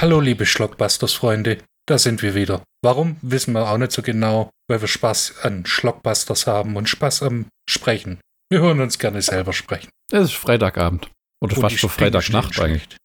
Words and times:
Hallo, 0.00 0.18
liebe 0.18 0.46
Schlockbusters-Freunde, 0.46 1.58
da 1.86 1.98
sind 1.98 2.22
wir 2.22 2.34
wieder. 2.34 2.62
Warum, 2.82 3.18
wissen 3.20 3.52
wir 3.52 3.70
auch 3.70 3.76
nicht 3.76 3.92
so 3.92 4.00
genau, 4.00 4.48
weil 4.66 4.80
wir 4.80 4.88
Spaß 4.88 5.40
an 5.42 5.66
Schlockbusters 5.66 6.46
haben 6.46 6.76
und 6.76 6.88
Spaß 6.88 7.22
am 7.24 7.48
Sprechen. 7.68 8.18
Wir 8.50 8.60
hören 8.62 8.80
uns 8.80 8.98
gerne 8.98 9.20
selber 9.20 9.52
sprechen. 9.52 9.90
Es 10.10 10.30
ist 10.30 10.36
Freitagabend. 10.36 11.10
Oder 11.44 11.54
Und 11.54 11.60
fast 11.60 11.78
schon 11.78 11.90
Freitagnacht 11.90 12.58
eigentlich. 12.58 12.96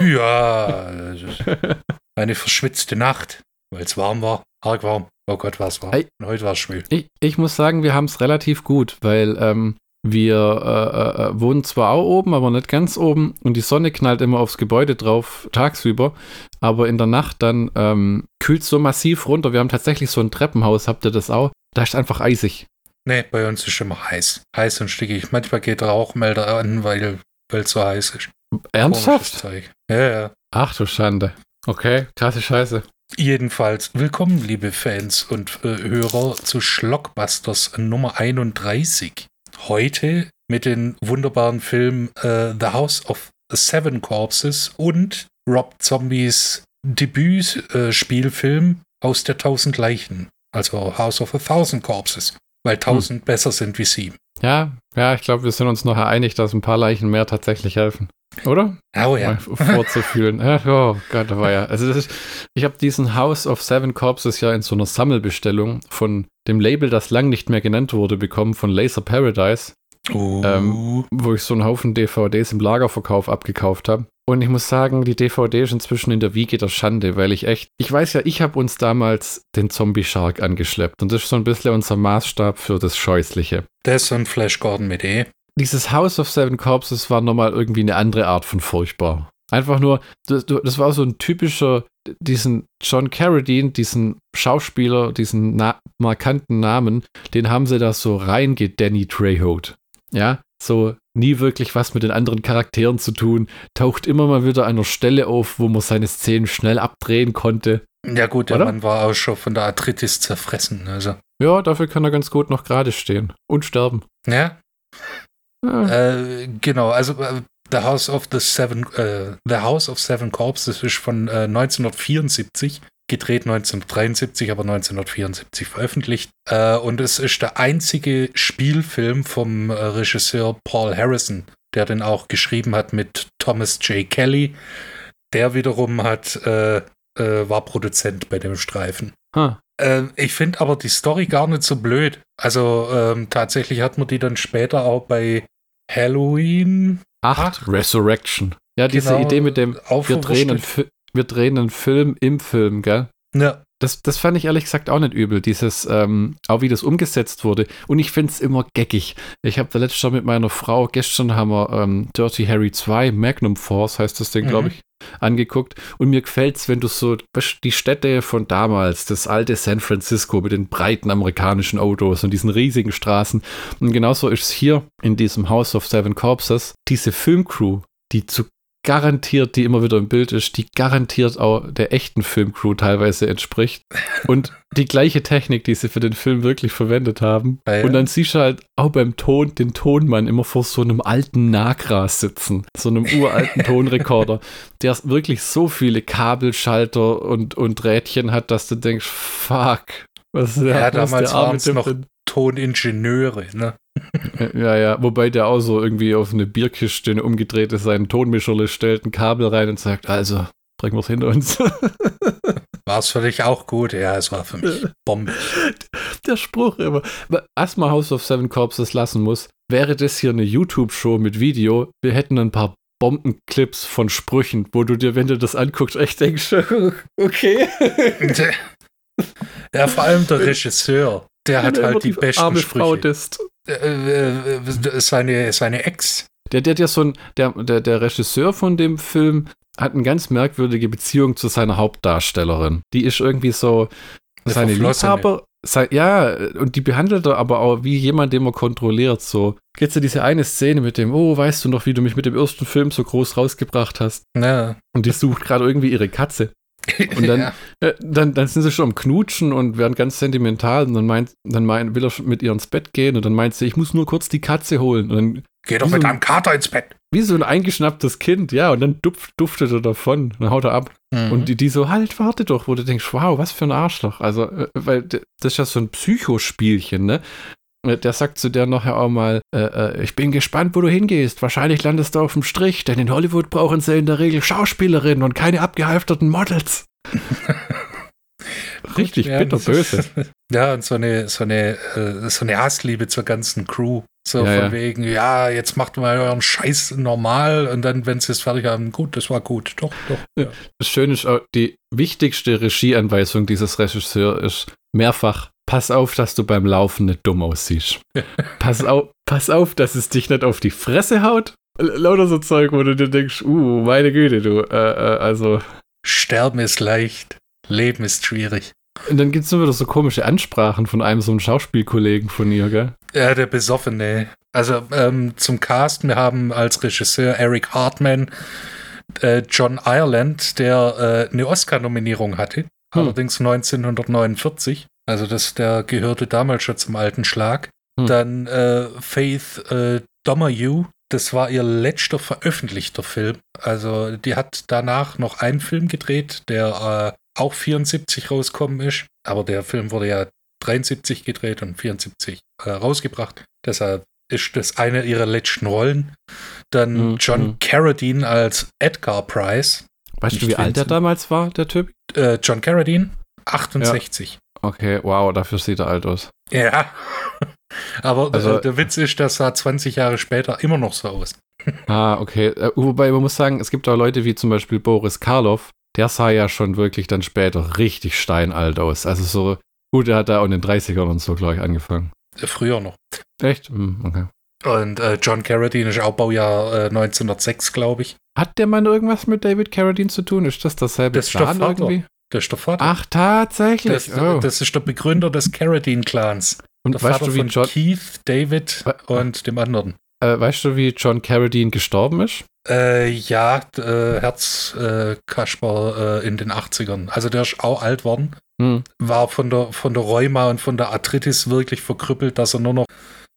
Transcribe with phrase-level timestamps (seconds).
[0.00, 1.44] Ja, ist
[2.16, 4.42] eine verschwitzte Nacht, weil es warm war.
[4.64, 5.08] Arg warm.
[5.26, 5.92] Oh Gott, war es warm.
[6.18, 6.82] Und heute war es schwül.
[6.88, 11.62] Ich, ich muss sagen, wir haben es relativ gut, weil ähm, wir äh, äh, wohnen
[11.64, 15.48] zwar auch oben, aber nicht ganz oben und die Sonne knallt immer aufs Gebäude drauf
[15.52, 16.12] tagsüber,
[16.60, 19.52] aber in der Nacht dann ähm, kühlt so massiv runter.
[19.52, 21.52] Wir haben tatsächlich so ein Treppenhaus, habt ihr das auch?
[21.74, 22.66] Da ist einfach eisig.
[23.04, 24.42] Nee, bei uns ist immer heiß.
[24.56, 25.32] Heiß und stickig.
[25.32, 27.18] Manchmal geht der Rauchmelder an, weil
[27.52, 28.30] es so heiß ist.
[28.72, 29.44] Ernsthaft?
[29.88, 30.30] Ja, ja.
[30.54, 31.32] Ach du Schande.
[31.66, 32.82] Okay, krasse Scheiße.
[33.16, 39.26] Jedenfalls, willkommen, liebe Fans und äh, Hörer, zu Schlockbusters Nummer 31.
[39.68, 48.80] Heute mit den wunderbaren Filmen äh, The House of Seven Corpses und Rob Zombies Debüt-Spielfilm
[49.04, 50.28] aus der Tausend Leichen.
[50.52, 52.36] Also House of a Thousand Corpses.
[52.64, 54.16] Weil tausend besser sind wie sieben.
[54.40, 57.76] Ja, ja, ich glaube, wir sind uns noch einig, dass ein paar Leichen mehr tatsächlich
[57.76, 58.08] helfen.
[58.44, 58.76] Oder?
[58.96, 59.32] Oh ja.
[59.32, 60.40] mal vorzufühlen.
[60.66, 61.66] Oh Gott, da war ja.
[61.66, 62.10] Also ist,
[62.54, 66.90] ich habe diesen House of Seven Corpses ja in so einer Sammelbestellung von dem Label,
[66.90, 69.72] das lang nicht mehr genannt wurde, bekommen, von Laser Paradise,
[70.12, 70.42] Oh.
[70.44, 74.06] Ähm, wo ich so einen Haufen DVDs im Lagerverkauf abgekauft habe.
[74.26, 77.46] Und ich muss sagen, die DVD ist inzwischen in der Wiege der Schande, weil ich
[77.46, 81.28] echt, ich weiß ja, ich habe uns damals den Zombie Shark angeschleppt und das ist
[81.28, 83.64] so ein bisschen unser Maßstab für das Scheußliche.
[83.84, 85.26] das ist ein Flash Gordon mit E.
[85.58, 89.30] dieses House of Seven Corpses war nochmal irgendwie eine andere Art von furchtbar.
[89.52, 91.84] Einfach nur, das, das war so ein typischer,
[92.20, 99.06] diesen John Carradine, diesen Schauspieler, diesen na markanten Namen, den haben sie da so reingedanny
[99.06, 99.74] Trejoed.
[100.10, 104.64] Ja, so nie wirklich was mit den anderen Charakteren zu tun, taucht immer mal wieder
[104.64, 107.82] an einer Stelle auf, wo man seine Szenen schnell abdrehen konnte.
[108.06, 108.64] Ja gut, der Oder?
[108.64, 110.88] Mann war auch schon von der Arthritis zerfressen.
[110.88, 111.16] Also.
[111.42, 114.02] Ja, dafür kann er ganz gut noch gerade stehen und sterben.
[114.26, 114.58] Ja,
[115.64, 115.88] Ja.
[115.88, 120.82] Äh, genau, also äh, The House of the Seven, äh, The House of Seven Corpses
[120.82, 126.30] ist von äh, 1974, gedreht 1973, aber 1974 veröffentlicht.
[126.48, 131.44] Äh, und es ist der einzige Spielfilm vom äh, Regisseur Paul Harrison,
[131.74, 134.08] der den auch geschrieben hat mit Thomas J.
[134.08, 134.54] Kelly.
[135.32, 136.82] Der wiederum hat, äh,
[137.18, 139.14] äh, war Produzent bei dem Streifen.
[139.34, 139.60] Ha.
[139.80, 142.20] Ähm, ich finde aber die Story gar nicht so blöd.
[142.38, 145.46] Also ähm, tatsächlich hat man die dann später auch bei
[145.90, 148.54] Halloween Acht, Resurrection.
[148.78, 150.62] Ja, diese Genau, Idee mit dem, wir drehen, einen
[151.12, 153.08] wir drehen einen Film im Film, gell?
[153.34, 156.82] Ja, Das, das fand ich ehrlich gesagt auch nicht übel, dieses, ähm, auch wie das
[156.82, 157.66] umgesetzt wurde.
[157.88, 159.16] Und ich finde es immer geckig.
[159.42, 163.12] Ich habe da letztes Jahr mit meiner Frau, gestern haben wir ähm, Dirty Harry 2,
[163.12, 164.74] Magnum Force heißt das Ding, glaube Mhm.
[164.74, 164.80] ich,
[165.20, 165.74] angeguckt.
[165.98, 167.16] Und mir gefällt's, wenn du so
[167.64, 172.50] die Städte von damals, das alte San Francisco mit den breiten amerikanischen Autos und diesen
[172.50, 173.42] riesigen Straßen.
[173.80, 177.80] Und genauso ist es hier in diesem House of Seven Corpses, diese Filmcrew,
[178.12, 178.44] die zu
[178.84, 183.84] garantiert, die immer wieder im Bild ist, die garantiert auch der echten Filmcrew teilweise entspricht.
[184.26, 187.60] Und die gleiche Technik, die sie für den Film wirklich verwendet haben.
[187.66, 187.84] Ja, ja.
[187.84, 191.50] Und dann siehst du halt auch beim Ton den Tonmann immer vor so einem alten
[191.50, 194.40] Nagras sitzen, so einem uralten Tonrekorder,
[194.82, 199.84] der wirklich so viele Kabelschalter und, und Rädchen hat, dass du denkst, fuck.
[200.34, 203.74] Was Ja, was damals der Arme waren's dem noch- denn- Toningenieure, ne?
[204.54, 209.04] ja, ja, wobei der auch so irgendwie auf eine Bierkiste eine umgedrehte seinen Tonmischerle stellt,
[209.04, 210.46] ein Kabel rein und sagt, also,
[210.78, 211.58] bringen wir es hinter uns.
[212.86, 213.92] War es für dich auch gut?
[213.92, 215.32] Ja, es war für mich Bombe.
[216.26, 217.02] der Spruch immer.
[217.54, 221.92] Was man House of Seven Corpses lassen muss, wäre das hier eine YouTube-Show mit Video,
[222.02, 226.20] wir hätten ein paar Bombenclips von Sprüchen, wo du dir, wenn du das anguckst, echt
[226.20, 226.52] denkst,
[227.16, 227.68] okay.
[229.74, 233.08] ja, vor allem der Regisseur, der hat halt die besten arme Frau Sprüche.
[233.08, 233.40] disst.
[233.68, 236.26] Äh, äh, äh, seine, seine Ex.
[236.50, 239.46] Der, der, der, so ein, der, der, der Regisseur von dem Film
[239.78, 242.82] hat eine ganz merkwürdige Beziehung zu seiner Hauptdarstellerin.
[242.92, 243.88] Die ist irgendwie so
[244.44, 244.74] Eine seine.
[244.74, 245.44] Liebhaber.
[245.64, 249.22] Sei, ja, und die behandelt er aber auch wie jemand, den man kontrolliert.
[249.22, 252.26] So, jetzt diese eine Szene mit dem, oh, weißt du noch, wie du mich mit
[252.26, 254.24] dem ersten Film so groß rausgebracht hast?
[254.36, 254.74] Ja.
[254.92, 256.52] Und die sucht gerade irgendwie ihre Katze.
[257.16, 257.52] Und dann, ja.
[257.80, 260.86] äh, dann, dann sind sie schon am Knutschen und werden ganz sentimental.
[260.86, 263.54] Und dann meint, dann meint, will er mit ihr ins Bett gehen und dann meint
[263.54, 265.10] sie, ich muss nur kurz die Katze holen.
[265.10, 266.86] Und dann Geh doch mit so- deinem Kater ins Bett.
[267.14, 270.72] wie so ein eingeschnapptes Kind, ja, und dann duft, duftet er davon, dann haut er
[270.72, 270.90] ab.
[271.14, 271.30] Mhm.
[271.30, 274.20] Und die, die so, halt, warte doch, wo du denkst, wow, was für ein Arschloch.
[274.20, 277.20] Also, äh, weil das ist ja so ein Psychospielchen, ne?
[277.84, 281.42] Der sagt zu der nachher auch mal, äh, äh, ich bin gespannt, wo du hingehst.
[281.42, 285.22] Wahrscheinlich landest du auf dem Strich, denn in Hollywood brauchen sie in der Regel Schauspielerinnen
[285.22, 286.84] und keine abgehalfterten Models.
[288.96, 290.04] Richtig ja, bitterböse.
[290.52, 294.02] Ja, und so eine, so eine, äh, so eine Hassliebe zur ganzen Crew.
[294.28, 294.72] So Ja, von ja.
[294.72, 298.92] wegen, ja, jetzt macht mal euren Scheiß normal und dann, wenn sie es fertig haben,
[298.92, 299.72] gut, das war gut.
[299.76, 300.18] Doch, doch.
[300.38, 300.48] Ja.
[300.78, 306.44] Das Schöne ist auch, die wichtigste Regieanweisung dieses Regisseurs ist mehrfach, pass auf, dass du
[306.44, 308.00] beim Laufen nicht dumm aussiehst.
[308.58, 311.54] pass, auf, pass auf, dass es dich nicht auf die Fresse haut.
[311.78, 315.60] Lauter so Zeug, wo du dir denkst, uh, meine Güte, du, äh, äh, also.
[316.04, 317.38] Sterben ist leicht,
[317.68, 318.72] Leben ist schwierig.
[319.08, 322.52] Und dann gibt es immer wieder so komische Ansprachen von einem so einem Schauspielkollegen von
[322.52, 322.92] ihr, gell?
[323.14, 324.28] Ja, der Besoffene.
[324.52, 328.30] Also ähm, zum Cast, wir haben als Regisseur Eric Hartman
[329.22, 333.02] äh, John Ireland, der äh, eine Oscar-Nominierung hatte, Hm.
[333.02, 334.86] allerdings 1949.
[335.08, 337.70] Also das, der gehörte damals schon zum alten Schlag.
[337.98, 338.06] Hm.
[338.06, 343.38] Dann äh, Faith äh, Domergue, das war ihr letzter veröffentlichter Film.
[343.58, 349.06] Also die hat danach noch einen Film gedreht, der äh, auch 74 rauskommen ist.
[349.26, 350.26] Aber der Film wurde ja
[350.64, 353.44] 73 gedreht und 74 äh, rausgebracht.
[353.66, 356.14] Deshalb ist das eine ihrer letzten Rollen.
[356.70, 357.16] Dann Mhm.
[357.18, 359.84] John Carradine als Edgar Price.
[360.20, 360.90] Weißt du, Nicht wie alt der Vincent.
[360.92, 361.90] damals war, der Typ?
[362.14, 363.10] Äh, John Carradine,
[363.44, 364.38] 68.
[364.62, 366.30] Okay, wow, dafür sieht er alt aus.
[366.50, 366.86] Ja.
[368.02, 371.34] Aber Also- äh, der Witz ist, das sah 20 Jahre später immer noch so aus.
[371.86, 372.48] Ah, okay.
[372.48, 376.08] Äh, wobei man muss sagen, es gibt auch Leute wie zum Beispiel Boris Karloff, der
[376.08, 379.06] sah ja schon wirklich dann später richtig steinalt aus.
[379.06, 379.58] Also so,
[379.94, 382.10] gut, der hat da auch in den 30ern und so, glaube ich, angefangen.
[382.40, 382.96] Äh, Früher noch.
[383.40, 383.68] Echt?
[383.68, 384.26] Hm, okay.
[384.64, 388.16] Und äh, John Carradine ist auch Baujahr äh, 1906, glaube ich.
[388.36, 390.44] Hat der Mann irgendwas mit David Carradine zu tun?
[390.46, 392.04] Ist das dasselbe Das Clan irgendwie?
[392.32, 392.82] Das ist der Vater.
[392.84, 393.92] Ach, tatsächlich.
[393.92, 394.40] das, oh.
[394.40, 396.58] das ist der Begründer des Carradine-Clans.
[396.82, 399.94] und Der weißt Vater du, wie von John, Keith, David und dem anderen.
[400.24, 402.44] äh, weißt du, wie John Carradine gestorben ist?
[402.68, 407.08] Äh, ja, äh, Herzkasper äh, Kasper, äh, in den 80ern.
[407.10, 408.34] Also der ist auch alt worden.
[408.60, 408.84] Hm.
[408.98, 412.72] War von der, von der Rheuma und von der Arthritis wirklich verkrüppelt, dass er nur
[412.74, 412.86] noch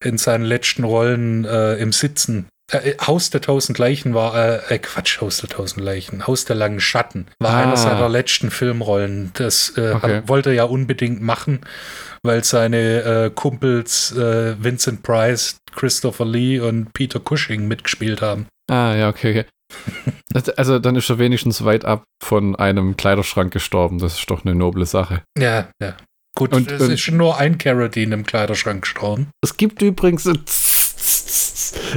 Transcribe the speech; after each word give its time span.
in 0.02 0.16
seinen 0.16 0.44
letzten 0.44 0.84
Rollen 0.84 1.44
äh, 1.44 1.74
im 1.76 1.92
Sitzen. 1.92 2.46
Äh, 2.72 2.90
äh, 2.90 2.96
Haus 3.06 3.30
der 3.30 3.40
tausend 3.40 3.78
Leichen 3.78 4.12
war, 4.14 4.34
äh, 4.34 4.74
äh, 4.74 4.78
Quatsch, 4.78 5.20
Haus 5.20 5.38
der 5.38 5.48
tausend 5.48 5.84
Leichen, 5.84 6.26
Haus 6.26 6.44
der 6.44 6.56
langen 6.56 6.80
Schatten 6.80 7.26
war 7.38 7.52
Ah. 7.52 7.58
einer 7.62 7.76
seiner 7.76 8.08
letzten 8.08 8.50
Filmrollen. 8.50 9.30
Das 9.34 9.72
äh, 9.76 9.92
Okay. 9.94 10.16
hat, 10.16 10.28
wollte 10.28 10.50
er 10.50 10.54
ja 10.56 10.64
unbedingt 10.64 11.22
machen, 11.22 11.60
weil 12.24 12.42
seine 12.44 13.02
äh, 13.02 13.30
Kumpels 13.34 14.14
Vincent 14.16 15.02
Price, 15.02 15.58
Christopher 15.74 16.24
Lee 16.24 16.58
und 16.58 16.92
Peter 16.92 17.20
Cushing 17.20 17.68
mitgespielt 17.68 18.20
haben. 18.22 18.46
Ah, 18.68 18.94
ja, 18.96 19.08
okay, 19.08 19.30
okay. 19.30 19.46
Also 20.56 20.78
dann 20.78 20.96
ist 20.96 21.08
er 21.08 21.18
wenigstens 21.18 21.64
weit 21.64 21.84
ab 21.86 22.04
von 22.22 22.56
einem 22.56 22.96
Kleiderschrank 22.96 23.52
gestorben. 23.52 23.98
Das 23.98 24.18
ist 24.18 24.28
doch 24.30 24.44
eine 24.44 24.54
noble 24.54 24.84
Sache. 24.86 25.22
Ja, 25.38 25.68
ja. 25.80 25.96
Gut, 26.36 26.52
Und- 26.52 26.70
es 26.70 26.82
und- 26.82 26.90
ist 26.90 27.00
schon 27.00 27.16
nur 27.16 27.38
ein 27.38 27.56
Carradine 27.58 28.14
im 28.14 28.26
Kleiderschrank 28.26 28.82
gestorben. 28.82 29.28
Es 29.42 29.56
gibt 29.56 29.80
übrigens, 29.80 30.28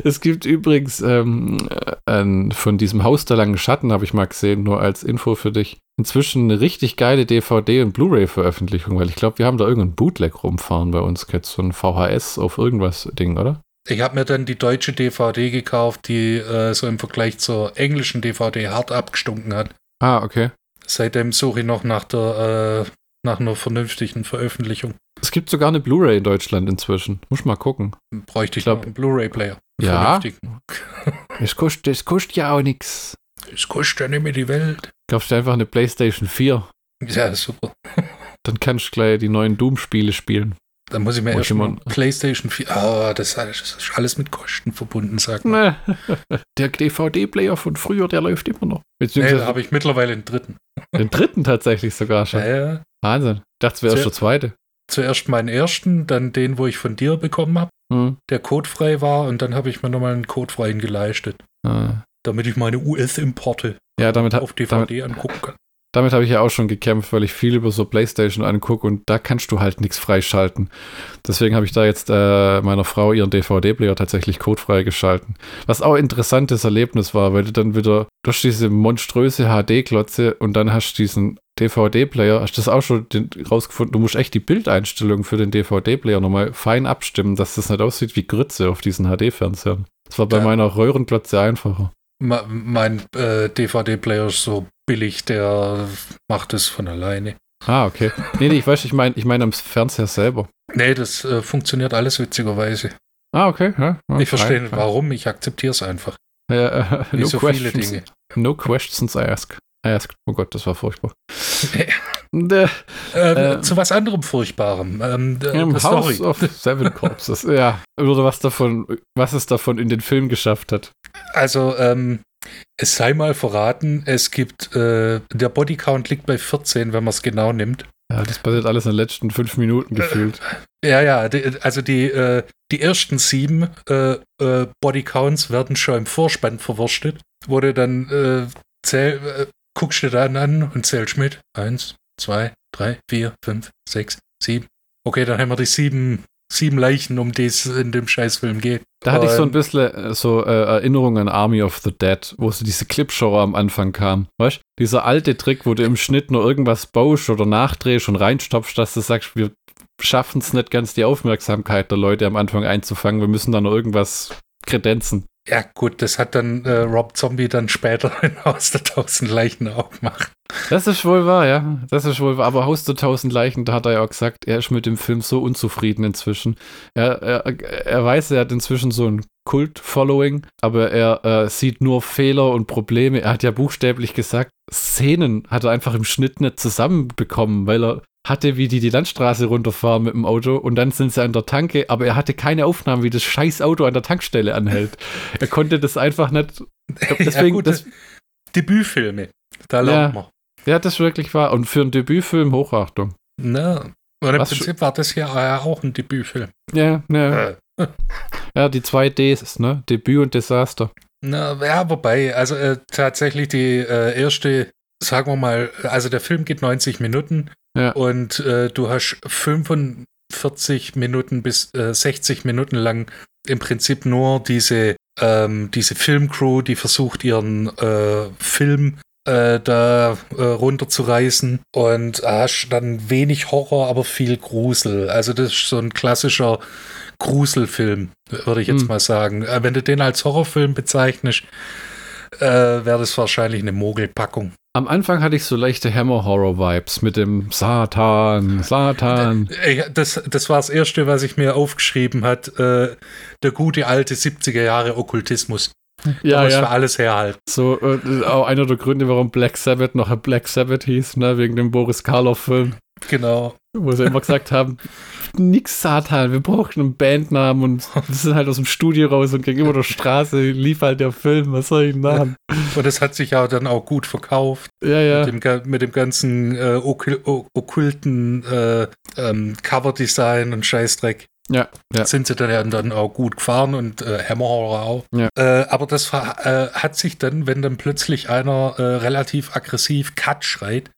es 0.04 0.22
gibt 0.22 0.46
übrigens 0.46 1.02
ähm, 1.02 1.70
ein, 2.06 2.52
von 2.52 2.78
diesem 2.78 3.04
Haus 3.04 3.26
der 3.26 3.38
langen 3.38 3.58
Schatten, 3.58 3.92
habe 3.92 4.04
ich 4.04 4.14
mal 4.14 4.26
gesehen, 4.26 4.64
nur 4.64 4.81
als 4.81 5.04
Info 5.04 5.36
für 5.36 5.52
dich, 5.52 5.78
inzwischen 5.98 6.44
eine 6.44 6.62
richtig 6.62 6.96
geile 6.96 7.24
DVD- 7.24 7.81
und 7.81 7.94
Blu-ray-Veröffentlichung, 7.94 9.00
weil 9.00 9.10
ich 9.10 9.16
glaube, 9.16 9.40
wir 9.40 9.46
haben 9.46 9.58
da 9.58 9.66
irgendeinen 9.66 9.96
Bootleg 9.96 10.44
rumfahren 10.44 10.92
bei 10.92 11.00
uns, 11.00 11.28
jetzt 11.31 11.52
so 11.52 11.62
ein 11.62 11.74
VHS 11.74 12.40
auf 12.40 12.58
irgendwas 12.58 13.10
Ding, 13.14 13.38
oder? 13.38 13.62
Ich 13.88 14.02
habe 14.02 14.16
mir 14.16 14.26
dann 14.26 14.46
die 14.46 14.58
deutsche 14.58 14.94
DVD 14.94 15.50
gekauft, 15.50 16.08
die 16.08 16.38
äh, 16.38 16.74
so 16.74 16.88
im 16.88 17.00
Vergleich 17.00 17.40
zur 17.40 17.78
englischen 17.78 18.22
DVD 18.22 18.68
hart 18.68 18.92
abgestunken 18.92 19.54
hat. 19.54 19.74
Ah, 20.00 20.22
okay. 20.24 20.52
Seitdem 20.86 21.31
suche 21.31 21.62
ich 21.62 21.66
noch 21.66 21.84
nach 21.84 22.04
der 22.04 22.86
äh, 22.86 22.92
nach 23.24 23.40
einer 23.40 23.56
vernünftigen 23.56 24.24
Veröffentlichung. 24.24 24.94
Es 25.21 25.31
gibt 25.31 25.50
sogar 25.50 25.68
eine 25.69 25.80
Blu-ray 25.80 26.18
in 26.18 26.24
Deutschland 26.24 26.69
inzwischen. 26.69 27.19
Muss 27.30 27.45
mal 27.45 27.56
gucken. 27.56 27.95
Bräuchte 28.25 28.60
ich 28.60 28.66
glaub- 28.66 28.83
einen 28.83 28.94
Blu-ray-Player. 28.94 29.57
Ja. 29.81 30.19
Es 31.39 31.56
kostet, 31.56 31.88
es 31.88 32.06
kostet 32.06 32.36
ja 32.36 32.51
auch 32.51 32.62
nichts. 32.62 33.16
Es 33.54 33.68
kostet 33.68 34.00
ja 34.01 34.07
nicht 34.07 34.24
mehr 34.24 34.33
die 34.33 34.48
Welt. 34.48 34.89
Kaufst 35.10 35.31
dir 35.31 35.38
einfach 35.38 35.54
eine 35.54 35.66
PlayStation 35.66 36.27
4. 36.27 36.68
Ja, 37.07 37.33
super. 37.33 37.71
Dann 38.44 38.60
kannst 38.60 38.88
du 38.88 38.92
gleich 38.92 39.19
die 39.19 39.30
neuen 39.30 39.57
Doom-Spiele 39.57 40.11
spielen. 40.11 40.56
Dann 40.92 41.04
muss 41.04 41.18
ich 41.18 41.23
mir 41.23 41.31
erst 41.33 41.54
mal 41.54 41.76
PlayStation 41.85 42.49
4. 42.49 42.71
Ah, 42.76 43.14
das, 43.14 43.35
das 43.35 43.61
ist 43.61 43.92
alles 43.95 44.18
mit 44.18 44.31
Kosten 44.31 44.73
verbunden, 44.73 45.19
sagt 45.19 45.45
man. 45.45 45.76
Der 46.57 46.69
DVD-Player 46.69 47.56
von 47.57 47.76
früher, 47.76 48.07
der 48.07 48.21
läuft 48.21 48.47
immer 48.47 48.66
noch. 48.66 48.81
Nee, 48.99 49.07
da 49.31 49.45
habe 49.45 49.61
ich 49.61 49.71
mittlerweile 49.71 50.14
einen 50.14 50.26
dritten. 50.26 50.57
den 50.95 51.09
dritten 51.09 51.44
tatsächlich 51.44 51.94
sogar 51.94 52.26
schon. 52.26 52.40
Ja, 52.42 52.47
ja. 52.73 52.83
Wahnsinn. 53.04 53.38
Ich 53.38 53.59
dachte, 53.59 53.76
es 53.78 53.83
wäre 53.83 53.94
erst 53.94 54.06
der 54.06 54.11
zweite. 54.14 54.54
Zuerst 54.90 55.30
meinen 55.30 55.48
ersten, 55.48 56.08
dann 56.08 56.31
den, 56.34 56.58
wo 56.58 56.68
ich 56.68 56.78
von 56.78 56.96
dir 56.96 57.18
bekommen 57.18 57.58
habe, 57.60 57.69
Hm. 57.92 58.18
der 58.30 58.40
codefrei 58.40 59.02
war 59.02 59.28
und 59.28 59.42
dann 59.42 59.56
habe 59.56 59.69
ich 59.69 59.81
mir 59.81 59.90
nochmal 59.90 60.14
einen 60.14 60.28
codefreien 60.28 60.80
geleistet, 60.80 61.38
Ah. 61.66 62.04
damit 62.24 62.46
ich 62.48 62.56
meine 62.58 62.78
US-Importe 62.80 63.78
Ja, 64.00 64.12
damit, 64.12 64.36
auf 64.36 64.54
DVD 64.54 65.02
angucken 65.04 65.42
kann. 65.42 65.56
Damit 65.92 66.14
habe 66.14 66.24
ich 66.24 66.30
ja 66.30 66.42
auch 66.42 66.50
schon 66.50 66.68
gekämpft, 66.68 67.12
weil 67.14 67.24
ich 67.24 67.34
viel 67.34 67.56
über 67.56 67.72
so 67.72 67.86
Playstation 67.86 68.46
angucke 68.46 68.86
und 68.86 69.02
da 69.08 69.18
kannst 69.18 69.52
du 69.52 69.60
halt 69.60 69.81
nichts 69.81 69.98
freischalten. 69.98 70.69
Deswegen 71.28 71.56
habe 71.56 71.66
ich 71.66 71.72
da 71.72 71.84
jetzt 71.86 72.10
äh, 72.10 72.62
meiner 72.62 72.84
Frau 72.84 73.12
ihren 73.14 73.30
DVD-Player 73.31 73.96
tatsächlich 73.96 74.38
codefrei 74.40 74.84
geschalten. 74.84 75.36
Was 75.66 75.81
auch 75.81 75.94
ein 75.94 76.04
interessantes 76.04 76.64
Erlebnis 76.64 77.14
war, 77.16 77.34
weil 77.34 77.44
du 77.44 77.52
dann 77.52 77.76
wieder 77.76 78.08
durch 78.24 78.42
diese 78.42 78.69
monströse 78.69 79.46
HD-Klotze 79.48 80.36
und 80.36 80.54
dann 80.54 80.72
hast 80.72 80.94
du 80.94 81.02
diesen 81.02 81.40
DVD-Player, 81.60 82.40
hast 82.42 82.56
du 82.58 82.62
das 82.62 82.69
auch 82.69 82.81
schon 82.81 83.08
den, 83.10 83.30
rausgefunden, 83.50 83.92
du 83.94 84.00
musst 84.00 84.16
echt 84.16 84.34
die 84.34 84.40
Bildeinstellungen 84.40 85.24
für 85.24 85.38
den 85.38 85.52
DVD-Player 85.52 86.19
nochmal 86.19 86.54
fein 86.54 86.86
abstimmen, 86.86 87.36
dass 87.36 87.56
das 87.56 87.69
nicht 87.69 87.81
aussieht 87.81 88.16
wie 88.16 88.26
Grütze 88.28 88.69
auf 88.69 88.81
diesen 88.81 89.06
HD-Fernsehern. 89.08 89.86
Das 90.08 90.19
war 90.19 90.28
bei 90.28 90.38
Ja. 90.38 90.44
meiner 90.44 90.76
Röhrenglotze 90.76 91.40
einfacher. 91.40 91.92
Mein 92.21 93.02
äh, 93.16 93.49
DVD-Player 93.49 94.28
ist 94.28 94.44
so 94.44 94.68
billig, 94.85 95.23
der 95.26 95.88
macht 96.30 96.54
es 96.54 96.68
von 96.68 96.88
alleine. 96.88 97.35
Ah, 97.66 97.85
okay. 97.85 98.11
Nee, 98.40 98.49
nee, 98.49 98.57
ich 98.59 98.68
weiß, 98.68 98.85
ich 98.85 98.94
meine 98.94 99.16
ich 99.16 99.26
mein 99.26 99.42
am 99.42 99.52
Fernseher 99.52 100.07
selber. 100.07 100.49
Nee, 100.73 100.94
das 100.94 101.23
äh, 101.26 101.42
funktioniert 101.42 101.94
alles 101.94 102.19
witzigerweise. 102.19 102.92
Ah, 103.35 103.47
okay. 103.47 103.73
Ja, 103.78 103.99
ja, 104.09 104.19
Ich 104.19 104.30
verstehe 104.30 104.61
nicht 104.61 104.76
warum, 104.76 105.11
ich 105.11 105.28
akzeptiere 105.28 105.71
es 105.71 105.81
einfach. 105.81 106.18
Ja, 106.52 107.02
äh, 107.02 107.06
Wie 107.11 107.21
no, 107.21 107.28
so 107.28 107.40
viele 107.40 107.71
questions, 107.71 107.90
Dinge. 107.90 108.04
no 108.35 108.56
questions 108.56 109.16
asked. 109.16 109.59
asked. 109.85 110.16
Oh 110.26 110.33
Gott, 110.33 110.54
das 110.56 110.66
war 110.66 110.76
furchtbar. 110.76 111.14
Äh, 112.33 112.68
Äh, 113.16 113.54
Äh, 113.56 113.62
zu 113.62 113.76
was 113.78 113.92
anderem 113.92 114.21
Furchtbarem. 114.24 115.02
Ähm, 115.02 115.40
äh, 115.44 115.62
Im 115.62 115.80
Story. 115.80 116.18
House 116.18 116.21
of 116.21 116.38
Seven 116.40 116.94
Corpses. 116.94 117.44
ja, 117.50 117.81
oder 118.00 118.24
was 118.24 118.40
davon, 118.40 118.86
was 119.18 119.33
es 119.33 119.45
davon 119.45 119.80
in 119.80 119.90
den 119.90 120.02
Film 120.02 120.30
geschafft 120.30 120.71
hat. 120.71 120.92
Also, 121.33 121.76
ähm, 121.78 122.19
es 122.80 122.95
sei 122.95 123.14
mal 123.14 123.33
verraten, 123.33 124.04
es 124.06 124.31
gibt, 124.31 124.76
äh, 124.76 125.21
der 125.33 125.50
Bodycount 125.50 126.09
liegt 126.09 126.26
bei 126.26 126.38
14, 126.38 126.94
wenn 126.94 127.04
man 127.04 127.09
es 127.09 127.21
genau 127.21 127.52
nimmt. 127.52 127.86
Ja, 128.12 128.24
das 128.24 128.40
passiert 128.40 128.66
alles 128.66 128.86
in 128.86 128.92
den 128.92 128.98
letzten 128.98 129.30
fünf 129.30 129.57
Minuten 129.57 129.94
gefühlt. 129.95 130.40
Ja, 130.83 131.02
ja, 131.02 131.30
also 131.62 131.81
die, 131.81 132.06
äh, 132.06 132.44
die 132.71 132.81
ersten 132.81 133.19
sieben 133.19 133.69
äh, 133.90 134.14
äh, 134.42 134.68
Bodycounts 134.81 135.52
werden 135.52 135.76
schon 135.76 135.98
im 135.98 136.06
Vorspann 136.06 136.57
verwurstet, 136.59 137.19
du 137.48 137.74
dann 137.74 138.09
äh, 138.09 138.48
zähl, 138.86 139.19
äh, 139.26 139.45
guckst 139.78 140.02
du 140.04 140.09
dann 140.09 140.38
an 140.38 140.71
und 140.74 140.86
zählst 140.86 141.18
mit. 141.18 141.40
Eins, 141.56 141.95
zwei, 142.19 142.54
drei, 142.76 142.99
vier, 143.09 143.33
fünf, 143.44 143.69
sechs, 143.88 144.19
sieben. 144.44 144.68
Okay, 145.07 145.26
dann 145.26 145.40
haben 145.40 145.49
wir 145.49 145.56
die 145.56 145.66
sieben, 145.66 146.23
sieben 146.52 146.78
Leichen, 146.78 147.19
um 147.19 147.31
die 147.31 147.45
es 147.45 147.66
in 147.66 147.92
dem 147.92 148.07
Scheißfilm 148.07 148.59
geht. 148.61 148.83
Da 149.04 149.14
hatte 149.14 149.26
ich 149.26 149.31
so 149.31 149.44
ein 149.44 149.44
Und- 149.44 149.52
bisschen 149.54 149.94
äh, 149.94 150.14
so 150.14 150.44
äh, 150.45 150.49
Erinnerungen 150.64 151.28
an 151.28 151.33
Army 151.33 151.61
of 151.64 151.78
the 151.80 151.92
Dead, 151.92 152.35
wo 152.38 152.52
so 152.52 152.66
diese 152.66 152.85
Clipshow 152.85 153.40
am 153.40 153.56
Anfang 153.56 153.94
kam. 153.94 154.28
Weißt 154.38 154.57
du? 154.57 154.61
Dieser 154.80 155.06
alte 155.06 155.38
Trick, 155.38 155.66
wo 155.66 155.73
du 155.73 155.83
im 155.83 155.95
Schnitt 155.95 156.31
nur 156.31 156.44
irgendwas 156.45 156.85
baust 156.88 157.30
oder 157.30 157.45
nachdrehst 157.45 158.09
und 158.09 158.18
reinstopfst, 158.18 158.76
dass 158.78 158.94
du 158.94 158.99
sagst, 159.02 159.35
wir 159.35 159.52
schaffen 160.02 160.40
es 160.42 160.54
nicht 160.54 160.69
ganz, 160.71 160.94
die 160.94 161.06
Aufmerksamkeit 161.06 161.92
der 161.92 161.97
Leute 161.97 162.26
am 162.26 162.35
Anfang 162.35 162.66
einzufangen. 162.66 163.21
Wir 163.21 163.28
müssen 163.28 163.52
da 163.52 163.61
noch 163.61 163.71
irgendwas 163.73 164.31
kredenzen. 164.66 165.26
Ja, 165.50 165.64
gut, 165.74 166.02
das 166.02 166.20
hat 166.20 166.36
dann 166.36 166.64
äh, 166.66 166.82
Rob 166.82 167.18
Zombie 167.18 167.48
dann 167.48 167.70
später 167.70 168.12
in 168.24 168.44
Haus 168.46 168.72
der 168.72 168.84
Tausend 168.84 169.32
Leichen 169.32 169.68
auch 169.68 169.90
gemacht. 169.90 170.32
Das 170.70 170.88
ist 170.88 171.06
wohl 171.06 171.26
wahr, 171.26 171.46
ja. 171.48 171.80
Das 171.90 172.06
ist 172.06 172.20
wohl 172.20 172.38
wahr. 172.38 172.48
Aber 172.48 172.66
Haus 172.66 172.84
der 172.84 172.96
Tausend 172.96 173.34
Leichen, 173.34 173.66
da 173.66 173.74
hat 173.74 173.86
er 173.86 173.94
ja 173.94 174.02
auch 174.02 174.10
gesagt, 174.10 174.46
er 174.46 174.60
ist 174.60 174.72
mit 174.72 174.86
dem 174.86 174.98
Film 174.98 175.22
so 175.22 175.42
unzufrieden 175.42 176.04
inzwischen. 176.04 176.56
Er, 176.94 177.22
er, 177.22 177.86
er 177.86 178.04
weiß, 178.04 178.32
er 178.32 178.42
hat 178.42 178.52
inzwischen 178.52 178.92
so 178.92 179.08
ein 179.08 179.26
Kult-Following, 179.46 180.46
aber 180.62 180.92
er 180.92 181.26
äh, 181.26 181.50
sieht 181.50 181.82
nur 181.82 182.02
Fehler 182.02 182.52
und 182.52 182.68
Probleme. 182.68 183.22
Er 183.22 183.34
hat 183.34 183.44
ja 183.44 183.52
buchstäblich 183.52 184.14
gesagt, 184.14 184.52
Szenen 184.72 185.44
hat 185.50 185.64
er 185.64 185.72
einfach 185.72 185.96
im 185.96 186.04
Schnitt 186.04 186.42
nicht 186.42 186.60
zusammenbekommen, 186.60 187.66
weil 187.66 187.84
er 187.84 188.02
hatte, 188.28 188.57
wie 188.57 188.68
die 188.68 188.80
die 188.80 188.90
Landstraße 188.90 189.45
runterfahren 189.45 190.04
mit 190.04 190.14
dem 190.14 190.26
Auto 190.26 190.56
und 190.56 190.76
dann 190.76 190.92
sind 190.92 191.14
sie 191.14 191.23
an 191.23 191.33
der 191.33 191.45
Tanke, 191.45 191.90
aber 191.90 192.06
er 192.06 192.16
hatte 192.16 192.33
keine 192.33 192.66
Aufnahmen, 192.66 193.04
wie 193.04 193.09
das 193.09 193.23
scheiß 193.23 193.61
Auto 193.61 193.85
an 193.85 193.94
der 193.94 194.04
Tankstelle 194.04 194.54
anhält. 194.56 194.97
Er 195.40 195.47
konnte 195.47 195.80
das 195.80 195.97
einfach 195.97 196.31
nicht. 196.31 196.64
Deswegen, 197.19 197.47
ja, 197.47 197.54
gut, 197.54 197.68
das, 197.68 197.85
Debütfilme, 198.56 199.30
da 199.68 199.81
lernt 199.81 200.16
man. 200.16 200.26
ja, 200.66 200.80
das 200.80 200.99
wirklich 200.99 201.33
wahr. 201.33 201.54
Und 201.54 201.66
für 201.66 201.81
einen 201.81 201.92
Debütfilm 201.92 202.52
Hochachtung. 202.52 203.16
Ne? 203.42 203.94
Und 204.21 204.33
im 204.33 204.40
Was 204.40 204.49
Prinzip 204.49 204.81
war 204.81 204.92
das 204.94 205.16
ja 205.16 205.59
auch 205.59 205.83
ein 205.83 205.94
Debütfilm. 205.94 206.49
Ja, 206.73 207.04
ja. 207.09 207.49
Äh, 207.49 207.56
Ja, 208.56 208.68
die 208.69 208.81
zwei 208.81 209.09
Ds, 209.09 209.59
ne? 209.59 209.83
Debüt 209.90 210.19
und 210.19 210.33
Desaster. 210.33 210.92
Na, 211.23 211.54
ja, 211.64 211.90
wobei, 211.90 212.35
also 212.35 212.56
äh, 212.56 212.78
tatsächlich 212.92 213.49
die 213.49 213.78
äh, 213.78 214.19
erste, 214.19 214.71
sagen 215.04 215.31
wir 215.31 215.35
mal, 215.35 215.69
also 215.83 216.09
der 216.09 216.19
Film 216.19 216.45
geht 216.45 216.61
90 216.61 216.99
Minuten 216.99 217.52
Ja. 217.78 217.92
und 217.92 218.40
äh, 218.40 218.69
du 218.69 218.90
hast 218.90 219.18
45 220.33 220.95
Minuten 220.95 221.42
bis 221.44 221.69
äh, 221.73 221.94
60 221.94 222.45
Minuten 222.45 222.76
lang 222.76 223.11
im 223.47 223.59
Prinzip 223.59 224.06
nur 224.06 224.40
diese, 224.42 224.95
ähm, 225.19 225.69
diese 225.71 225.95
Filmcrew, 225.95 226.61
die 226.61 226.76
versucht, 226.76 227.23
ihren 227.23 227.68
äh, 227.78 228.30
Film 228.40 228.97
äh, 229.28 229.59
da 229.59 230.18
äh, 230.38 230.42
runterzureißen 230.44 231.59
und 231.76 232.21
hast 232.26 232.69
dann 232.71 233.09
wenig 233.09 233.52
Horror, 233.52 233.88
aber 233.88 234.04
viel 234.04 234.38
Grusel. 234.38 235.09
Also 235.09 235.33
das 235.33 235.52
ist 235.52 235.68
so 235.69 235.78
ein 235.78 235.94
klassischer 235.94 236.59
Gruselfilm, 237.19 238.11
würde 238.45 238.61
ich 238.61 238.68
jetzt 238.68 238.81
Hm. 238.81 238.88
mal 238.88 238.99
sagen. 238.99 239.44
Äh, 239.44 239.61
Wenn 239.64 239.73
du 239.73 239.83
den 239.83 240.02
als 240.02 240.26
Horrorfilm 240.26 240.73
bezeichnest, 240.73 241.44
äh, 242.40 242.45
wäre 242.45 242.99
das 242.99 243.18
wahrscheinlich 243.18 243.61
eine 243.61 243.71
Mogelpackung. 243.73 244.54
Am 244.80 244.88
Anfang 244.88 245.21
hatte 245.21 245.36
ich 245.36 245.44
so 245.44 245.57
leichte 245.57 245.94
Hammer-Horror-Vibes 245.94 247.02
mit 247.02 247.18
dem 247.18 247.52
Satan, 247.52 248.64
Satan. 248.64 249.50
Äh, 249.62 249.83
Das, 249.94 250.24
das 250.26 250.50
war 250.50 250.56
das 250.56 250.69
Erste, 250.69 251.06
was 251.06 251.21
ich 251.21 251.36
mir 251.36 251.57
aufgeschrieben 251.57 252.24
hat. 252.24 252.48
Äh, 252.57 252.95
der 253.44 253.52
gute 253.52 253.88
alte 253.88 254.16
70er 254.16 254.62
Jahre 254.62 254.95
Okkultismus. 254.95 255.74
Ja, 256.24 256.38
da 256.38 256.44
muss 256.45 256.54
für 256.54 256.62
ja. 256.62 256.69
alles 256.69 256.98
herhalten. 256.98 257.40
So, 257.50 257.78
äh, 257.81 258.24
auch 258.24 258.48
einer 258.48 258.66
der 258.66 258.78
Gründe, 258.78 259.09
warum 259.09 259.31
Black 259.31 259.57
Sabbath 259.57 259.95
noch 259.95 260.16
Black 260.16 260.48
Sabbath 260.48 260.86
hieß, 260.86 261.18
ne? 261.18 261.38
Wegen 261.38 261.57
dem 261.57 261.71
Boris 261.71 262.06
Karloff-Film, 262.06 262.76
Genau. 263.08 263.56
wo 263.78 263.92
sie 263.92 264.06
immer 264.06 264.20
gesagt 264.20 264.52
haben, 264.52 264.78
nix 265.38 265.82
Satan, 265.82 266.32
wir 266.32 266.40
brauchen 266.40 266.80
einen 266.80 266.96
Bandnamen 266.96 267.64
und 267.64 267.88
wir 268.08 268.16
sind 268.16 268.36
halt 268.36 268.48
aus 268.48 268.56
dem 268.56 268.66
Studio 268.66 269.10
raus 269.10 269.34
und 269.34 269.44
gegenüber 269.44 269.74
der 269.74 269.84
Straße 269.84 270.52
lief 270.52 270.82
halt 270.82 271.00
der 271.00 271.12
Film, 271.12 271.52
was 271.52 271.68
soll 271.70 271.84
ich 271.84 271.94
denn 271.94 272.02
machen? 272.02 272.36
Und 272.76 272.86
das 272.86 273.02
hat 273.02 273.16
sich 273.16 273.32
ja 273.32 273.48
dann 273.48 273.68
auch 273.68 273.86
gut 273.86 274.06
verkauft. 274.06 274.70
Ja, 274.84 275.02
ja. 275.02 275.26
Mit, 275.26 275.44
dem, 275.44 275.62
mit 275.66 275.82
dem 275.82 275.92
ganzen 275.92 276.56
äh, 276.56 276.80
okkulten 276.84 278.44
äh, 278.46 278.88
ähm, 279.18 279.56
Coverdesign 279.62 280.54
und 280.54 280.66
Scheißdreck. 280.66 281.28
Ja, 281.50 281.68
ja. 281.94 282.06
sind 282.06 282.28
sie 282.28 282.36
dann, 282.36 282.70
dann 282.70 282.92
auch 282.92 283.14
gut 283.14 283.38
gefahren 283.38 283.74
und 283.74 284.02
äh, 284.02 284.24
Hammer 284.28 284.46
Horror 284.46 284.82
auch. 284.84 285.06
Ja. 285.16 285.30
Äh, 285.36 285.66
aber 285.70 285.88
das 285.88 286.14
äh, 286.14 286.68
hat 286.74 286.96
sich 286.96 287.18
dann, 287.18 287.48
wenn 287.48 287.62
dann 287.62 287.78
plötzlich 287.78 288.30
einer 288.30 288.76
äh, 288.78 288.84
relativ 288.84 289.56
aggressiv 289.56 290.16
Cut 290.16 290.46
schreit, 290.46 290.92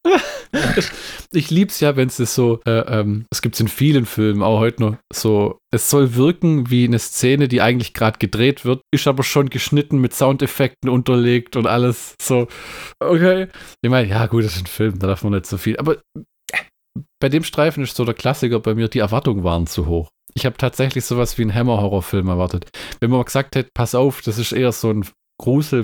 Ich 1.32 1.50
lieb's 1.50 1.80
ja, 1.80 1.96
wenn 1.96 2.08
es 2.08 2.16
das 2.16 2.34
so, 2.34 2.60
äh, 2.66 2.80
ähm, 2.80 3.26
es 3.30 3.42
gibt's 3.42 3.60
in 3.60 3.68
vielen 3.68 4.06
Filmen, 4.06 4.42
auch 4.42 4.58
heute 4.58 4.82
noch, 4.82 4.96
so, 5.12 5.58
es 5.72 5.88
soll 5.88 6.14
wirken 6.14 6.70
wie 6.70 6.84
eine 6.84 6.98
Szene, 6.98 7.48
die 7.48 7.62
eigentlich 7.62 7.94
gerade 7.94 8.18
gedreht 8.18 8.64
wird, 8.64 8.82
ist 8.92 9.06
aber 9.06 9.22
schon 9.22 9.48
geschnitten 9.50 9.98
mit 9.98 10.14
Soundeffekten 10.14 10.90
unterlegt 10.90 11.56
und 11.56 11.66
alles 11.66 12.14
so, 12.20 12.48
okay. 13.00 13.48
Ich 13.82 13.90
meine, 13.90 14.08
ja 14.08 14.26
gut, 14.26 14.44
das 14.44 14.56
ist 14.56 14.62
ein 14.62 14.66
Film, 14.66 14.98
da 14.98 15.06
darf 15.06 15.24
man 15.24 15.32
nicht 15.32 15.46
so 15.46 15.56
viel, 15.56 15.76
aber 15.78 16.02
bei 17.20 17.28
dem 17.28 17.44
Streifen 17.44 17.82
ist 17.82 17.96
so 17.96 18.04
der 18.04 18.14
Klassiker 18.14 18.60
bei 18.60 18.74
mir, 18.74 18.88
die 18.88 18.98
Erwartungen 18.98 19.44
waren 19.44 19.66
zu 19.66 19.86
hoch. 19.86 20.10
Ich 20.34 20.46
habe 20.46 20.56
tatsächlich 20.56 21.04
sowas 21.04 21.36
wie 21.38 21.42
einen 21.42 21.54
Hammer-Horrorfilm 21.54 22.28
erwartet. 22.28 22.68
Wenn 23.00 23.10
man 23.10 23.22
gesagt 23.24 23.54
hätte, 23.56 23.70
pass 23.74 23.94
auf, 23.94 24.22
das 24.22 24.38
ist 24.38 24.52
eher 24.52 24.72
so 24.72 24.90
ein 24.90 25.04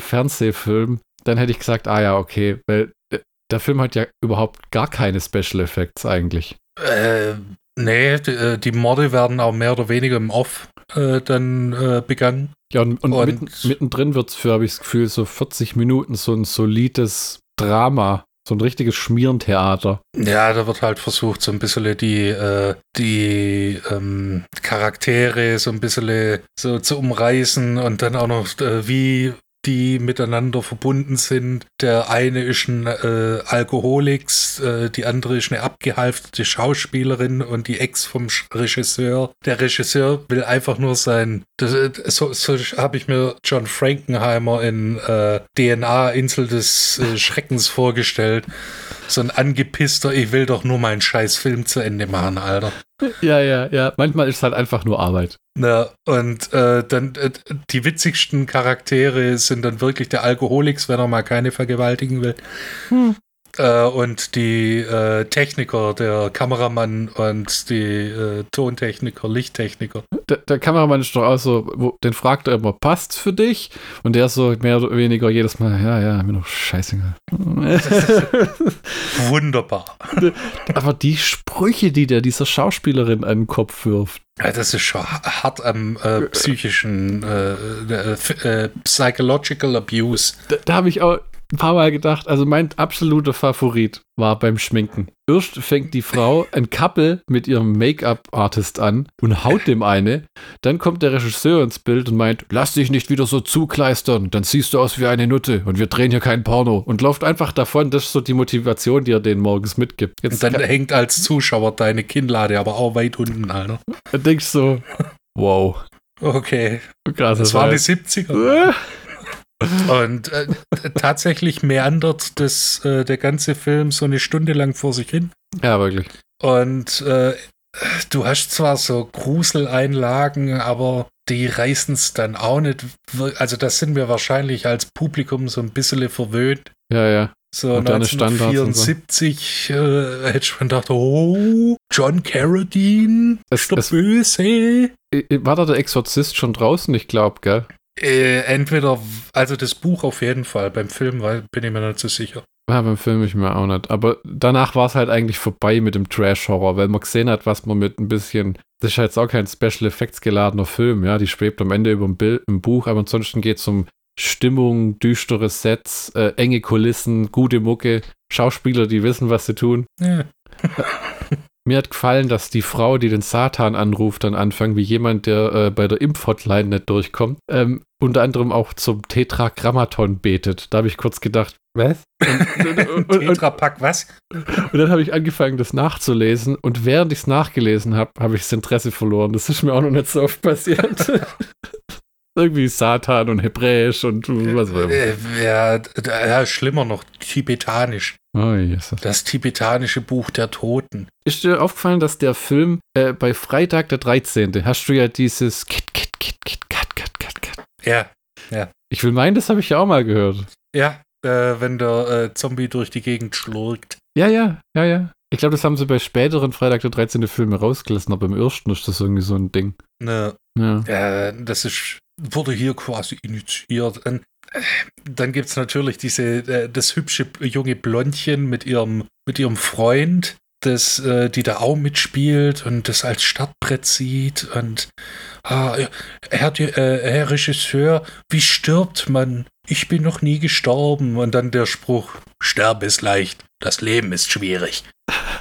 Grusel-Fernsehfilm, 0.02 1.00
dann 1.24 1.38
hätte 1.38 1.52
ich 1.52 1.58
gesagt, 1.58 1.88
ah 1.88 2.00
ja, 2.00 2.16
okay, 2.16 2.58
weil 2.66 2.92
äh, 3.12 3.18
der 3.50 3.60
Film 3.60 3.80
hat 3.80 3.94
ja 3.94 4.06
überhaupt 4.22 4.70
gar 4.70 4.88
keine 4.88 5.20
Special 5.20 5.60
Effects 5.62 6.06
eigentlich. 6.06 6.56
äh, 6.82 7.34
nee, 7.78 8.18
die, 8.20 8.30
äh, 8.30 8.58
die 8.58 8.72
Morde 8.72 9.12
werden 9.12 9.40
auch 9.40 9.52
mehr 9.52 9.72
oder 9.72 9.88
weniger 9.88 10.16
im 10.16 10.30
Off 10.30 10.68
äh, 10.94 11.20
dann 11.20 11.72
äh, 11.72 12.02
begangen. 12.06 12.52
Ja, 12.72 12.82
und, 12.82 13.02
und, 13.02 13.12
Und- 13.12 13.26
mitten, 13.26 13.48
mittendrin 13.68 14.14
wird 14.14 14.30
es 14.30 14.34
für, 14.36 14.52
habe 14.52 14.64
ich 14.64 14.72
das 14.72 14.80
Gefühl, 14.80 15.08
so 15.08 15.24
40 15.24 15.76
Minuten 15.76 16.14
so 16.14 16.34
ein 16.34 16.44
solides 16.44 17.40
Drama, 17.58 18.24
so 18.48 18.54
ein 18.54 18.60
richtiges 18.60 18.94
Schmierentheater. 18.94 20.00
Ja, 20.16 20.52
da 20.52 20.66
wird 20.66 20.82
halt 20.82 20.98
versucht, 20.98 21.42
so 21.42 21.52
ein 21.52 21.58
bisschen 21.58 21.96
die, 21.96 22.28
äh, 22.28 22.74
die 22.96 23.80
ähm, 23.90 24.44
Charaktere 24.62 25.58
so 25.58 25.70
ein 25.70 25.80
bisschen 25.80 26.40
so 26.58 26.78
zu 26.78 26.98
umreißen 26.98 27.78
und 27.78 28.02
dann 28.02 28.16
auch 28.16 28.26
noch, 28.26 28.58
äh, 28.60 28.88
wie 28.88 29.34
die 29.66 29.98
miteinander 29.98 30.62
verbunden 30.62 31.16
sind. 31.16 31.66
Der 31.80 32.10
eine 32.10 32.42
ist 32.44 32.68
ein 32.68 32.86
äh, 32.86 33.40
Alkoholiks, 33.46 34.60
äh, 34.60 34.90
die 34.90 35.04
andere 35.06 35.36
ist 35.36 35.50
eine 35.52 35.62
abgehalftete 35.62 36.44
Schauspielerin 36.44 37.42
und 37.42 37.68
die 37.68 37.80
Ex 37.80 38.04
vom 38.04 38.26
Sch- 38.28 38.44
Regisseur. 38.54 39.32
Der 39.44 39.60
Regisseur 39.60 40.24
will 40.28 40.44
einfach 40.44 40.78
nur 40.78 40.94
sein. 40.94 41.44
Das, 41.56 41.74
äh, 41.74 41.90
so 42.06 42.32
so 42.32 42.56
habe 42.76 42.96
ich 42.96 43.08
mir 43.08 43.36
John 43.44 43.66
Frankenheimer 43.66 44.62
in 44.62 44.98
äh, 44.98 45.40
DNA 45.56 46.10
Insel 46.10 46.46
des 46.46 46.98
äh, 46.98 47.18
Schreckens 47.18 47.68
vorgestellt. 47.68 48.44
So 49.08 49.20
ein 49.20 49.30
angepisster, 49.30 50.12
ich 50.12 50.32
will 50.32 50.46
doch 50.46 50.64
nur 50.64 50.78
meinen 50.78 51.00
scheiß 51.00 51.36
Film 51.36 51.66
zu 51.66 51.80
Ende 51.80 52.06
machen, 52.06 52.38
Alter. 52.38 52.72
Ja, 53.20 53.40
ja, 53.40 53.66
ja. 53.68 53.92
Manchmal 53.96 54.28
ist 54.28 54.36
es 54.36 54.42
halt 54.42 54.54
einfach 54.54 54.84
nur 54.84 55.00
Arbeit. 55.00 55.36
Na, 55.56 55.88
und 56.04 56.52
äh, 56.52 56.84
dann 56.86 57.14
äh, 57.14 57.30
die 57.70 57.84
witzigsten 57.84 58.46
Charaktere 58.46 59.38
sind 59.38 59.62
dann 59.62 59.80
wirklich 59.80 60.08
der 60.08 60.24
Alkoholiks, 60.24 60.88
wenn 60.88 61.00
er 61.00 61.08
mal 61.08 61.22
keine 61.22 61.50
vergewaltigen 61.50 62.22
will. 62.22 62.34
Hm. 62.90 63.16
Äh, 63.58 63.84
und 63.84 64.34
die 64.36 64.78
äh, 64.78 65.24
Techniker, 65.24 65.94
der 65.94 66.30
Kameramann 66.30 67.08
und 67.08 67.70
die 67.70 67.82
äh, 67.82 68.44
Tontechniker, 68.52 69.28
Lichttechniker. 69.28 70.04
Der, 70.28 70.36
der 70.38 70.58
Kameramann 70.58 71.00
ist 71.00 71.14
doch 71.16 71.24
auch 71.24 71.38
so, 71.38 71.70
wo, 71.74 71.98
den 72.04 72.12
fragt 72.12 72.48
er 72.48 72.54
immer, 72.54 72.72
passt's 72.72 73.18
für 73.18 73.32
dich? 73.32 73.70
Und 74.02 74.14
der 74.14 74.28
so 74.28 74.54
mehr 74.60 74.78
oder 74.78 74.96
weniger 74.96 75.30
jedes 75.30 75.58
Mal, 75.58 75.80
ja, 75.82 76.00
ja, 76.00 76.22
mir 76.22 76.34
doch 76.34 76.46
scheißegal. 76.46 77.14
Wunderbar. 79.28 79.96
Aber 80.74 80.92
die 80.92 81.16
Sprüche, 81.16 81.90
die 81.92 82.06
der 82.06 82.20
dieser 82.20 82.46
Schauspielerin 82.46 83.24
an 83.24 83.40
den 83.40 83.46
Kopf 83.46 83.86
wirft, 83.86 84.22
Ja, 84.38 84.52
das 84.52 84.72
ist 84.74 84.82
schon 84.82 85.02
hart 85.04 85.64
am 85.64 85.96
äh, 86.02 86.22
psychischen, 86.28 87.22
äh, 87.24 87.52
äh, 87.92 88.64
äh, 88.64 88.68
psychological 88.84 89.76
abuse. 89.76 90.34
da, 90.48 90.56
da 90.64 90.74
habe 90.74 90.88
ich 90.88 91.02
auch, 91.02 91.18
paar 91.56 91.74
Mal 91.74 91.90
gedacht, 91.90 92.28
also 92.28 92.44
mein 92.44 92.68
absoluter 92.76 93.32
Favorit 93.32 94.02
war 94.16 94.38
beim 94.38 94.58
Schminken. 94.58 95.08
Erst 95.26 95.58
fängt 95.58 95.94
die 95.94 96.02
Frau 96.02 96.46
ein 96.52 96.68
Couple 96.68 97.22
mit 97.28 97.48
ihrem 97.48 97.72
Make-up-Artist 97.72 98.80
an 98.80 99.08
und 99.22 99.44
haut 99.44 99.66
dem 99.66 99.82
eine. 99.82 100.24
Dann 100.60 100.78
kommt 100.78 101.02
der 101.02 101.12
Regisseur 101.12 101.62
ins 101.62 101.78
Bild 101.78 102.10
und 102.10 102.16
meint, 102.16 102.44
lass 102.50 102.74
dich 102.74 102.90
nicht 102.90 103.08
wieder 103.08 103.26
so 103.26 103.40
zukleistern, 103.40 104.30
dann 104.30 104.42
siehst 104.42 104.74
du 104.74 104.80
aus 104.80 104.98
wie 104.98 105.06
eine 105.06 105.26
Nutte 105.26 105.62
und 105.64 105.78
wir 105.78 105.86
drehen 105.86 106.10
hier 106.10 106.20
kein 106.20 106.44
Porno. 106.44 106.82
Und 106.84 107.00
läuft 107.00 107.24
einfach 107.24 107.52
davon, 107.52 107.90
das 107.90 108.04
ist 108.04 108.12
so 108.12 108.20
die 108.20 108.34
Motivation, 108.34 109.04
die 109.04 109.12
er 109.12 109.20
denen 109.20 109.40
morgens 109.40 109.78
mitgibt. 109.78 110.22
Jetzt 110.22 110.44
und 110.44 110.54
dann 110.54 110.62
hängt 110.62 110.92
als 110.92 111.22
Zuschauer 111.22 111.74
deine 111.76 112.04
Kinnlade 112.04 112.58
aber 112.58 112.76
auch 112.76 112.94
weit 112.94 113.18
unten, 113.18 113.50
Alter. 113.50 113.80
Dann 114.12 114.22
denkst 114.22 114.52
du 114.52 114.58
so, 114.58 114.82
wow. 115.34 115.76
Okay. 116.20 116.80
Krass, 117.14 117.38
das 117.38 117.54
war 117.54 117.70
die 117.70 117.76
70er. 117.76 118.74
Und 119.88 120.30
äh, 120.32 120.46
tatsächlich 120.94 121.62
meandert 121.62 122.38
das, 122.40 122.84
äh, 122.84 123.04
der 123.04 123.16
ganze 123.16 123.54
Film 123.54 123.90
so 123.90 124.04
eine 124.04 124.20
Stunde 124.20 124.52
lang 124.52 124.74
vor 124.74 124.92
sich 124.92 125.10
hin. 125.10 125.30
Ja, 125.62 125.80
wirklich. 125.80 126.06
Und 126.40 127.00
äh, 127.00 127.34
du 128.10 128.24
hast 128.24 128.52
zwar 128.52 128.76
so 128.76 129.08
Gruseleinlagen, 129.10 130.60
aber 130.60 131.08
die 131.28 131.46
reißen 131.46 131.94
es 131.94 132.12
dann 132.14 132.36
auch 132.36 132.60
nicht. 132.60 132.84
Also, 133.36 133.56
das 133.56 133.78
sind 133.78 133.96
wir 133.96 134.08
wahrscheinlich 134.08 134.66
als 134.66 134.86
Publikum 134.86 135.48
so 135.48 135.60
ein 135.60 135.70
bisschen 135.70 136.08
verwöhnt. 136.08 136.70
Ja, 136.92 137.08
ja. 137.08 137.32
So 137.54 137.76
1974 137.76 139.66
so. 139.68 139.74
äh, 139.74 140.26
hätte 140.26 140.38
ich 140.38 140.46
schon 140.46 140.68
gedacht, 140.68 140.90
oh, 140.90 141.76
John 141.90 142.22
Carradine, 142.22 143.38
es, 143.50 143.62
ist 143.62 143.70
der 143.70 143.78
es, 143.78 143.90
Böse. 143.90 144.90
War 145.30 145.56
da 145.56 145.64
der 145.64 145.76
Exorzist 145.76 146.36
schon 146.36 146.52
draußen? 146.52 146.94
Ich 146.94 147.08
glaube, 147.08 147.40
gell? 147.40 147.66
Äh, 148.02 148.40
entweder, 148.42 148.98
also 149.32 149.56
das 149.56 149.74
Buch 149.74 150.04
auf 150.04 150.22
jeden 150.22 150.44
Fall. 150.44 150.70
Beim 150.70 150.88
Film 150.88 151.20
weil, 151.20 151.44
bin 151.52 151.64
ich 151.64 151.70
mir 151.70 151.86
nicht 151.86 151.98
so 151.98 152.08
sicher. 152.08 152.44
Ja, 152.70 152.82
beim 152.82 152.98
Film 152.98 153.24
ich 153.24 153.34
mir 153.34 153.56
auch 153.56 153.66
nicht. 153.66 153.90
Aber 153.90 154.18
danach 154.24 154.74
war 154.74 154.86
es 154.86 154.94
halt 154.94 155.08
eigentlich 155.08 155.38
vorbei 155.38 155.80
mit 155.80 155.94
dem 155.94 156.08
Trash-Horror, 156.08 156.76
weil 156.76 156.88
man 156.88 157.00
gesehen 157.00 157.30
hat, 157.30 157.46
was 157.46 157.64
man 157.64 157.78
mit 157.78 157.98
ein 157.98 158.08
bisschen. 158.08 158.58
Das 158.80 158.92
ist 158.92 158.96
jetzt 158.98 159.18
auch 159.18 159.28
kein 159.28 159.46
Special 159.46 159.86
Effects 159.88 160.20
geladener 160.20 160.66
Film, 160.66 161.04
ja. 161.04 161.18
Die 161.18 161.26
schwebt 161.26 161.60
am 161.60 161.70
Ende 161.70 161.92
über 161.92 162.04
dem 162.04 162.16
Bild, 162.16 162.42
im 162.46 162.60
Buch, 162.60 162.86
aber 162.86 163.00
ansonsten 163.00 163.40
geht 163.40 163.58
es 163.58 163.66
um 163.66 163.86
Stimmung, 164.18 164.98
düstere 164.98 165.48
Sets, 165.48 166.10
äh, 166.10 166.32
enge 166.36 166.60
Kulissen, 166.60 167.32
gute 167.32 167.60
Mucke, 167.60 168.02
Schauspieler, 168.30 168.86
die 168.86 169.02
wissen, 169.02 169.30
was 169.30 169.46
sie 169.46 169.54
tun. 169.54 169.86
Ja. 170.00 170.24
Mir 171.68 171.76
hat 171.76 171.90
gefallen, 171.90 172.30
dass 172.30 172.48
die 172.48 172.62
Frau, 172.62 172.96
die 172.96 173.10
den 173.10 173.20
Satan 173.20 173.74
anruft, 173.74 174.24
dann 174.24 174.34
anfängt, 174.34 174.74
wie 174.76 174.80
jemand, 174.80 175.26
der 175.26 175.52
äh, 175.52 175.70
bei 175.70 175.86
der 175.86 176.00
Impfhotline 176.00 176.70
nicht 176.70 176.88
durchkommt, 176.88 177.40
ähm, 177.50 177.82
unter 178.02 178.22
anderem 178.22 178.52
auch 178.52 178.72
zum 178.72 179.06
Tetragrammaton 179.06 180.18
betet. 180.18 180.72
Da 180.72 180.78
habe 180.78 180.88
ich 180.88 180.96
kurz 180.96 181.20
gedacht, 181.20 181.56
was? 181.76 182.04
Tetrapack, 182.24 183.82
was? 183.82 184.06
Und 184.32 184.78
dann 184.78 184.88
habe 184.90 185.02
ich 185.02 185.12
angefangen, 185.12 185.58
das 185.58 185.74
nachzulesen. 185.74 186.54
Und 186.56 186.86
während 186.86 187.12
ich 187.12 187.18
es 187.18 187.26
nachgelesen 187.26 187.96
habe, 187.96 188.12
habe 188.18 188.36
ich 188.36 188.40
das 188.40 188.52
Interesse 188.54 188.90
verloren. 188.90 189.34
Das 189.34 189.50
ist 189.50 189.62
mir 189.62 189.74
auch 189.74 189.82
noch 189.82 189.90
nicht 189.90 190.06
so 190.06 190.22
oft 190.22 190.40
passiert. 190.40 191.12
Irgendwie 192.34 192.68
Satan 192.68 193.28
und 193.28 193.40
Hebräisch 193.40 194.04
und 194.04 194.26
was 194.56 194.70
auch 194.70 194.84
immer. 194.84 194.90
Äh, 194.90 195.16
ja, 195.44 196.46
schlimmer 196.46 196.86
noch, 196.86 197.04
Tibetanisch. 197.20 198.16
Oh, 198.38 198.54
Jesus. 198.54 199.00
Das 199.00 199.24
tibetanische 199.24 200.00
Buch 200.00 200.30
der 200.30 200.50
Toten. 200.50 201.08
Ist 201.24 201.42
dir 201.42 201.60
aufgefallen, 201.60 201.98
dass 201.98 202.18
der 202.18 202.34
Film 202.34 202.78
äh, 202.94 203.12
bei 203.12 203.34
Freitag 203.34 203.88
der 203.88 203.98
13. 203.98 204.64
hast 204.64 204.88
du 204.88 204.92
ja 204.92 205.08
dieses 205.08 205.66
Kit, 205.66 205.92
Kit, 205.92 206.10
Kit, 206.20 206.36
Kit, 206.44 206.70
Kat, 206.70 206.94
Kat, 206.94 207.18
Kat, 207.18 207.42
Kat. 207.42 207.64
Ja, 207.84 208.08
ja. 208.50 208.70
Ich 208.90 209.02
will 209.02 209.10
meinen, 209.10 209.34
das 209.34 209.48
habe 209.48 209.58
ich 209.58 209.70
ja 209.70 209.78
auch 209.78 209.86
mal 209.86 210.04
gehört. 210.04 210.46
Ja, 210.74 211.02
äh, 211.24 211.56
wenn 211.58 211.78
der 211.78 212.08
äh, 212.08 212.34
Zombie 212.34 212.68
durch 212.68 212.90
die 212.90 213.02
Gegend 213.02 213.34
schlurgt. 213.34 213.98
Ja, 214.16 214.28
ja, 214.28 214.60
ja, 214.76 214.84
ja. 214.84 215.12
Ich 215.30 215.40
glaube, 215.40 215.52
das 215.52 215.64
haben 215.64 215.76
sie 215.76 215.86
bei 215.86 215.98
späteren 215.98 216.52
Freitag 216.52 216.82
der 216.82 216.90
13. 216.90 217.26
Filme 217.26 217.56
rausgelassen, 217.56 218.12
aber 218.12 218.26
im 218.26 218.36
ersten 218.40 218.70
ist 218.70 218.86
das 218.86 219.00
irgendwie 219.00 219.22
so 219.22 219.34
ein 219.34 219.50
Ding. 219.50 219.74
Ne. 220.00 220.36
Ja. 220.56 220.84
ja. 220.86 221.32
das 221.32 221.64
ist, 221.64 221.98
wurde 222.20 222.52
hier 222.52 222.74
quasi 222.74 223.18
initiiert. 223.22 224.06
Und 224.06 224.22
dann 225.04 225.32
gibt 225.32 225.48
es 225.48 225.56
natürlich 225.56 225.98
diese, 225.98 226.22
äh, 226.22 226.68
das 226.68 226.96
hübsche 226.96 227.26
junge 227.40 227.76
Blondchen 227.76 228.46
mit 228.46 228.66
ihrem, 228.66 229.04
mit 229.26 229.38
ihrem 229.38 229.56
Freund, 229.56 230.36
das, 230.60 230.98
äh, 230.98 231.30
die 231.30 231.42
da 231.42 231.58
auch 231.58 231.76
mitspielt 231.76 232.66
und 232.66 232.88
das 232.88 233.04
als 233.04 233.22
Startbrett 233.22 233.86
sieht 233.86 234.44
und 234.44 234.88
ah, 235.44 235.76
Herr, 236.30 236.58
äh, 236.58 236.72
Herr 236.72 237.30
Regisseur, 237.30 238.04
wie 238.30 238.40
stirbt 238.40 239.08
man? 239.08 239.46
Ich 239.68 239.88
bin 239.88 240.02
noch 240.02 240.22
nie 240.22 240.38
gestorben. 240.38 241.16
Und 241.16 241.34
dann 241.34 241.50
der 241.50 241.66
Spruch, 241.66 242.10
sterbe 242.40 242.86
ist 242.86 243.02
leicht, 243.02 243.44
das 243.60 243.80
Leben 243.80 244.12
ist 244.12 244.30
schwierig. 244.30 244.84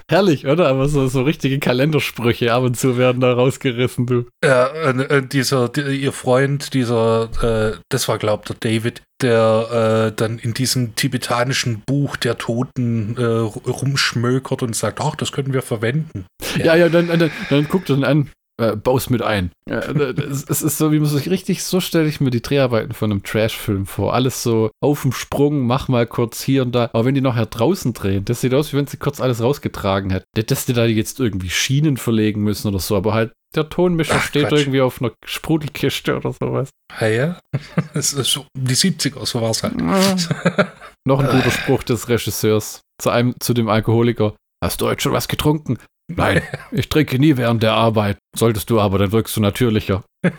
Herrlich, 0.09 0.47
oder? 0.47 0.69
Aber 0.69 0.87
so, 0.87 1.07
so 1.07 1.23
richtige 1.23 1.59
Kalendersprüche 1.59 2.53
ab 2.53 2.63
und 2.63 2.77
zu 2.77 2.97
werden 2.97 3.19
da 3.19 3.33
rausgerissen, 3.33 4.05
du. 4.05 4.25
Ja, 4.43 4.67
äh, 4.67 5.27
dieser, 5.27 5.67
die, 5.67 5.81
ihr 5.81 6.13
Freund, 6.13 6.73
dieser, 6.73 7.29
äh, 7.41 7.77
das 7.89 8.07
war, 8.07 8.17
glaubt 8.17 8.47
der 8.47 8.55
David, 8.57 9.01
der 9.21 10.07
äh, 10.07 10.15
dann 10.15 10.39
in 10.39 10.53
diesem 10.53 10.95
tibetanischen 10.95 11.81
Buch 11.85 12.15
der 12.15 12.37
Toten 12.37 13.17
äh, 13.17 13.23
rumschmökert 13.23 14.63
und 14.63 14.75
sagt, 14.77 15.01
ach, 15.01 15.15
das 15.15 15.33
können 15.33 15.53
wir 15.53 15.61
verwenden. 15.61 16.25
Ja, 16.57 16.67
ja, 16.67 16.75
ja 16.75 16.89
dann, 16.89 17.07
dann, 17.07 17.31
dann 17.49 17.67
guckt 17.67 17.89
er 17.89 17.97
dann 17.97 18.05
an, 18.05 18.31
äh, 18.59 18.75
baust 18.75 19.09
mit 19.09 19.21
ein. 19.21 19.51
Ja, 19.69 19.79
es, 19.79 20.45
es, 20.49 20.61
ist 20.61 20.77
so, 20.77 20.91
wie 20.91 20.99
man 20.99 21.09
sich 21.09 21.29
richtig, 21.29 21.63
so 21.63 21.79
stelle 21.79 22.07
ich 22.07 22.19
mir 22.19 22.31
die 22.31 22.41
Dreharbeiten 22.41 22.93
von 22.93 23.11
einem 23.11 23.23
Trash-Film 23.23 23.85
vor. 23.85 24.13
Alles 24.13 24.43
so 24.43 24.71
auf 24.81 25.03
dem 25.03 25.11
Sprung, 25.11 25.67
mach 25.67 25.87
mal 25.87 26.07
kurz 26.07 26.41
hier 26.41 26.63
und 26.63 26.73
da. 26.73 26.89
Aber 26.93 27.05
wenn 27.05 27.15
die 27.15 27.21
nachher 27.21 27.45
draußen 27.45 27.93
drehen, 27.93 28.25
das 28.25 28.41
sieht 28.41 28.53
aus, 28.53 28.73
wie 28.73 28.77
wenn 28.77 28.87
sie 28.87 28.97
kurz 28.97 29.21
alles 29.21 29.41
rausgetragen 29.41 30.09
hätten. 30.09 30.25
Dass 30.33 30.65
die 30.65 30.73
da 30.73 30.85
jetzt 30.85 31.19
irgendwie 31.19 31.49
Schienen 31.49 31.97
verlegen 31.97 32.41
müssen 32.41 32.67
oder 32.67 32.79
so, 32.79 32.95
aber 32.95 33.13
halt 33.13 33.33
der 33.55 33.69
Tonmischer 33.69 34.15
Ach, 34.17 34.23
steht 34.23 34.49
Quatsch. 34.49 34.59
irgendwie 34.59 34.81
auf 34.81 35.01
einer 35.01 35.11
Sprudelkiste 35.25 36.17
oder 36.17 36.33
sowas. 36.33 36.69
Ja, 36.99 37.07
ja. 37.07 37.39
Es 37.93 38.13
ist 38.13 38.31
so 38.31 38.45
die 38.57 38.75
70er, 38.75 39.25
so 39.25 39.41
war 39.41 39.51
es 39.51 39.63
halt. 39.63 39.75
Noch 41.07 41.19
ein 41.19 41.29
guter 41.29 41.51
Spruch 41.51 41.83
des 41.83 42.09
Regisseurs 42.09 42.81
zu, 43.01 43.09
einem, 43.09 43.35
zu 43.39 43.53
dem 43.53 43.69
Alkoholiker. 43.69 44.35
Hast 44.63 44.81
du 44.81 44.87
heute 44.87 45.01
schon 45.01 45.13
was 45.13 45.27
getrunken? 45.27 45.77
Nein, 46.09 46.41
ich 46.71 46.89
trinke 46.89 47.19
nie 47.19 47.37
während 47.37 47.63
der 47.63 47.73
Arbeit. 47.73 48.17
Solltest 48.35 48.69
du 48.69 48.79
aber, 48.79 48.97
dann 48.99 49.11
wirkst 49.11 49.35
du 49.35 49.41
natürlicher. 49.41 50.03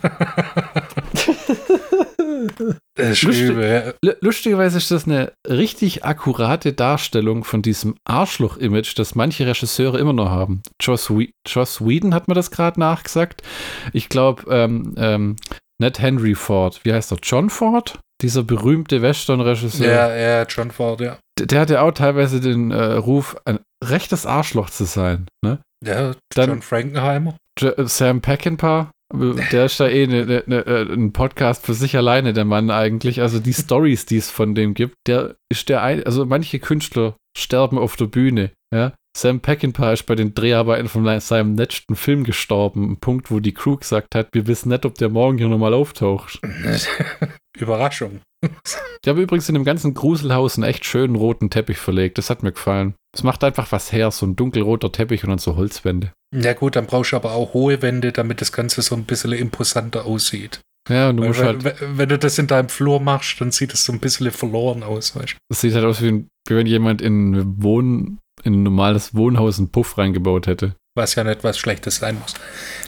Lustig, 2.97 3.95
lustigerweise 4.21 4.79
ist 4.79 4.91
das 4.91 5.07
eine 5.07 5.33
richtig 5.47 6.05
akkurate 6.05 6.73
Darstellung 6.73 7.45
von 7.45 7.63
diesem 7.63 7.95
Arschloch-Image, 8.05 8.99
das 8.99 9.15
manche 9.15 9.47
Regisseure 9.47 9.99
immer 9.99 10.13
noch 10.13 10.31
haben. 10.31 10.63
Joss, 10.81 11.11
We 11.11 11.29
Joss 11.47 11.81
Whedon 11.81 12.15
hat 12.15 12.29
mir 12.29 12.35
das 12.35 12.51
gerade 12.51 12.81
nachgesagt. 12.81 13.43
Ich 13.93 14.09
glaube, 14.09 14.45
ähm, 14.51 14.95
ähm, 14.97 15.37
nicht 15.81 16.01
Henry 16.01 16.35
Ford. 16.35 16.81
Wie 16.85 16.93
heißt 16.93 17.13
er? 17.13 17.19
John 17.23 17.51
Ford? 17.51 18.01
Dieser 18.21 18.43
berühmte 18.43 19.01
Western-Regisseur. 19.01 19.91
Ja, 19.91 20.17
ja, 20.17 20.43
John 20.45 20.71
Ford, 20.71 21.01
ja. 21.01 21.19
Der, 21.39 21.47
der 21.47 21.61
hat 21.61 21.71
ja 21.71 21.83
auch 21.83 21.93
teilweise 21.93 22.41
den 22.41 22.73
äh, 22.73 22.95
Ruf, 22.95 23.37
ein 23.45 23.61
rechtes 23.85 24.27
Arschloch 24.27 24.71
zu 24.71 24.85
sein. 24.85 25.27
Ne? 25.45 25.61
Ja, 25.85 26.15
Dann 26.35 26.51
John 26.51 26.63
Frankenheimer. 26.63 27.37
Sam 27.61 28.21
Peckinpah, 28.21 28.91
der 29.53 29.67
ist 29.67 29.81
da 29.81 29.89
eh 29.89 30.07
ne, 30.07 30.27
ne, 30.27 30.43
ne, 30.47 30.67
äh, 30.67 30.93
ein 30.93 31.13
Podcast 31.13 31.65
für 31.65 31.75
sich 31.75 31.97
alleine, 31.97 32.33
der 32.33 32.45
Mann 32.45 32.71
eigentlich. 32.71 33.21
Also 33.21 33.39
die 33.39 33.55
Stories, 33.55 34.07
die 34.07 34.17
es 34.17 34.31
von 34.31 34.55
dem 34.55 34.75
gibt, 34.75 34.95
der 35.07 35.37
ist 35.51 35.69
der 35.69 35.83
ein, 35.83 36.05
also 36.05 36.27
manche 36.27 36.59
Künstler 36.59 37.17
sterben 37.37 37.79
auf 37.79 37.97
der 37.97 38.07
Bühne, 38.07 38.51
ja. 38.75 38.93
Sam 39.19 39.41
Peckinpah 39.41 39.95
ist 39.95 40.07
bei 40.07 40.15
den 40.15 40.33
Dreharbeiten 40.33 40.89
von 40.89 41.19
seinem 41.19 41.57
letzten 41.57 41.97
Film 41.97 42.23
gestorben. 42.23 42.93
Ein 42.93 42.97
Punkt, 42.99 43.33
wo 43.33 43.41
die 43.41 43.53
Crew 43.53 43.77
gesagt 43.77 44.15
hat, 44.15 44.29
wir 44.31 44.47
wissen 44.47 44.69
nicht, 44.69 44.87
ob 44.87 44.95
der 44.95 45.09
morgen 45.09 45.39
hier 45.39 45.49
nochmal 45.49 45.75
auftaucht. 45.75 46.41
Überraschung. 47.59 48.21
Ich 48.41 49.09
habe 49.09 49.21
übrigens 49.21 49.49
in 49.49 49.55
dem 49.55 49.65
ganzen 49.65 49.93
Gruselhaus 49.93 50.55
einen 50.55 50.71
echt 50.71 50.85
schönen 50.85 51.17
roten 51.17 51.51
Teppich 51.51 51.79
verlegt. 51.79 52.17
Das 52.19 52.31
hat 52.31 52.45
mir 52.45 52.53
gefallen. 52.53 52.95
Es 53.13 53.25
macht 53.25 53.43
einfach 53.43 53.73
was 53.73 53.91
her, 53.91 54.13
so 54.13 54.25
ein 54.25 54.37
dunkelroter 54.37 54.93
Teppich 54.93 55.25
und 55.25 55.31
dann 55.31 55.39
so 55.39 55.57
Holzwände. 55.57 56.13
Ja 56.33 56.53
gut, 56.53 56.77
dann 56.77 56.87
brauchst 56.87 57.11
du 57.11 57.17
aber 57.17 57.33
auch 57.33 57.55
hohe 57.55 57.83
Wände, 57.83 58.13
damit 58.13 58.41
das 58.41 58.53
Ganze 58.53 58.83
so 58.83 58.95
ein 58.95 59.03
bisschen 59.03 59.33
imposanter 59.33 60.07
aussieht. 60.07 60.61
Ja, 60.89 61.09
und 61.09 61.17
du 61.17 61.25
musst 61.25 61.41
wenn, 61.41 61.65
halt. 61.65 61.77
Wenn 61.81 62.09
du 62.09 62.19
das 62.19 62.39
in 62.39 62.47
deinem 62.47 62.69
Flur 62.69 63.01
machst, 63.01 63.41
dann 63.41 63.51
sieht 63.51 63.75
es 63.75 63.85
so 63.85 63.93
ein 63.93 63.99
bisschen 63.99 64.31
verloren 64.31 64.85
aus, 64.85 65.17
weißt 65.17 65.33
du? 65.33 65.37
Das 65.49 65.61
sieht 65.61 65.75
halt 65.75 65.85
aus, 65.85 66.01
wie, 66.03 66.25
wie 66.47 66.55
wenn 66.55 66.67
jemand 66.69 67.03
in, 67.03 67.61
Wohn, 67.61 68.21
in 68.45 68.55
ein 68.55 68.63
normales 68.63 69.15
Wohnhaus 69.15 69.59
einen 69.59 69.71
Puff 69.71 69.99
reingebaut 69.99 70.47
hätte. 70.47 70.75
Was 70.97 71.15
ja 71.15 71.25
nicht 71.25 71.45
was 71.45 71.59
Schlechtes 71.59 71.97
sein 71.97 72.19
muss. 72.21 72.35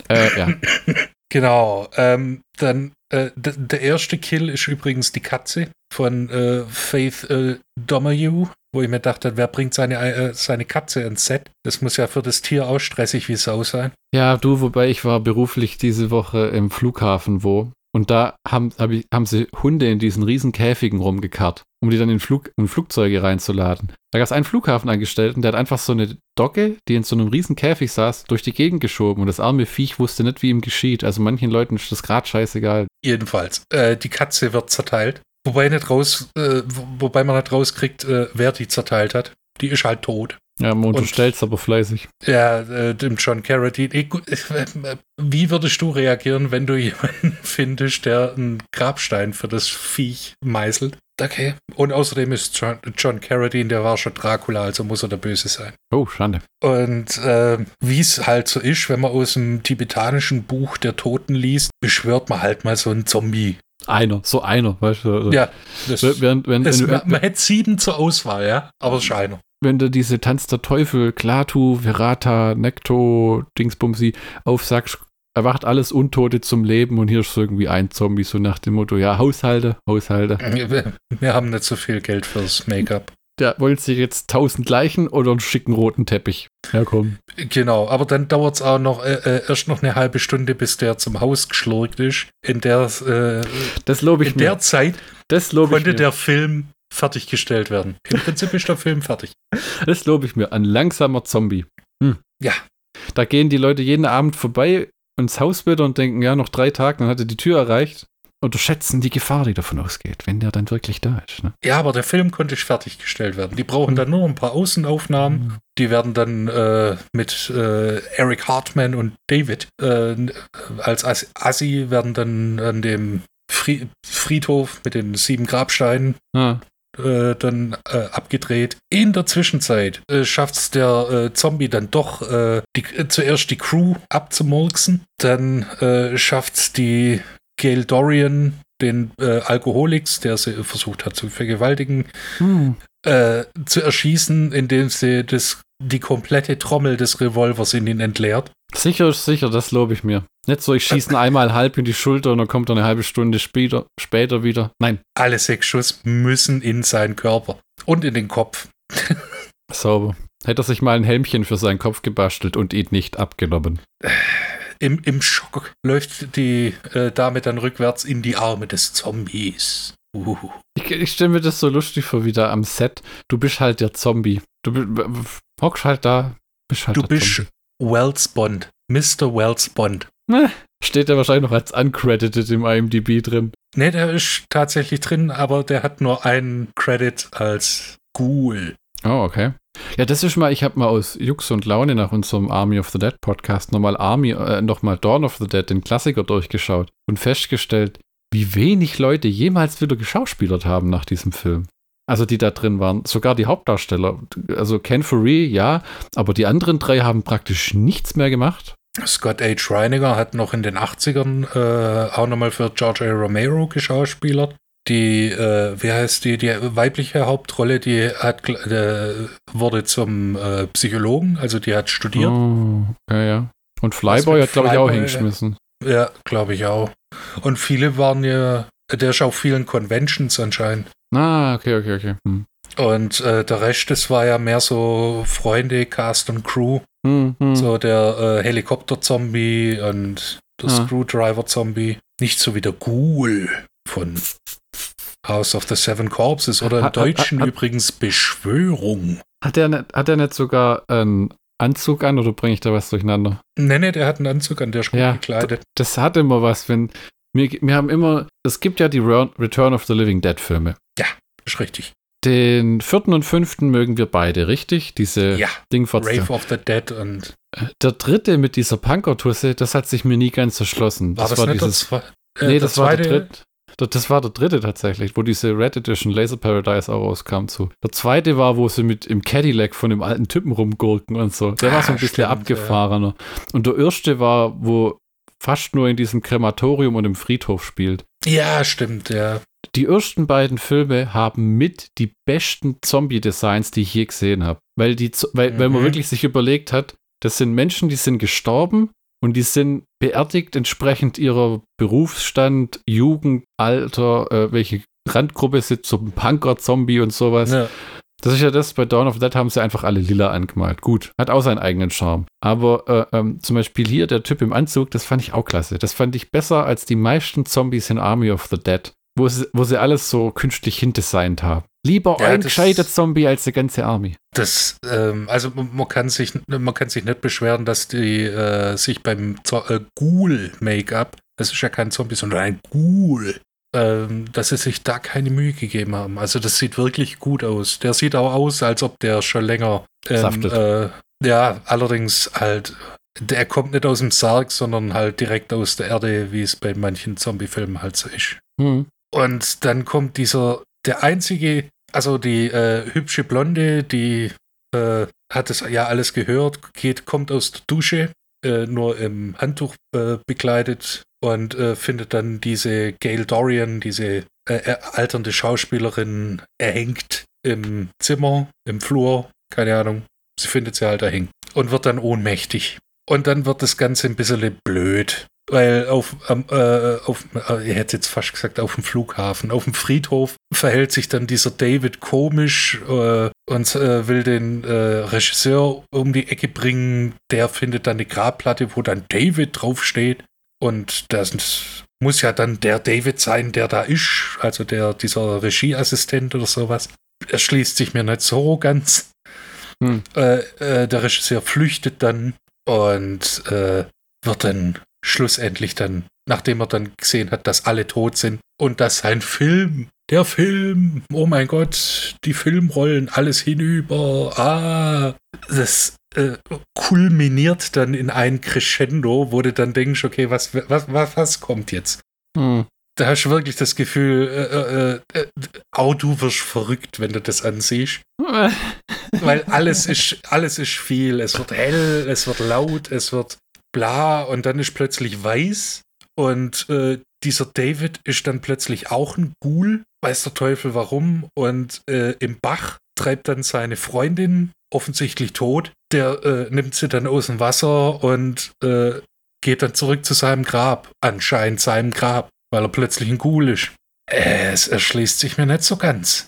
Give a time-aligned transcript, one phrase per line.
[0.08, 0.48] Äh, ja.
[1.28, 1.88] genau.
[1.96, 8.50] Ähm, dann äh, der erste Kill ist übrigens die Katze von äh, Faith äh, Domergue,
[8.72, 11.50] wo ich mir dachte, wer bringt seine, äh, seine Katze ins Set?
[11.64, 13.92] Das muss ja für das Tier auch stressig wie Sau sein.
[14.14, 18.90] Ja, du, wobei ich war beruflich diese Woche im Flughafen, wo Und da haben, hab
[18.90, 22.68] ich, haben sie Hunde in diesen riesen Käfigen rumgekarrt, um die dann in, Flug, in
[22.68, 23.92] Flugzeuge reinzuladen.
[24.12, 27.28] Da gab es einen Flughafenangestellten, der hat einfach so eine Dogge, die in so einem
[27.28, 30.60] riesen Käfig saß, durch die Gegend geschoben und das arme Viech wusste nicht, wie ihm
[30.60, 31.02] geschieht.
[31.02, 32.86] Also manchen Leuten ist das gerade scheißegal.
[33.04, 35.20] Jedenfalls, äh, die Katze wird zerteilt.
[35.46, 39.32] Wobei, nicht raus, äh, wobei man nicht rauskriegt, äh, wer die zerteilt hat.
[39.60, 40.38] Die ist halt tot.
[40.60, 42.08] Ja, man unterstellt es aber fleißig.
[42.26, 43.94] Ja, äh, dem John Carradine.
[43.94, 44.14] Ich,
[44.50, 50.34] äh, wie würdest du reagieren, wenn du jemanden findest, der einen Grabstein für das Viech
[50.44, 50.98] meißelt?
[51.20, 51.54] Okay.
[51.76, 55.48] Und außerdem ist John, John Carradine, der war schon Dracula, also muss er der Böse
[55.48, 55.72] sein.
[55.92, 56.40] Oh, Schande.
[56.62, 61.34] Und äh, wie es halt so ist, wenn man aus dem tibetanischen Buch der Toten
[61.34, 63.58] liest, beschwört man halt mal so einen Zombie.
[63.86, 65.14] Einer, so einer, weißt du?
[65.14, 65.50] Also Ja,
[65.88, 69.04] das, Während, wenn, es, wenn, man, wenn, man hätte sieben zur Auswahl, ja, aber es
[69.04, 69.40] ist einer.
[69.60, 74.98] Wenn du diese Tanz der Teufel, Klatu, Verata, Nekto, Dingsbumsi aufsagst,
[75.36, 78.96] erwacht alles Untote zum Leben und hier ist irgendwie ein Zombie, so nach dem Motto,
[78.96, 80.38] ja, Haushalte, Haushalte.
[80.70, 83.12] Wir, wir haben nicht so viel Geld fürs Make-up.
[83.38, 86.48] Der wollte sich jetzt tausend Leichen oder einen schicken roten Teppich.
[86.74, 87.16] Ja, komm.
[87.36, 90.76] Genau, aber dann dauert es auch noch äh, äh, erst noch eine halbe Stunde, bis
[90.76, 92.26] der zum Haus geschlurkt ist.
[92.46, 93.40] In der, äh,
[93.86, 94.58] Das lobe ich in der mir.
[94.58, 94.94] Zeit
[95.28, 95.96] Das lobe ich konnte mir.
[95.96, 97.96] der Film fertiggestellt werden.
[98.08, 99.32] Im Prinzip ist der Film fertig.
[99.86, 100.52] Das lobe ich mir.
[100.52, 101.64] Ein langsamer Zombie.
[102.02, 102.18] Hm.
[102.42, 102.52] Ja.
[103.14, 106.70] Da gehen die Leute jeden Abend vorbei ins Haus wieder und denken, ja, noch drei
[106.70, 108.06] Tage, dann hat er die Tür erreicht.
[108.42, 111.44] Unterschätzen die Gefahr, die davon ausgeht, wenn der dann wirklich da ist.
[111.44, 111.52] Ne?
[111.62, 113.54] Ja, aber der Film konnte fertiggestellt werden.
[113.54, 115.58] Die brauchen dann nur ein paar Außenaufnahmen.
[115.76, 120.16] Die werden dann äh, mit äh, Eric Hartman und David äh,
[120.78, 123.22] als As- Assi werden dann an dem
[123.52, 126.60] Fri Friedhof mit den sieben Grabsteinen Ah,
[127.04, 128.76] äh, dann äh, abgedreht.
[128.90, 133.50] In der Zwischenzeit äh, schafft es der äh, Zombie dann doch äh, die, äh, zuerst
[133.50, 137.20] die Crew abzumurksen, dann äh, schafft es die
[137.58, 142.06] Gail Dorian, den äh, Alkoholiks, der sie versucht hat zu vergewaltigen,
[142.38, 142.76] hm.
[143.66, 148.50] zu erschießen, indem sie das, die komplette Trommel des Revolvers in ihn entleert.
[148.74, 150.24] Sicher sicher, das lobe ich mir.
[150.50, 152.84] Nicht so, ich schieße ihn einmal halb in die Schulter und dann kommt er eine
[152.84, 154.72] halbe Stunde später, später wieder.
[154.80, 158.66] Nein, Alle sechs Schuss müssen in seinen Körper und in den Kopf.
[159.72, 160.16] sauber.
[160.44, 163.78] Hätte er sich mal ein Helmchen für seinen Kopf gebastelt und ihn nicht abgenommen.
[164.80, 169.94] Im, Im Schock läuft die äh, Dame dann rückwärts in die Arme des Zombies.
[170.16, 170.36] Uh.
[170.76, 173.02] Ich, ich stelle mir das so lustig vor, wie da am Set.
[173.28, 174.42] Du bist halt der Zombie.
[174.64, 175.14] Du
[175.62, 176.34] hockst halt da,
[176.68, 177.50] bist halt Du bist Zombie.
[177.80, 178.68] Wells Bond.
[178.90, 179.32] Mr.
[179.32, 180.08] Wells Bond.
[180.82, 183.52] Steht er wahrscheinlich noch als uncredited im IMDb drin.
[183.76, 188.74] Ne, der ist tatsächlich drin, aber der hat nur einen Credit als Ghoul.
[189.04, 189.52] Oh, okay.
[189.96, 192.90] Ja, das ist mal, ich habe mal aus Jux und Laune nach unserem Army of
[192.90, 197.18] the Dead Podcast nochmal Army, äh, nochmal Dawn of the Dead, den Klassiker durchgeschaut und
[197.18, 197.98] festgestellt,
[198.32, 201.66] wie wenig Leute jemals wieder geschauspielert haben nach diesem Film.
[202.06, 204.18] Also die da drin waren, sogar die Hauptdarsteller.
[204.56, 205.82] Also Ken Furry, ja,
[206.16, 208.74] aber die anderen drei haben praktisch nichts mehr gemacht.
[209.06, 209.74] Scott H.
[209.74, 213.12] Reiniger hat noch in den 80ern äh, auch nochmal für George A.
[213.12, 214.54] Romero geschauspielert.
[214.88, 221.38] Die, äh, wie heißt die, die weibliche Hauptrolle, die hat, äh, wurde zum äh, Psychologen,
[221.40, 222.30] also die hat studiert.
[222.30, 223.50] Oh, ja, ja.
[223.82, 225.56] Und Flyboy hat, glaube ich, auch Flyboy, hingeschmissen.
[225.84, 226.90] Ja, glaube ich auch.
[227.42, 230.88] Und viele waren ja, der ist auf vielen Conventions anscheinend.
[231.14, 232.14] Ah, okay, okay, okay.
[232.26, 232.46] Hm.
[232.78, 236.80] Und äh, der Rest, das war ja mehr so Freunde, Cast und Crew.
[237.06, 237.56] Hm, hm.
[237.56, 240.86] So der äh, Helikopter-Zombie und der Ah.
[240.86, 241.98] Screwdriver-Zombie.
[242.20, 243.48] Nicht so wie der Ghoul
[243.88, 244.20] von
[245.26, 249.20] House of the Seven Corpses oder im Hat- hat- Deutschen hat- übrigens Beschwörung.
[249.44, 252.90] Hat er nicht, hat er nicht sogar einen Anzug an oder bringe ich da was
[252.90, 253.40] durcheinander?
[253.58, 255.62] Nee, nee, der hat einen Anzug an, der ist gut Ja, gekleidet.
[255.76, 256.90] Das hat immer was, wenn.
[257.34, 258.26] Wir, wir haben immer.
[258.44, 260.76] Es gibt ja die Re- Return of the Living Dead Filme.
[261.46, 261.92] Ist richtig.
[262.24, 264.94] Den vierten und fünften mögen wir beide, richtig?
[264.94, 266.10] Diese Ja, Dingfotze.
[266.10, 267.34] Rave of the Dead und
[267.82, 271.16] Der dritte mit dieser Punkertusse, das hat sich mir nie ganz erschlossen.
[271.16, 271.80] war das, der, dieses.
[271.88, 272.02] Zwe
[272.40, 273.08] äh, nee, der das war der zweite?
[273.20, 273.42] dritte.
[273.78, 277.70] Das- Das war der dritte tatsächlich, wo diese Red Edition Laser Paradise auch rauskam zu.
[277.82, 281.52] Der zweite war, wo sie mit im Cadillac von dem alten Typen rumgurken und so.
[281.52, 283.14] Der war so ein Ah, bisschen stimmt, abgefahrener.
[283.54, 284.98] Und der erste war, wo
[285.42, 288.04] fast nur in diesem Krematorium und im Friedhof spielt.
[288.26, 289.40] Ja, stimmt, ja.
[289.76, 294.58] Die ersten beiden Filme haben mit die besten Zombie-Designs, die ich je gesehen habe.
[294.78, 295.86] Weil, die, weil, weil man Mhm.
[295.86, 298.90] wirklich sich überlegt hat, das sind Menschen, die sind gestorben
[299.22, 306.12] und die sind beerdigt entsprechend ihrer Berufsstand, Jugend, Alter, äh, welche Randgruppe sitzt, so ein
[306.12, 307.52] Punker, Zombie und sowas.
[307.52, 307.68] ja.
[308.22, 310.82] Das ist ja das, bei Dawn of the Dead haben sie einfach alle lila angemalt.
[310.82, 312.26] Gut, hat auch seinen eigenen Charme.
[312.44, 315.78] Aber äh, ähm, zum Beispiel hier der Typ im Anzug, das fand ich auch klasse.
[315.78, 319.46] Das fand ich besser als die meisten Zombies in Army of the Dead, wo sie,
[319.52, 321.64] wo sie alles so künstlich hindesignt haben.
[321.86, 324.16] Lieber Ja, ein gescheiter Zombie als die ganze Army.
[324.34, 329.02] Das, ähm, also man kann sich, man kann sich nicht beschweren, dass die äh, sich
[329.02, 333.40] beim Zo äh, Ghoul-Make-up, das ist ja kein Zombie, sondern ein Ghoul,
[333.74, 336.18] ähm, dass sie sich da keine Mühe gegeben haben.
[336.18, 337.78] Also das sieht wirklich gut aus.
[337.78, 340.52] Der sieht auch aus, als ob der schon länger ähm, Saftet.
[340.52, 340.88] äh,
[341.26, 342.76] ja, allerdings halt,
[343.18, 346.74] der kommt nicht aus dem Sarg, sondern halt direkt aus der Erde, wie es bei
[346.74, 348.38] manchen Zombie-Filmen halt so ist.
[348.60, 348.86] Hm.
[349.12, 354.32] Und dann kommt dieser, der einzige, also die äh, hübsche Blonde, die
[354.74, 358.12] äh, hat es ja alles gehört, geht, kommt aus der Dusche,
[358.44, 364.76] äh, nur im Handtuch äh, bekleidet und äh, findet dann diese Gail Dorian, diese äh,
[364.92, 370.02] alternde Schauspielerin, erhängt im Zimmer, im Flur, keine Ahnung.
[370.38, 372.78] Sie findet sie halt erhängt und wird dann ohnmächtig.
[373.08, 375.26] Und dann wird das Ganze ein bisschen blöd.
[375.50, 379.74] Weil auf, äh, auf äh, ich hätte jetzt fast gesagt, auf dem Flughafen, auf dem
[379.74, 386.12] Friedhof verhält sich dann dieser David komisch äh, und äh, will den äh, Regisseur um
[386.12, 387.14] die Ecke bringen.
[387.32, 390.22] Der findet dann eine Grabplatte, wo dann David draufsteht.
[390.62, 396.34] Und das muss ja dann der David sein, der da ist, also der, dieser Regieassistent
[396.34, 396.90] oder sowas.
[397.28, 399.10] Erschließt sich mir nicht so ganz.
[399.82, 400.02] Hm.
[400.14, 402.34] Äh, äh, der Regisseur flüchtet dann
[402.66, 403.84] und äh,
[404.24, 408.98] wird dann schlussendlich dann, nachdem er dann gesehen hat, dass alle tot sind und dass
[408.98, 415.14] sein Film, der Film, oh mein Gott, die Filmrollen, alles hinüber, ah,
[415.48, 416.36] das äh,
[416.74, 421.72] kulminiert dann in ein Crescendo, wo du dann denkst, okay, was, was, was, was kommt
[421.72, 422.00] jetzt?
[422.36, 422.66] Hm.
[423.00, 425.26] Da hast du wirklich das Gefühl, äh, äh, äh,
[425.74, 428.02] auch du wirst verrückt, wenn du das ansiehst.
[429.12, 431.20] Weil alles ist, alles ist viel.
[431.20, 433.38] Es wird hell, es wird laut, es wird
[433.72, 435.80] bla und dann ist plötzlich weiß.
[436.14, 441.26] Und äh, dieser David ist dann plötzlich auch ein Ghoul, weiß der Teufel warum.
[441.34, 445.72] Und äh, im Bach treibt dann seine Freundin, offensichtlich tot.
[445.90, 449.00] Der äh, nimmt sie dann aus dem Wasser und äh,
[449.42, 450.90] geht dann zurück zu seinem Grab.
[451.02, 453.72] Anscheinend seinem Grab, weil er plötzlich ein Ghoul ist.
[454.06, 456.26] Es erschließt sich mir nicht so ganz.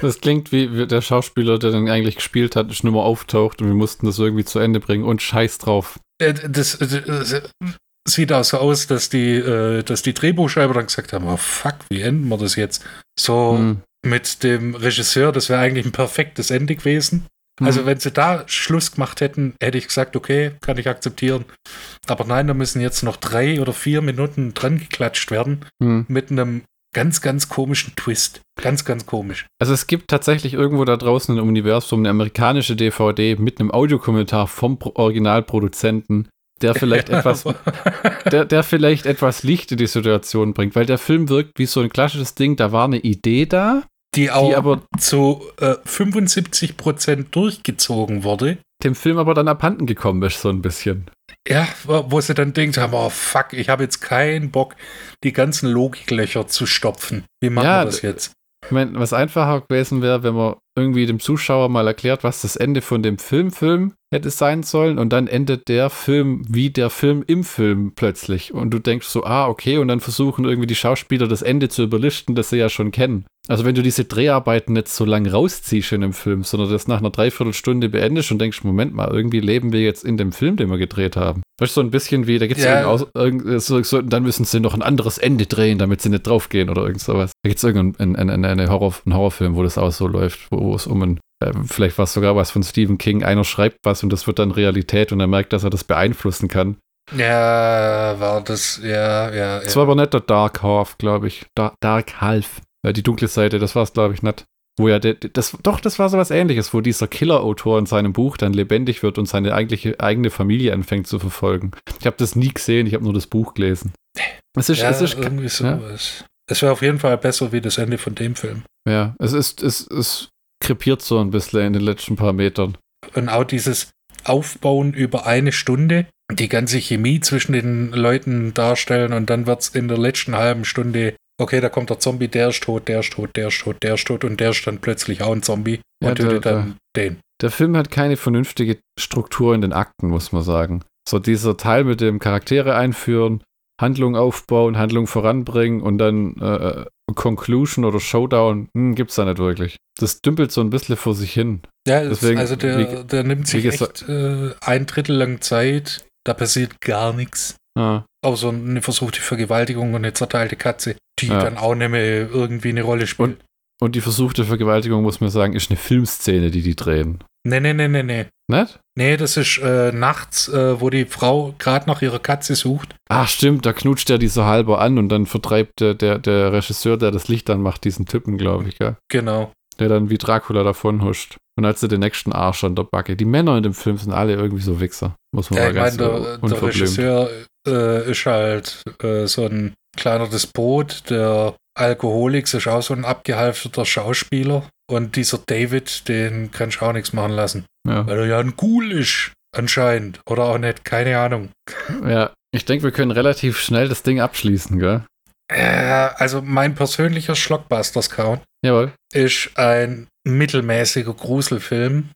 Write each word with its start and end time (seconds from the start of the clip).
Das 0.00 0.20
klingt 0.20 0.52
wie 0.52 0.86
der 0.86 1.00
Schauspieler, 1.00 1.58
der 1.58 1.70
dann 1.70 1.88
eigentlich 1.88 2.16
gespielt 2.16 2.56
hat, 2.56 2.68
nicht 2.68 2.84
mehr 2.84 2.94
auftaucht 2.94 3.62
und 3.62 3.68
wir 3.68 3.74
mussten 3.74 4.04
das 4.06 4.18
irgendwie 4.18 4.44
zu 4.44 4.58
Ende 4.58 4.80
bringen 4.80 5.04
und 5.04 5.22
scheiß 5.22 5.58
drauf. 5.58 5.98
Äh, 6.20 6.34
das, 6.34 6.76
das, 6.78 6.90
das 7.00 8.14
sieht 8.14 8.32
auch 8.32 8.44
so 8.44 8.58
aus, 8.58 8.86
dass 8.86 9.08
die, 9.08 9.34
äh, 9.36 9.82
dass 9.82 10.02
die 10.02 10.12
Drehbuchschreiber 10.12 10.74
dann 10.74 10.86
gesagt 10.86 11.12
haben, 11.12 11.26
oh 11.26 11.38
fuck, 11.38 11.76
wie 11.90 12.02
enden 12.02 12.28
wir 12.28 12.36
das 12.36 12.56
jetzt? 12.56 12.84
So 13.18 13.56
Hm. 13.56 13.82
mit 14.06 14.42
dem 14.42 14.74
Regisseur, 14.74 15.32
das 15.32 15.48
wäre 15.48 15.60
eigentlich 15.60 15.86
ein 15.86 15.92
perfektes 15.92 16.50
Ende 16.50 16.76
gewesen. 16.76 17.26
Also 17.60 17.86
wenn 17.86 17.98
sie 17.98 18.10
da 18.10 18.44
Schluss 18.46 18.92
gemacht 18.92 19.20
hätten, 19.20 19.54
hätte 19.62 19.78
ich 19.78 19.86
gesagt, 19.88 20.14
okay, 20.16 20.52
kann 20.60 20.76
ich 20.78 20.88
akzeptieren. 20.88 21.44
Aber 22.06 22.24
nein, 22.24 22.46
da 22.46 22.54
müssen 22.54 22.80
jetzt 22.82 23.02
noch 23.02 23.16
drei 23.16 23.60
oder 23.60 23.72
vier 23.72 24.02
Minuten 24.02 24.52
dran 24.54 24.78
geklatscht 24.78 25.30
werden 25.30 25.64
Hm. 25.82 26.04
mit 26.08 26.30
einem 26.30 26.62
ganz, 26.94 27.20
ganz 27.20 27.48
komischen 27.48 27.94
Twist. 27.96 28.40
Ganz, 28.60 28.84
ganz 28.84 29.06
komisch. 29.06 29.46
Also 29.58 29.74
es 29.74 29.86
gibt 29.86 30.08
tatsächlich 30.08 30.54
irgendwo 30.54 30.84
da 30.84 30.96
draußen 30.96 31.36
im 31.36 31.48
Universum 31.48 32.00
eine 32.00 32.10
amerikanische 32.10 32.74
DVD 32.76 33.36
mit 33.36 33.60
einem 33.60 33.70
Audiokommentar 33.70 34.46
vom 34.46 34.78
Pro 34.78 34.92
Originalproduzenten, 34.94 36.28
der 36.62 36.74
vielleicht 36.74 37.08
etwas, 37.10 37.44
der, 38.32 38.44
der 38.44 38.62
vielleicht 38.62 39.06
etwas 39.06 39.42
Licht 39.42 39.72
in 39.72 39.78
die 39.78 39.86
Situation 39.86 40.54
bringt, 40.54 40.74
weil 40.74 40.86
der 40.86 40.98
Film 40.98 41.28
wirkt 41.28 41.58
wie 41.58 41.66
so 41.66 41.80
ein 41.80 41.90
klassisches 41.90 42.34
Ding, 42.34 42.56
da 42.56 42.72
war 42.72 42.84
eine 42.84 42.98
Idee 42.98 43.46
da, 43.46 43.82
die 44.16 44.30
auch 44.30 44.48
die 44.48 44.54
aber 44.56 44.82
zu 44.98 45.42
äh, 45.60 45.74
75 45.84 46.76
Prozent 46.76 47.34
durchgezogen 47.34 48.24
wurde. 48.24 48.58
dem 48.82 48.94
Film 48.94 49.18
aber 49.18 49.34
dann 49.34 49.48
abhanden 49.48 49.86
gekommen 49.86 50.22
ist, 50.22 50.40
so 50.40 50.48
ein 50.48 50.62
bisschen. 50.62 51.06
Ja, 51.48 51.68
wo 51.84 52.20
sie 52.20 52.34
dann 52.34 52.52
denkt 52.52 52.76
haben, 52.76 52.94
oh 52.94 53.08
fuck, 53.10 53.52
ich 53.52 53.68
habe 53.68 53.84
jetzt 53.84 54.00
keinen 54.00 54.50
Bock, 54.50 54.74
die 55.22 55.32
ganzen 55.32 55.70
Logiklöcher 55.70 56.46
zu 56.48 56.66
stopfen. 56.66 57.24
Wie 57.40 57.50
machen 57.50 57.66
Ja, 57.66 57.80
wir 57.80 57.84
das 57.86 58.02
jetzt? 58.02 58.32
Ich 58.64 58.72
meine, 58.72 58.98
was 58.98 59.12
einfacher 59.12 59.60
gewesen 59.60 60.02
wäre, 60.02 60.24
wenn 60.24 60.34
man 60.34 60.56
irgendwie 60.76 61.06
dem 61.06 61.20
Zuschauer 61.20 61.68
mal 61.68 61.86
erklärt, 61.86 62.24
was 62.24 62.42
das 62.42 62.56
Ende 62.56 62.82
von 62.82 63.00
dem 63.02 63.18
Filmfilm 63.18 63.92
hätte 64.12 64.30
sein 64.30 64.64
sollen 64.64 64.98
und 64.98 65.12
dann 65.12 65.28
endet 65.28 65.68
der 65.68 65.88
Film 65.88 66.44
wie 66.48 66.70
der 66.70 66.90
Film 66.90 67.22
im 67.26 67.44
Film 67.44 67.92
plötzlich 67.94 68.52
und 68.52 68.70
du 68.70 68.80
denkst 68.80 69.06
so, 69.06 69.24
ah, 69.24 69.46
okay, 69.46 69.78
und 69.78 69.86
dann 69.86 70.00
versuchen 70.00 70.44
irgendwie 70.44 70.66
die 70.66 70.74
Schauspieler 70.74 71.28
das 71.28 71.42
Ende 71.42 71.68
zu 71.68 71.84
überlisten, 71.84 72.34
das 72.34 72.50
sie 72.50 72.56
ja 72.56 72.68
schon 72.68 72.90
kennen. 72.90 73.24
Also 73.48 73.64
wenn 73.64 73.74
du 73.74 73.82
diese 73.82 74.04
Dreharbeiten 74.04 74.72
nicht 74.72 74.88
so 74.88 75.04
lang 75.04 75.26
rausziehst 75.26 75.92
in 75.92 76.00
dem 76.00 76.12
Film, 76.12 76.42
sondern 76.42 76.70
das 76.70 76.88
nach 76.88 76.98
einer 76.98 77.10
Dreiviertelstunde 77.10 77.88
beendest 77.88 78.32
und 78.32 78.40
denkst, 78.40 78.64
Moment 78.64 78.94
mal, 78.94 79.08
irgendwie 79.12 79.40
leben 79.40 79.72
wir 79.72 79.82
jetzt 79.82 80.04
in 80.04 80.16
dem 80.16 80.32
Film, 80.32 80.56
den 80.56 80.70
wir 80.70 80.78
gedreht 80.78 81.16
haben. 81.16 81.42
Weißt 81.60 81.76
du, 81.76 81.80
so 81.80 81.86
ein 81.86 81.90
bisschen 81.90 82.26
wie, 82.26 82.38
da 82.38 82.46
gibt 82.46 82.58
es 82.58 82.66
Ja. 82.66 82.96
so, 83.58 83.82
so, 83.82 84.02
dann 84.02 84.22
müssen 84.22 84.44
sie 84.44 84.60
noch 84.60 84.74
ein 84.74 84.82
anderes 84.82 85.18
Ende 85.18 85.46
drehen, 85.46 85.78
damit 85.78 86.02
sie 86.02 86.08
nicht 86.08 86.26
draufgehen 86.26 86.68
oder 86.70 86.82
irgend 86.82 87.00
sowas. 87.00 87.32
Da 87.42 87.48
gibt 87.48 87.58
es 87.58 87.64
irgendeinen 87.64 88.16
ein, 88.16 88.30
ein, 88.30 88.44
eine 88.44 88.68
Horror, 88.68 88.94
einen 89.04 89.14
Horrorfilm, 89.14 89.54
wo 89.54 89.62
das 89.62 89.78
auch 89.78 89.92
so 89.92 90.06
läuft, 90.06 90.50
wo, 90.50 90.60
wo 90.60 90.74
es 90.74 90.86
um 90.86 91.02
ein, 91.02 91.20
äh, 91.40 91.52
vielleicht 91.64 91.98
war 91.98 92.04
es 92.04 92.12
sogar 92.12 92.34
was 92.36 92.50
von 92.50 92.62
Stephen 92.62 92.98
King, 92.98 93.22
einer 93.22 93.44
schreibt 93.44 93.78
was 93.84 94.02
und 94.02 94.12
das 94.12 94.26
wird 94.26 94.38
dann 94.38 94.50
Realität 94.50 95.12
und 95.12 95.20
er 95.20 95.28
merkt, 95.28 95.52
dass 95.52 95.64
er 95.64 95.70
das 95.70 95.84
beeinflussen 95.84 96.48
kann. 96.48 96.76
Ja, 97.16 98.16
war 98.18 98.40
das, 98.40 98.80
ja, 98.82 99.32
ja. 99.32 99.60
Das 99.60 99.74
ja. 99.74 99.76
war 99.76 99.82
aber 99.84 99.94
nicht 99.94 100.12
der 100.12 100.20
Dark 100.20 100.62
Half, 100.62 100.98
glaube 100.98 101.28
ich. 101.28 101.46
Da 101.54 101.72
Dark 101.80 102.20
Half. 102.20 102.60
Äh, 102.86 102.92
die 102.92 103.02
dunkle 103.02 103.28
Seite, 103.28 103.58
das 103.58 103.74
war 103.74 103.82
es, 103.82 103.92
glaube 103.92 104.14
ich, 104.14 104.22
nicht. 104.22 104.44
Wo 104.78 104.88
ja, 104.88 104.98
der, 104.98 105.14
das, 105.14 105.56
doch, 105.62 105.80
das 105.80 105.98
war 105.98 106.10
sowas 106.10 106.30
ähnliches, 106.30 106.74
wo 106.74 106.82
dieser 106.82 107.08
Killer-Autor 107.08 107.78
in 107.78 107.86
seinem 107.86 108.12
Buch 108.12 108.36
dann 108.36 108.52
lebendig 108.52 109.02
wird 109.02 109.16
und 109.18 109.26
seine 109.26 109.54
eigentliche, 109.54 109.98
eigene 110.00 110.30
Familie 110.30 110.72
anfängt 110.74 111.06
zu 111.06 111.18
verfolgen. 111.18 111.70
Ich 111.98 112.06
habe 112.06 112.16
das 112.18 112.36
nie 112.36 112.52
gesehen, 112.52 112.86
ich 112.86 112.92
habe 112.92 113.04
nur 113.04 113.14
das 113.14 113.26
Buch 113.26 113.54
gelesen. 113.54 113.92
Es 114.56 114.68
ist, 114.68 114.80
ja, 114.80 114.90
es 114.90 115.00
ist, 115.00 115.18
irgendwie 115.18 115.44
ja. 115.44 115.48
sowas. 115.48 116.24
Es 116.48 116.62
wäre 116.62 116.72
auf 116.72 116.82
jeden 116.82 116.98
Fall 116.98 117.16
besser 117.16 117.52
wie 117.52 117.60
das 117.60 117.78
Ende 117.78 117.98
von 117.98 118.14
dem 118.14 118.36
Film. 118.36 118.62
ja, 118.88 119.16
es 119.18 119.32
ist, 119.32 119.62
es, 119.62 119.86
es 119.86 120.28
krepiert 120.62 121.02
so 121.02 121.18
ein 121.20 121.30
bisschen 121.30 121.60
in 121.60 121.72
den 121.72 121.82
letzten 121.82 122.16
paar 122.16 122.32
Metern. 122.32 122.76
Und 123.14 123.28
auch 123.30 123.44
dieses 123.44 123.92
Aufbauen 124.24 124.92
über 124.92 125.26
eine 125.26 125.52
Stunde, 125.52 126.06
die 126.30 126.48
ganze 126.48 126.78
Chemie 126.78 127.20
zwischen 127.20 127.52
den 127.52 127.92
Leuten 127.92 128.52
darstellen 128.52 129.12
und 129.12 129.30
dann 129.30 129.46
wird 129.46 129.62
es 129.62 129.68
in 129.70 129.88
der 129.88 129.98
letzten 129.98 130.34
halben 130.34 130.64
Stunde, 130.64 131.14
okay, 131.40 131.60
da 131.60 131.68
kommt 131.68 131.90
der 131.90 131.98
Zombie, 131.98 132.28
der 132.28 132.48
ist 132.48 132.62
tot, 132.62 132.88
der 132.88 133.00
ist 133.00 133.12
tot, 133.12 133.30
der 133.36 133.48
ist 133.48 133.60
tot, 133.60 133.76
der 133.82 133.94
ist 133.94 134.06
tot 134.06 134.24
und 134.24 134.40
der 134.40 134.50
ist 134.50 134.66
dann 134.66 134.78
plötzlich 134.78 135.22
auch 135.22 135.32
ein 135.32 135.42
Zombie 135.42 135.80
Ja, 136.02 136.10
und 136.10 136.16
tötet 136.16 136.44
der- 136.44 136.52
dann 136.52 136.76
den. 136.96 137.18
Der 137.42 137.50
Film 137.50 137.76
hat 137.76 137.90
keine 137.90 138.16
vernünftige 138.16 138.78
Struktur 138.98 139.54
in 139.54 139.60
den 139.60 139.72
Akten, 139.74 140.08
muss 140.08 140.32
man 140.32 140.42
sagen. 140.42 140.82
So 141.08 141.18
dieser 141.18 141.56
Teil 141.56 141.84
mit 141.84 142.00
dem 142.00 142.18
Charaktere 142.18 142.74
einführen, 142.74 143.42
Handlung 143.80 144.16
aufbauen, 144.16 144.78
Handlung 144.78 145.06
voranbringen 145.06 145.82
und 145.82 145.98
dann 145.98 146.36
äh, 146.40 146.86
Conclusion 147.14 147.84
oder 147.84 148.00
Showdown 148.00 148.68
hm, 148.74 148.94
gibt 148.94 149.10
es 149.10 149.16
da 149.16 149.26
nicht 149.26 149.38
wirklich. 149.38 149.76
Das 150.00 150.20
dümpelt 150.22 150.50
so 150.50 150.62
ein 150.62 150.70
bisschen 150.70 150.96
vor 150.96 151.14
sich 151.14 151.32
hin. 151.32 151.60
Ja, 151.86 152.02
Deswegen, 152.02 152.38
also 152.38 152.56
der, 152.56 152.78
wie, 152.78 153.04
der 153.06 153.22
nimmt 153.24 153.46
sich 153.46 153.66
echt 153.66 154.08
äh, 154.08 154.54
ein 154.62 154.86
Drittel 154.86 155.16
lang 155.16 155.40
Zeit, 155.42 156.04
da 156.24 156.32
passiert 156.34 156.80
gar 156.80 157.12
nichts. 157.12 157.56
Ah. 157.76 158.04
Außer 158.24 158.48
eine 158.48 158.82
versuchte 158.82 159.20
Vergewaltigung 159.20 159.90
und 159.90 160.04
eine 160.04 160.12
zerteilte 160.14 160.56
Katze, 160.56 160.96
die 161.18 161.28
ja. 161.28 161.42
dann 161.42 161.58
auch 161.58 161.74
nicht 161.74 161.90
mehr 161.90 162.28
irgendwie 162.30 162.70
eine 162.70 162.82
Rolle 162.82 163.06
spielt. 163.06 163.28
Und, 163.28 163.38
und 163.80 163.94
die 163.94 164.00
versuchte 164.00 164.44
Vergewaltigung, 164.44 165.02
muss 165.02 165.20
man 165.20 165.30
sagen, 165.30 165.52
ist 165.52 165.70
eine 165.70 165.76
Filmszene, 165.76 166.50
die 166.50 166.62
die 166.62 166.74
drehen. 166.74 167.22
Nee, 167.46 167.60
nee, 167.60 167.74
nee, 167.74 167.86
nee, 167.86 168.02
nee. 168.02 168.26
Nicht? 168.48 168.80
Nee, 168.96 169.16
das 169.16 169.36
ist 169.36 169.58
äh, 169.58 169.92
nachts, 169.92 170.48
äh, 170.48 170.80
wo 170.80 170.90
die 170.90 171.04
Frau 171.04 171.54
gerade 171.58 171.86
nach 171.86 172.02
ihrer 172.02 172.18
Katze 172.18 172.54
sucht. 172.54 172.94
Ach, 173.08 173.28
stimmt, 173.28 173.66
da 173.66 173.72
knutscht 173.72 174.08
er 174.10 174.18
die 174.18 174.28
so 174.28 174.44
halber 174.44 174.80
an 174.80 174.98
und 174.98 175.08
dann 175.08 175.26
vertreibt 175.26 175.80
der, 175.80 175.94
der, 175.94 176.18
der 176.18 176.52
Regisseur, 176.52 176.96
der 176.96 177.10
das 177.10 177.28
Licht 177.28 177.50
anmacht, 177.50 177.84
diesen 177.84 178.06
Typen, 178.06 178.38
glaube 178.38 178.68
ich, 178.68 178.78
gell? 178.78 178.96
Genau. 179.08 179.52
Der 179.78 179.88
dann 179.88 180.10
wie 180.10 180.18
Dracula 180.18 180.62
davon 180.62 181.02
huscht. 181.02 181.36
Und 181.58 181.64
als 181.64 181.82
er 181.82 181.88
den 181.88 182.00
nächsten 182.00 182.32
Arsch 182.32 182.64
an 182.64 182.74
der 182.74 182.84
Backe. 182.84 183.16
Die 183.16 183.24
Männer 183.24 183.56
in 183.56 183.62
dem 183.62 183.74
Film 183.74 183.98
sind 183.98 184.12
alle 184.12 184.34
irgendwie 184.34 184.62
so 184.62 184.80
Wichser. 184.80 185.16
Muss 185.34 185.50
man 185.50 185.58
ja, 185.58 185.64
mal 185.66 185.74
ganz 185.74 185.96
meine, 185.96 186.38
der, 186.40 186.48
der 186.48 186.62
Regisseur 186.62 187.30
äh, 187.66 188.10
ist 188.10 188.26
halt 188.26 188.82
äh, 189.02 189.26
so 189.26 189.46
ein 189.46 189.74
kleiner 189.96 190.28
Despot, 190.28 191.04
der 191.10 191.54
Alkoholik 191.76 192.52
ist 192.52 192.66
auch 192.66 192.82
so 192.82 192.94
ein 192.94 193.04
abgehalfterter 193.04 193.84
Schauspieler. 193.84 194.68
Und 194.88 195.16
dieser 195.16 195.38
David, 195.46 196.08
den 196.08 196.50
kannst 196.50 196.80
du 196.80 196.86
auch 196.86 196.92
nichts 196.92 197.12
machen 197.12 197.32
lassen. 197.32 197.66
Ja. 197.88 198.06
Weil 198.06 198.20
er 198.20 198.26
ja 198.26 198.38
ein 198.38 198.56
Ghoul 198.56 198.92
ist, 198.92 199.32
anscheinend. 199.56 200.20
Oder 200.28 200.44
auch 200.44 200.58
nicht, 200.58 200.84
keine 200.84 201.18
Ahnung. 201.18 201.50
Ja, 202.06 202.32
ich 202.54 202.64
denke, 202.64 202.84
wir 202.84 202.92
können 202.92 203.10
relativ 203.10 203.58
schnell 203.58 203.88
das 203.88 204.02
Ding 204.02 204.20
abschließen, 204.20 204.78
gell? 204.78 205.04
Äh, 205.48 206.08
also 206.16 206.40
mein 206.42 206.74
persönlicher 206.74 207.34
Schlockbusters-Count 207.34 208.42
Jawohl. 208.66 208.92
ist 209.12 209.50
ein 209.56 210.08
mittelmäßiger 210.24 211.14
Gruselfilm, 211.14 212.10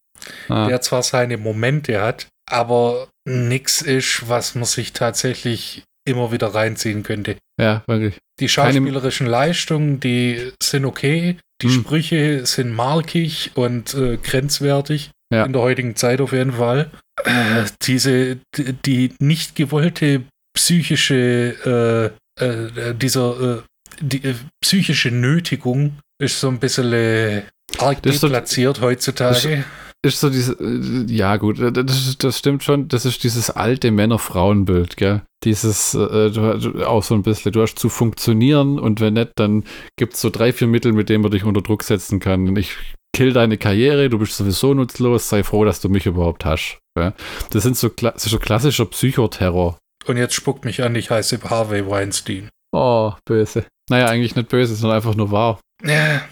ah. 0.48 0.66
der 0.66 0.80
zwar 0.80 1.02
seine 1.02 1.36
Momente 1.36 2.00
hat, 2.00 2.26
aber 2.50 3.08
nichts 3.26 3.82
ist, 3.82 4.28
was 4.28 4.54
man 4.54 4.64
sich 4.64 4.92
tatsächlich 4.92 5.84
immer 6.08 6.32
wieder 6.32 6.48
reinziehen 6.48 7.02
könnte. 7.02 7.36
Ja, 7.60 7.82
wirklich. 7.86 8.18
Die 8.40 8.48
schauspielerischen. 8.48 9.26
Leistungen, 9.26 10.00
die 10.00 10.52
sind 10.62 10.84
okay. 10.84 11.36
Die 11.62 11.68
hm. 11.68 11.72
Sprüche 11.72 12.46
sind 12.46 12.72
markig 12.72 13.52
und 13.54 13.94
äh, 13.94 14.16
grenzwertig. 14.16 15.10
Ja. 15.32 15.44
In 15.44 15.52
der 15.52 15.62
heutigen 15.62 15.94
Zeit 15.94 16.20
auf 16.20 16.32
jeden 16.32 16.52
Fall. 16.52 16.90
Äh, 17.24 17.64
diese, 17.82 18.38
die, 18.56 18.72
die 18.72 19.14
nicht 19.20 19.54
gewollte 19.54 20.22
psychische, 20.54 22.14
äh, 22.40 22.44
äh 22.44 22.94
dieser, 22.94 23.58
äh, 23.58 23.62
die 24.00 24.24
äh, 24.24 24.34
psychische 24.60 25.10
Nötigung 25.10 25.98
ist 26.20 26.38
so 26.38 26.48
ein 26.48 26.58
bisschen 26.58 27.42
arg 27.78 28.02
deplatziert 28.02 28.80
heutzutage 28.80 29.64
ist 30.02 30.20
so 30.20 30.30
diese, 30.30 30.52
äh, 30.54 31.04
ja 31.12 31.36
gut, 31.36 31.58
äh, 31.58 31.72
das, 31.72 32.16
das 32.18 32.38
stimmt 32.38 32.62
schon, 32.62 32.88
das 32.88 33.04
ist 33.04 33.22
dieses 33.22 33.50
alte 33.50 33.90
Männer-Frauen-Bild, 33.90 34.96
gell? 34.96 35.22
Dieses, 35.44 35.94
äh, 35.94 36.30
du, 36.30 36.86
auch 36.86 37.02
so 37.02 37.14
ein 37.14 37.22
bisschen, 37.22 37.52
du 37.52 37.62
hast 37.62 37.78
zu 37.78 37.88
funktionieren 37.88 38.78
und 38.78 39.00
wenn 39.00 39.14
nicht, 39.14 39.32
dann 39.36 39.64
gibt 39.96 40.14
es 40.14 40.20
so 40.20 40.30
drei, 40.30 40.52
vier 40.52 40.68
Mittel, 40.68 40.92
mit 40.92 41.08
denen 41.08 41.22
man 41.22 41.30
dich 41.30 41.44
unter 41.44 41.60
Druck 41.60 41.82
setzen 41.82 42.20
kann. 42.20 42.56
Ich 42.56 42.76
kill 43.14 43.32
deine 43.32 43.58
Karriere, 43.58 44.08
du 44.08 44.18
bist 44.18 44.36
sowieso 44.36 44.72
nutzlos, 44.72 45.28
sei 45.28 45.42
froh, 45.42 45.64
dass 45.64 45.80
du 45.80 45.88
mich 45.88 46.06
überhaupt 46.06 46.44
hast. 46.44 46.78
Ja? 46.98 47.12
Das 47.50 47.62
sind 47.62 47.76
so, 47.76 47.88
das 47.88 48.24
ist 48.24 48.30
so 48.30 48.38
klassischer 48.38 48.86
Psychoterror. 48.86 49.78
Und 50.06 50.16
jetzt 50.16 50.34
spuckt 50.34 50.64
mich 50.64 50.82
an, 50.82 50.94
ich 50.94 51.10
heiße 51.10 51.40
Harvey 51.42 51.86
Weinstein. 51.86 52.48
Oh, 52.72 53.12
böse. 53.26 53.66
Naja, 53.90 54.06
eigentlich 54.06 54.36
nicht 54.36 54.48
böse, 54.48 54.74
sondern 54.74 54.96
einfach 54.96 55.14
nur 55.14 55.30
wahr. 55.30 55.60
Ja, 55.84 56.22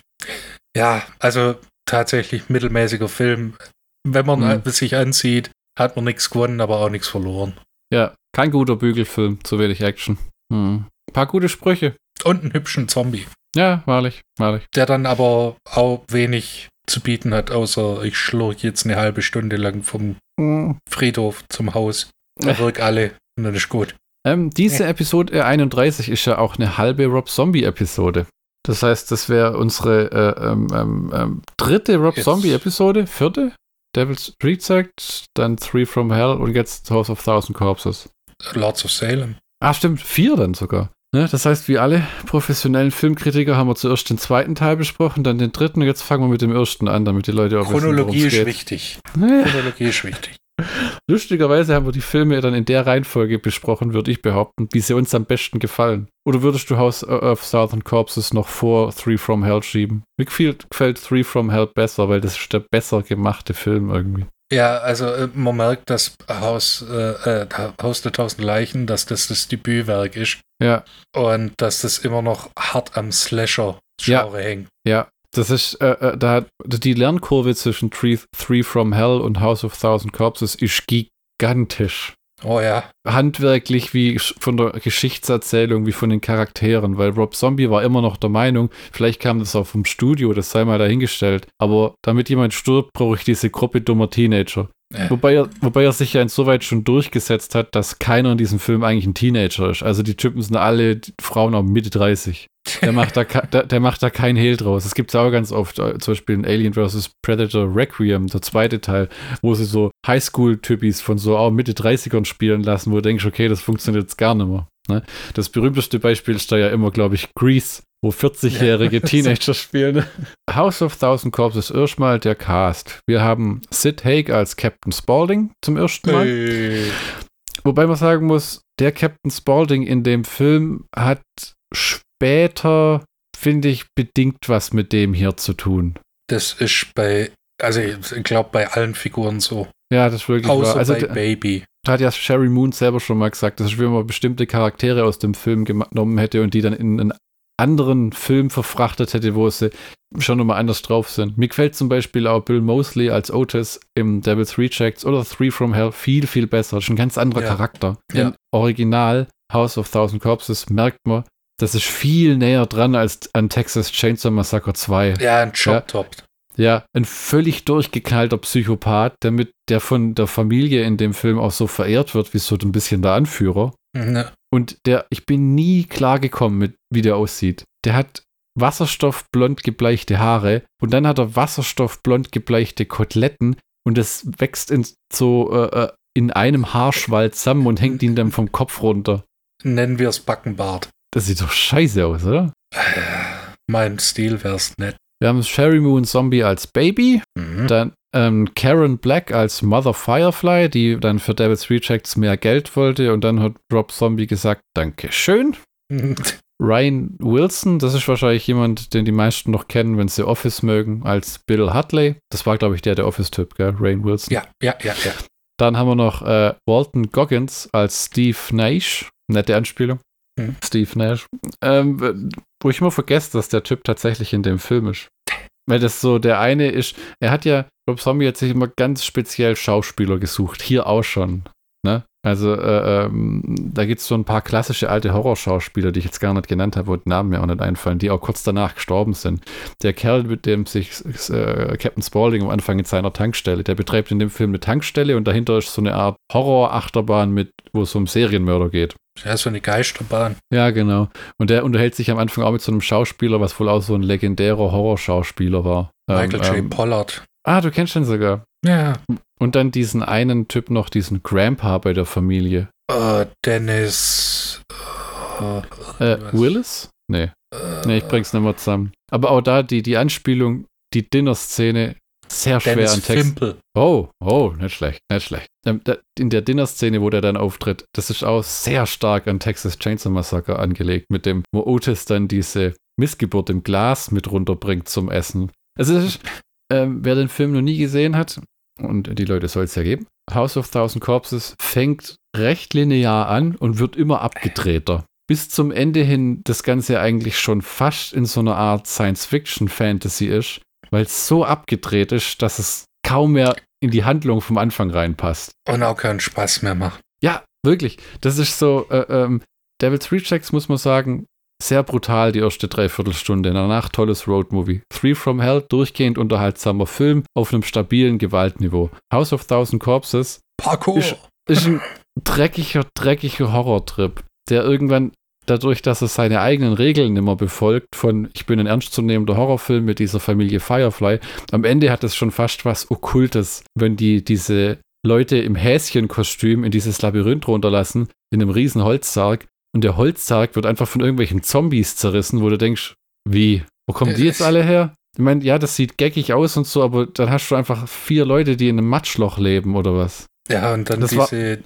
ja 0.76 1.02
also 1.18 1.56
tatsächlich 1.86 2.48
mittelmäßiger 2.48 3.08
Film. 3.08 3.54
Wenn 4.06 4.26
man 4.26 4.40
mhm. 4.40 4.70
sich 4.70 4.96
ansieht, 4.96 5.50
hat 5.78 5.96
man 5.96 6.04
nichts 6.04 6.30
gewonnen, 6.30 6.60
aber 6.60 6.80
auch 6.80 6.90
nichts 6.90 7.08
verloren. 7.08 7.54
Ja, 7.92 8.14
kein 8.34 8.50
guter 8.50 8.76
Bügelfilm, 8.76 9.42
zu 9.44 9.58
wenig 9.58 9.80
Action. 9.80 10.18
Hm. 10.52 10.86
Ein 11.08 11.12
paar 11.12 11.26
gute 11.26 11.48
Sprüche. 11.48 11.96
Und 12.24 12.42
einen 12.42 12.52
hübschen 12.52 12.88
Zombie. 12.88 13.26
Ja, 13.56 13.82
wahrlich, 13.86 14.22
wahrlich. 14.38 14.66
Der 14.74 14.86
dann 14.86 15.06
aber 15.06 15.56
auch 15.64 16.04
wenig 16.08 16.68
zu 16.86 17.00
bieten 17.00 17.32
hat, 17.32 17.50
außer 17.50 18.02
ich 18.02 18.16
schlurch 18.16 18.62
jetzt 18.62 18.84
eine 18.84 18.96
halbe 18.96 19.22
Stunde 19.22 19.56
lang 19.56 19.82
vom 19.82 20.16
mhm. 20.38 20.78
Friedhof 20.88 21.44
zum 21.48 21.74
Haus. 21.74 22.10
Da 22.36 22.50
äh. 22.50 22.58
wirkt 22.58 22.80
alle 22.80 23.12
und 23.38 23.44
dann 23.44 23.54
ist 23.54 23.68
gut. 23.68 23.94
Ähm, 24.26 24.50
diese. 24.50 24.84
Episode 24.84 25.44
31 25.44 26.08
ist 26.08 26.24
ja 26.24 26.38
auch 26.38 26.56
eine 26.56 26.76
halbe 26.76 27.06
Rob 27.06 27.28
Zombie-Episode. 27.28 28.26
Das 28.64 28.82
heißt, 28.82 29.10
das 29.10 29.28
wäre 29.28 29.56
unsere 29.56 30.10
äh, 30.12 30.46
ähm, 30.46 30.68
ähm, 30.72 31.12
ähm 31.14 31.42
dritte 31.56 31.96
Rob 31.96 32.16
Zombie-Episode, 32.16 33.06
vierte. 33.06 33.52
Devil's 33.96 34.34
Reject, 34.42 35.24
dann 35.34 35.56
Three 35.56 35.86
from 35.86 36.12
Hell 36.12 36.32
und 36.32 36.54
jetzt 36.54 36.90
House 36.90 37.08
of 37.08 37.22
Thousand 37.22 37.56
Corpses. 37.56 38.10
Lords 38.52 38.84
of 38.84 38.90
Salem. 38.90 39.36
Ah, 39.60 39.74
stimmt, 39.74 40.00
vier 40.00 40.36
dann 40.36 40.54
sogar. 40.54 40.90
Ne? 41.12 41.26
Das 41.30 41.46
heißt, 41.46 41.68
wie 41.68 41.78
alle 41.78 42.06
professionellen 42.26 42.90
Filmkritiker 42.90 43.56
haben 43.56 43.68
wir 43.68 43.76
zuerst 43.76 44.10
den 44.10 44.18
zweiten 44.18 44.54
Teil 44.54 44.76
besprochen, 44.76 45.24
dann 45.24 45.38
den 45.38 45.52
dritten 45.52 45.80
und 45.80 45.86
jetzt 45.86 46.02
fangen 46.02 46.24
wir 46.24 46.28
mit 46.28 46.42
dem 46.42 46.52
ersten 46.52 46.86
an, 46.86 47.06
damit 47.06 47.26
die 47.26 47.32
Leute 47.32 47.60
auch 47.60 47.70
Chronologie 47.70 48.24
wissen, 48.24 48.40
ist 48.40 48.46
wichtig. 48.46 48.98
Chronologie 49.14 49.84
ist 49.84 50.04
wichtig. 50.04 50.36
Lustigerweise 51.08 51.74
haben 51.74 51.86
wir 51.86 51.92
die 51.92 52.00
Filme 52.00 52.40
dann 52.40 52.54
in 52.54 52.64
der 52.64 52.86
Reihenfolge 52.86 53.38
besprochen, 53.38 53.94
würde 53.94 54.10
ich 54.10 54.22
behaupten, 54.22 54.68
wie 54.72 54.80
sie 54.80 54.94
uns 54.94 55.14
am 55.14 55.24
besten 55.24 55.58
gefallen. 55.58 56.08
Oder 56.26 56.42
würdest 56.42 56.68
du 56.70 56.76
House 56.76 57.04
of 57.04 57.44
Southern 57.44 57.84
Corpses 57.84 58.34
noch 58.34 58.48
vor 58.48 58.92
Three 58.94 59.16
from 59.16 59.44
Hell 59.44 59.62
schieben? 59.62 60.02
Mir 60.18 60.26
gefällt, 60.26 60.68
gefällt 60.70 61.02
Three 61.02 61.24
from 61.24 61.50
Hell 61.50 61.66
besser, 61.66 62.08
weil 62.08 62.20
das 62.20 62.38
ist 62.38 62.52
der 62.52 62.60
besser 62.70 63.02
gemachte 63.02 63.54
Film 63.54 63.90
irgendwie. 63.90 64.26
Ja, 64.52 64.78
also 64.78 65.06
äh, 65.06 65.28
man 65.34 65.56
merkt, 65.56 65.90
dass 65.90 66.14
Haus, 66.28 66.84
äh, 66.88 67.42
äh, 67.42 67.46
Haus 67.82 68.02
der 68.02 68.12
Tausend 68.12 68.42
Leichen, 68.42 68.86
dass 68.86 69.04
das 69.04 69.28
das 69.28 69.48
Debütwerk 69.48 70.16
ist. 70.16 70.40
Ja. 70.62 70.84
Und 71.14 71.52
dass 71.58 71.82
das 71.82 71.98
immer 71.98 72.22
noch 72.22 72.50
hart 72.58 72.96
am 72.96 73.12
Slasher-Genre 73.12 74.38
ja. 74.38 74.44
hängt. 74.44 74.68
Ja, 74.86 75.08
das 75.32 75.50
ist, 75.50 75.74
äh, 75.74 75.92
äh, 75.92 76.16
da 76.16 76.44
die 76.64 76.94
Lernkurve 76.94 77.54
zwischen 77.54 77.90
Three, 77.90 78.18
Three 78.36 78.62
from 78.62 78.92
Hell 78.92 79.20
und 79.20 79.40
House 79.40 79.64
of 79.64 79.78
Thousand 79.78 80.12
Corpses 80.12 80.54
ist 80.54 80.84
gigantisch. 80.86 82.14
Oh 82.44 82.60
ja. 82.60 82.84
Handwerklich 83.06 83.94
wie 83.94 84.18
von 84.18 84.56
der 84.56 84.70
Geschichtserzählung, 84.70 85.86
wie 85.86 85.92
von 85.92 86.10
den 86.10 86.20
Charakteren, 86.20 86.96
weil 86.96 87.10
Rob 87.10 87.34
Zombie 87.34 87.68
war 87.68 87.82
immer 87.82 88.00
noch 88.00 88.16
der 88.16 88.30
Meinung, 88.30 88.70
vielleicht 88.92 89.20
kam 89.20 89.40
das 89.40 89.56
auch 89.56 89.66
vom 89.66 89.84
Studio, 89.84 90.32
das 90.32 90.50
sei 90.50 90.64
mal 90.64 90.78
dahingestellt, 90.78 91.48
aber 91.60 91.94
damit 92.02 92.28
jemand 92.28 92.54
stirbt, 92.54 92.92
brauche 92.92 93.16
ich 93.16 93.24
diese 93.24 93.50
Gruppe 93.50 93.80
dummer 93.80 94.08
Teenager. 94.08 94.68
Äh. 94.94 95.10
Wobei, 95.10 95.34
er, 95.34 95.50
wobei 95.60 95.84
er 95.84 95.92
sich 95.92 96.14
ja 96.14 96.22
insoweit 96.22 96.64
schon 96.64 96.82
durchgesetzt 96.82 97.54
hat, 97.54 97.74
dass 97.74 97.98
keiner 97.98 98.32
in 98.32 98.38
diesem 98.38 98.58
Film 98.58 98.84
eigentlich 98.84 99.06
ein 99.06 99.14
Teenager 99.14 99.70
ist. 99.70 99.82
Also 99.82 100.02
die 100.02 100.16
Typen 100.16 100.40
sind 100.40 100.56
alle 100.56 101.00
Frauen 101.20 101.54
auch 101.54 101.62
Mitte 101.62 101.90
30. 101.90 102.46
Der 102.82 102.92
macht 102.92 103.16
da, 103.16 103.24
der, 103.24 103.64
der, 103.64 103.80
macht 103.80 104.02
da 104.02 104.10
kein 104.10 104.36
Hehl 104.36 104.56
draus. 104.56 104.84
Es 104.84 104.94
gibt 104.94 105.10
es 105.10 105.14
auch 105.14 105.30
ganz 105.30 105.52
oft, 105.52 105.78
äh, 105.78 105.98
zum 105.98 106.12
Beispiel 106.12 106.34
in 106.34 106.44
Alien 106.44 106.74
vs. 106.74 107.12
Predator 107.22 107.74
Requiem, 107.74 108.26
der 108.28 108.42
zweite 108.42 108.80
Teil, 108.80 109.08
wo 109.42 109.54
sie 109.54 109.64
so 109.64 109.90
Highschool-Typis 110.06 111.00
von 111.00 111.18
so 111.18 111.36
auch 111.36 111.50
Mitte 111.50 111.72
30ern 111.72 112.24
spielen 112.24 112.62
lassen, 112.62 112.90
wo 112.90 112.96
du 112.96 113.02
denkst, 113.02 113.26
okay, 113.26 113.48
das 113.48 113.60
funktioniert 113.60 114.04
jetzt 114.04 114.18
gar 114.18 114.34
nicht 114.34 114.48
mehr. 114.48 114.66
Ne? 114.88 115.02
Das 115.34 115.48
berühmteste 115.48 115.98
Beispiel 115.98 116.36
ist 116.36 116.50
da 116.50 116.56
ja 116.56 116.68
immer, 116.68 116.90
glaube 116.90 117.14
ich, 117.14 117.28
Grease, 117.34 117.82
wo 118.02 118.10
40-jährige 118.10 119.00
Teenager 119.02 119.54
spielen. 119.54 120.04
House 120.50 120.82
of 120.82 120.96
Thousand 120.96 121.32
Corpses 121.32 121.70
erstmal 121.70 122.18
der 122.18 122.34
Cast. 122.34 123.00
Wir 123.06 123.22
haben 123.22 123.62
Sid 123.70 124.04
Haig 124.04 124.30
als 124.30 124.56
Captain 124.56 124.92
Spaulding 124.92 125.52
zum 125.64 125.76
ersten 125.76 126.10
Mal. 126.10 126.26
Hey. 126.26 126.82
Wobei 127.64 127.86
man 127.86 127.96
sagen 127.96 128.26
muss, 128.26 128.62
der 128.78 128.92
Captain 128.92 129.30
Spaulding 129.30 129.82
in 129.82 130.04
dem 130.04 130.24
Film 130.24 130.86
hat 130.96 131.22
später, 131.74 133.04
finde 133.36 133.68
ich, 133.68 133.84
bedingt 133.94 134.48
was 134.48 134.72
mit 134.72 134.92
dem 134.92 135.12
hier 135.12 135.36
zu 135.36 135.52
tun. 135.52 135.94
Das 136.28 136.54
ist 136.54 136.92
bei, 136.94 137.30
also 137.60 137.80
ich 137.80 138.24
glaube 138.24 138.50
bei 138.52 138.68
allen 138.68 138.94
Figuren 138.94 139.40
so. 139.40 139.68
Ja, 139.92 140.10
das 140.10 140.22
ist 140.22 140.28
wirklich 140.28 140.50
Außer 140.50 140.70
wahr. 140.70 140.76
Also, 140.76 140.94
bei 140.94 141.06
Baby. 141.06 141.64
Hat 141.88 142.00
ja 142.00 142.10
Sherry 142.10 142.48
Moon 142.48 142.72
selber 142.72 143.00
schon 143.00 143.18
mal 143.18 143.30
gesagt, 143.30 143.60
dass 143.60 143.78
wenn 143.78 143.92
man 143.92 144.06
bestimmte 144.06 144.46
Charaktere 144.46 145.04
aus 145.04 145.18
dem 145.18 145.34
Film 145.34 145.64
genommen 145.64 146.18
hätte 146.18 146.42
und 146.42 146.54
die 146.54 146.60
dann 146.60 146.72
in 146.72 147.00
einen 147.00 147.12
anderen 147.58 148.12
Film 148.12 148.50
verfrachtet 148.50 149.14
hätte, 149.14 149.34
wo 149.34 149.50
sie 149.50 149.70
schon 150.18 150.38
nochmal 150.38 150.58
anders 150.58 150.80
drauf 150.82 151.10
sind. 151.10 151.36
Mir 151.36 151.48
gefällt 151.48 151.74
zum 151.74 151.88
Beispiel 151.88 152.26
auch 152.26 152.42
Bill 152.42 152.60
Mosley 152.60 153.10
als 153.10 153.30
Otis 153.30 153.80
im 153.94 154.22
Devil's 154.22 154.56
Rejects 154.56 155.04
oder 155.04 155.24
Three 155.24 155.50
from 155.50 155.74
Hell 155.74 155.92
viel, 155.92 156.26
viel 156.26 156.46
besser. 156.46 156.76
Das 156.76 156.84
ist 156.84 156.90
ein 156.90 156.96
ganz 156.96 157.18
anderer 157.18 157.42
ja. 157.42 157.48
Charakter. 157.48 157.98
Ja. 158.12 158.28
Im 158.28 158.34
Original 158.52 159.26
House 159.52 159.76
of 159.76 159.90
Thousand 159.90 160.22
Corpses 160.22 160.70
merkt 160.70 160.98
man, 161.06 161.24
das 161.58 161.74
ist 161.74 161.84
viel 161.84 162.36
näher 162.36 162.66
dran 162.66 162.94
als 162.94 163.34
an 163.34 163.48
Texas 163.48 163.90
Chainsaw 163.90 164.30
Massacre 164.30 164.72
2. 164.72 165.14
Ja, 165.20 165.42
ein 165.42 165.52
Chop-Top. 165.52 166.08
Ja, 166.16 166.24
ja, 166.58 166.84
ein 166.92 167.04
völlig 167.04 167.64
durchgeknallter 167.64 168.38
Psychopath, 168.38 169.14
der 169.22 169.30
mit 169.30 169.52
der 169.68 169.80
von 169.80 170.14
der 170.14 170.26
Familie 170.26 170.84
in 170.84 170.96
dem 170.96 171.14
Film 171.14 171.38
auch 171.38 171.52
so 171.52 171.66
verehrt 171.66 172.14
wird, 172.14 172.34
wie 172.34 172.38
so 172.38 172.56
ein 172.56 172.72
bisschen 172.72 173.02
der 173.02 173.12
Anführer. 173.12 173.74
Mhm. 173.96 174.24
Und 174.52 174.78
der, 174.86 175.06
ich 175.10 175.24
bin 175.24 175.54
nie 175.54 175.84
klar 175.84 176.18
gekommen 176.18 176.58
mit, 176.58 176.76
wie 176.92 177.02
der 177.02 177.16
aussieht. 177.16 177.64
Der 177.84 177.94
hat 177.94 178.22
wasserstoffblond 178.58 179.62
gebleichte 179.62 180.18
Haare 180.18 180.62
und 180.82 180.92
dann 180.92 181.06
hat 181.06 181.18
er 181.18 181.36
wasserstoffblond 181.36 182.32
gebleichte 182.32 182.86
Koteletten 182.86 183.56
und 183.86 183.96
das 183.96 184.26
wächst 184.38 184.70
in 184.70 184.86
so 185.12 185.52
äh, 185.52 185.84
äh, 185.84 185.92
in 186.14 186.32
einem 186.32 186.74
Haarschwall 186.74 187.30
zusammen 187.30 187.66
und 187.66 187.80
hängt 187.80 188.02
ihn 188.02 188.16
dann 188.16 188.32
vom 188.32 188.50
Kopf 188.50 188.82
runter. 188.82 189.24
Nennen 189.62 190.00
wir 190.00 190.08
es 190.08 190.18
Backenbart. 190.20 190.88
Das 191.12 191.26
sieht 191.26 191.40
doch 191.40 191.52
scheiße 191.52 192.04
aus, 192.04 192.24
oder? 192.24 192.52
Mein 193.70 193.98
Stil 194.00 194.42
wär's 194.42 194.76
nett. 194.78 194.96
Wir 195.20 195.28
haben 195.28 195.42
Sherry 195.42 195.80
Moon 195.80 196.04
Zombie 196.04 196.44
als 196.44 196.66
Baby, 196.66 197.22
Mhm. 197.36 197.66
dann 197.66 197.92
ähm, 198.14 198.54
Karen 198.54 198.98
Black 198.98 199.32
als 199.32 199.60
Mother 199.62 199.92
Firefly, 199.92 200.70
die 200.70 200.98
dann 200.98 201.18
für 201.18 201.34
Devil's 201.34 201.68
Rejects 201.68 202.16
mehr 202.16 202.36
Geld 202.38 202.74
wollte 202.76 203.12
und 203.12 203.22
dann 203.22 203.40
hat 203.42 203.54
Rob 203.72 203.92
Zombie 203.92 204.26
gesagt, 204.26 204.62
Dankeschön. 204.74 205.56
Ryan 206.60 207.14
Wilson, 207.20 207.78
das 207.78 207.94
ist 207.94 208.08
wahrscheinlich 208.08 208.46
jemand, 208.46 208.92
den 208.92 209.04
die 209.04 209.12
meisten 209.12 209.50
noch 209.52 209.68
kennen, 209.68 209.96
wenn 209.96 210.08
sie 210.08 210.26
Office 210.26 210.62
mögen, 210.62 211.02
als 211.04 211.38
Bill 211.46 211.72
Hutley. 211.72 212.16
Das 212.32 212.46
war, 212.46 212.58
glaube 212.58 212.74
ich, 212.74 212.82
der, 212.82 212.94
der 212.96 213.06
Office-Typ, 213.06 213.54
gell? 213.54 213.76
Ryan 213.78 214.02
Wilson. 214.04 214.34
ja, 214.34 214.42
ja, 214.62 214.74
ja, 214.82 214.94
ja. 215.04 215.12
Dann 215.56 215.76
haben 215.76 215.88
wir 215.88 215.94
noch 215.94 216.22
äh, 216.22 216.54
Walton 216.68 217.10
Goggins 217.12 217.68
als 217.72 218.06
Steve 218.06 218.36
Nash. 218.52 219.08
Nette 219.30 219.56
Anspielung. 219.56 220.00
Mhm. 220.38 220.56
Steve 220.64 220.90
Nash. 220.98 221.26
Ähm, 221.62 222.30
wo 222.62 222.70
ich 222.70 222.80
immer 222.80 222.90
vergesse, 222.90 223.32
dass 223.32 223.48
der 223.48 223.62
Typ 223.62 223.84
tatsächlich 223.84 224.32
in 224.32 224.42
dem 224.42 224.58
Film 224.58 224.88
ist. 224.88 225.08
Weil 225.68 225.80
das 225.80 226.00
so 226.00 226.18
der 226.18 226.40
eine 226.40 226.70
ist, 226.70 226.96
er 227.20 227.30
hat 227.30 227.44
ja, 227.44 227.66
Rob 227.88 228.00
Zombie 228.00 228.26
hat 228.26 228.36
sich 228.36 228.50
immer 228.50 228.68
ganz 228.68 229.04
speziell 229.04 229.54
Schauspieler 229.54 230.18
gesucht. 230.18 230.62
Hier 230.62 230.86
auch 230.86 231.02
schon. 231.02 231.42
Ne? 231.84 232.04
Also 232.24 232.52
äh, 232.54 233.04
ähm, 233.04 233.42
da 233.72 233.84
gibt 233.84 234.00
es 234.00 234.06
so 234.06 234.14
ein 234.14 234.24
paar 234.24 234.42
klassische 234.42 234.90
alte 234.90 235.12
Horrorschauspieler, 235.12 235.92
die 235.92 236.00
ich 236.00 236.04
jetzt 236.04 236.18
gar 236.18 236.34
nicht 236.34 236.48
genannt 236.48 236.76
habe, 236.76 236.88
wo 236.88 236.96
die 236.96 237.08
Namen 237.08 237.30
mir 237.30 237.40
auch 237.40 237.46
nicht 237.46 237.60
einfallen, 237.60 237.98
die 237.98 238.10
auch 238.10 238.20
kurz 238.20 238.42
danach 238.42 238.74
gestorben 238.74 239.14
sind. 239.14 239.42
Der 239.82 239.92
Kerl, 239.92 240.24
mit 240.24 240.44
dem 240.44 240.66
sich 240.66 240.90
äh, 241.30 241.76
Captain 241.76 242.02
Spaulding 242.02 242.42
am 242.42 242.50
Anfang 242.50 242.78
in 242.78 242.84
seiner 242.84 243.12
Tankstelle, 243.12 243.62
der 243.62 243.76
betreibt 243.76 244.10
in 244.10 244.18
dem 244.18 244.30
Film 244.30 244.50
eine 244.50 244.60
Tankstelle 244.60 245.16
und 245.16 245.28
dahinter 245.28 245.58
ist 245.58 245.72
so 245.72 245.80
eine 245.80 245.94
Art 245.94 246.16
Horror-Achterbahn, 246.32 247.30
mit, 247.30 247.52
wo 247.72 247.82
es 247.82 247.94
um 247.94 248.06
Serienmörder 248.06 248.70
geht. 248.70 248.96
Ja, 249.24 249.36
so 249.36 249.48
eine 249.48 249.60
Geisterbahn. 249.60 250.36
Ja, 250.52 250.70
genau. 250.70 251.08
Und 251.38 251.50
der 251.50 251.64
unterhält 251.64 251.94
sich 251.94 252.10
am 252.10 252.18
Anfang 252.18 252.44
auch 252.44 252.52
mit 252.52 252.60
so 252.62 252.72
einem 252.72 252.80
Schauspieler, 252.80 253.40
was 253.40 253.58
wohl 253.58 253.68
auch 253.68 253.80
so 253.82 253.94
ein 253.94 254.02
legendärer 254.02 254.72
Horrorschauspieler 254.72 255.64
war. 255.64 255.90
Michael 256.08 256.34
Ähm, 256.36 256.42
J. 256.42 256.56
ähm, 256.56 256.70
Pollard. 256.70 257.24
ah, 257.46 257.60
du 257.60 257.70
kennst 257.70 257.94
den 257.94 258.04
sogar. 258.04 258.44
Ja. 258.64 258.94
Und 259.40 259.54
dann 259.54 259.70
diesen 259.70 260.02
einen 260.02 260.48
Typ 260.48 260.70
noch, 260.70 260.88
diesen 260.88 261.22
Grandpa 261.22 261.78
bei 261.78 261.92
der 261.92 262.04
Familie. 262.06 262.68
Äh, 262.90 263.26
Dennis. 263.44 264.62
Äh, 265.40 265.58
Äh, 266.04 266.18
was? 266.22 266.32
Willis? 266.32 266.88
Nee. 267.10 267.30
Äh, 267.54 267.86
Nee, 267.86 267.98
ich 267.98 268.04
bring's 268.04 268.32
nicht 268.32 268.42
mehr 268.42 268.56
zusammen. 268.56 268.92
Aber 269.10 269.30
auch 269.30 269.40
da 269.40 269.62
die, 269.62 269.82
die 269.82 269.96
Anspielung, 269.96 270.66
die 270.94 271.08
Dinner-Szene, 271.08 271.96
sehr 272.32 272.60
schwer 272.60 272.76
Dennis 272.76 272.94
an 272.94 273.02
Text. 273.02 273.24
Fimple. 273.24 273.56
Oh, 273.76 274.08
oh, 274.20 274.52
nicht 274.58 274.74
schlecht, 274.74 275.00
nicht 275.10 275.26
schlecht. 275.26 275.46
Ähm, 275.66 275.80
In 276.18 276.30
der 276.30 276.42
Dinner-Szene, 276.42 277.00
wo 277.00 277.10
der 277.10 277.20
dann 277.20 277.36
auftritt, 277.36 277.84
das 277.94 278.10
ist 278.10 278.22
auch 278.22 278.42
sehr 278.42 278.86
stark 278.86 279.26
an 279.26 279.40
Texas 279.40 279.78
Chainsaw 279.78 280.10
Massacre 280.10 280.58
angelegt, 280.58 281.06
mit 281.10 281.26
dem, 281.26 281.42
wo 281.52 281.62
Otis 281.62 282.04
dann 282.04 282.28
diese 282.28 282.74
Missgeburt 282.98 283.50
im 283.50 283.62
Glas 283.62 284.10
mit 284.10 284.30
runterbringt 284.30 284.88
zum 284.88 285.10
Essen. 285.10 285.50
Also, 285.78 285.96
es 285.96 286.04
ist, 286.04 286.20
ähm, 286.72 287.04
wer 287.04 287.14
den 287.14 287.28
Film 287.28 287.52
noch 287.52 287.62
nie 287.62 287.78
gesehen 287.78 288.16
hat, 288.16 288.40
und 288.80 289.18
die 289.18 289.24
Leute 289.24 289.48
soll 289.48 289.64
es 289.64 289.74
ja 289.74 289.82
geben, 289.82 290.06
House 290.32 290.56
of 290.56 290.70
Thousand 290.70 291.02
Corpses 291.02 291.54
fängt 291.60 292.16
recht 292.36 292.74
linear 292.74 293.28
an 293.28 293.56
und 293.56 293.78
wird 293.78 293.96
immer 293.96 294.20
abgedrehter. 294.20 295.04
Bis 295.26 295.50
zum 295.50 295.70
Ende 295.70 296.02
hin 296.02 296.40
das 296.44 296.62
Ganze 296.62 297.00
eigentlich 297.00 297.38
schon 297.38 297.60
fast 297.60 298.12
in 298.14 298.24
so 298.24 298.40
einer 298.40 298.56
Art 298.56 298.86
Science-Fiction-Fantasy 298.86 300.26
ist, 300.26 300.60
weil 300.90 301.02
es 301.04 301.26
so 301.26 301.44
abgedreht 301.44 302.12
ist, 302.12 302.40
dass 302.42 302.58
es 302.58 302.84
kaum 303.06 303.32
mehr 303.32 303.56
in 303.80 303.90
die 303.90 304.04
Handlung 304.04 304.40
vom 304.40 304.58
Anfang 304.58 304.90
reinpasst. 304.90 305.52
Und 305.68 305.82
auch 305.82 305.96
keinen 305.96 306.20
Spaß 306.20 306.62
mehr 306.62 306.74
macht. 306.74 307.00
Ja, 307.22 307.44
wirklich. 307.64 307.98
Das 308.20 308.38
ist 308.38 308.58
so, 308.58 308.86
äh, 308.90 309.06
ähm, 309.08 309.42
Devil's 309.80 310.10
Rejects 310.10 310.52
muss 310.52 310.68
man 310.68 310.78
sagen, 310.78 311.26
sehr 311.62 311.82
brutal 311.82 312.32
die 312.32 312.38
erste 312.40 312.68
Dreiviertelstunde. 312.68 313.52
Danach 313.52 313.88
tolles 313.88 314.26
Roadmovie. 314.28 314.82
Three 314.92 315.14
from 315.14 315.40
Hell, 315.40 315.64
durchgehend 315.68 316.18
unterhaltsamer 316.18 316.86
Film 316.86 317.24
auf 317.36 317.52
einem 317.52 317.62
stabilen 317.62 318.18
Gewaltniveau. 318.18 318.90
House 319.12 319.32
of 319.32 319.44
Thousand 319.46 319.80
Corpses 319.82 320.40
Parkour. 320.56 320.98
Ist- 320.98 321.16
ist 321.48 321.66
ein 321.66 321.80
dreckiger, 322.22 322.84
dreckiger 322.94 323.52
Horrortrip, 323.52 324.22
der 324.50 324.64
irgendwann 324.64 325.12
dadurch, 325.50 325.82
dass 325.82 326.02
er 326.02 326.08
seine 326.08 326.40
eigenen 326.40 326.72
Regeln 326.72 327.16
immer 327.16 327.36
befolgt, 327.36 327.94
von 327.94 328.28
ich 328.34 328.46
bin 328.46 328.60
ein 328.60 328.66
ernstzunehmender 328.66 329.36
Horrorfilm 329.36 329.84
mit 329.84 329.98
dieser 329.98 330.20
Familie 330.20 330.60
Firefly, 330.60 331.18
am 331.50 331.64
Ende 331.64 331.90
hat 331.90 332.04
es 332.04 332.14
schon 332.14 332.30
fast 332.30 332.64
was 332.64 332.90
Okkultes, 332.90 333.64
wenn 333.74 333.96
die 333.96 334.24
diese 334.24 334.78
Leute 335.06 335.38
im 335.38 335.54
Häschenkostüm 335.54 336.64
in 336.64 336.70
dieses 336.70 337.00
Labyrinth 337.02 337.46
runterlassen, 337.48 338.08
in 338.30 338.42
einem 338.42 338.50
riesen 338.50 338.82
Holzsarg 338.82 339.46
und 339.74 339.84
der 339.84 339.96
Holzsarg 339.96 340.56
wird 340.56 340.66
einfach 340.66 340.88
von 340.88 341.00
irgendwelchen 341.00 341.42
Zombies 341.42 341.96
zerrissen, 341.96 342.40
wo 342.40 342.48
du 342.48 342.58
denkst, 342.58 342.94
wie, 343.28 343.62
wo 343.86 343.94
kommen 343.94 344.14
die 344.14 344.24
jetzt 344.24 344.42
alle 344.42 344.62
her? 344.62 344.94
Ich 345.16 345.22
meine, 345.22 345.44
ja, 345.44 345.58
das 345.58 345.76
sieht 345.76 345.98
geckig 345.98 346.32
aus 346.32 346.56
und 346.56 346.66
so, 346.66 346.82
aber 346.82 347.06
dann 347.06 347.30
hast 347.30 347.50
du 347.50 347.54
einfach 347.54 347.88
vier 347.88 348.24
Leute, 348.24 348.56
die 348.56 348.68
in 348.68 348.78
einem 348.78 348.88
Matschloch 348.88 349.38
leben 349.38 349.74
oder 349.74 349.96
was. 349.96 350.26
Ja, 350.48 350.72
und 350.74 350.88
dann 350.90 351.00
Das 351.00 351.10
diese, 351.10 351.58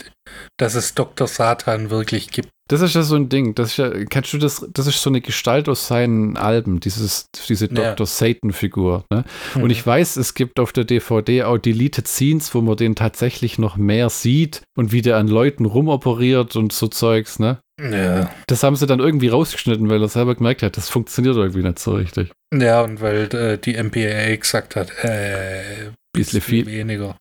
dass 0.59 0.75
es 0.75 0.95
Dr. 0.95 1.27
Satan 1.27 1.91
wirklich 1.91 2.31
gibt. 2.31 2.49
Das 2.69 2.81
ist 2.81 2.95
ja 2.95 3.03
so 3.03 3.17
ein 3.17 3.29
Ding. 3.29 3.55
Das 3.55 3.71
ist 3.73 3.77
ja, 3.77 3.91
kennst 4.07 4.33
du 4.33 4.39
das? 4.39 4.67
Das 4.73 4.87
ist 4.87 5.03
so 5.03 5.11
eine 5.11 5.21
Gestalt 5.21 5.69
aus 5.69 5.89
seinen 5.89 6.37
Alben, 6.37 6.81
dieses, 6.81 7.27
diese 7.49 7.67
Ja. 7.67 7.91
Dr. 7.95 8.07
Satan-Figur. 8.07 9.05
Ne? 9.13 9.25
Mhm. 9.55 9.63
Und 9.65 9.71
ich 9.71 9.87
weiß, 9.87 10.17
es 10.17 10.35
gibt 10.35 10.59
auf 10.59 10.73
der 10.73 10.85
DVD 10.85 11.43
auch 11.43 11.59
Deleted 11.59 12.09
Scenes, 12.09 12.55
wo 12.55 12.61
man 12.63 12.77
den 12.77 12.95
tatsächlich 12.95 13.59
noch 13.59 13.77
mehr 13.77 14.09
sieht 14.09 14.63
und 14.77 14.91
wie 14.93 15.03
der 15.03 15.17
an 15.19 15.29
Leuten 15.29 15.67
rumoperiert 15.67 16.57
und 16.57 16.73
so 16.73 16.89
Zeugs. 16.89 17.39
Ne? 17.39 17.59
Ja. 17.81 18.31
Das 18.47 18.63
haben 18.63 18.77
sie 18.77 18.87
dann 18.87 19.01
irgendwie 19.01 19.29
rausgeschnitten, 19.29 19.91
weil 19.91 20.01
er 20.01 20.09
selber 20.09 20.35
gemerkt 20.35 20.63
hat, 20.63 20.77
das 20.77 20.89
funktioniert 20.89 21.37
irgendwie 21.37 21.63
nicht 21.63 21.79
so 21.79 21.93
richtig. 21.95 22.31
ja, 22.55 22.81
und 22.83 23.01
weil 23.01 23.29
äh, 23.35 23.59
die 23.59 23.75
MPAA 23.83 24.37
gesagt 24.37 24.77
hat, 24.77 24.91
äh, 25.05 25.91
Bisschen 26.15 26.41
viel. 26.41 26.67
weniger. 26.67 27.17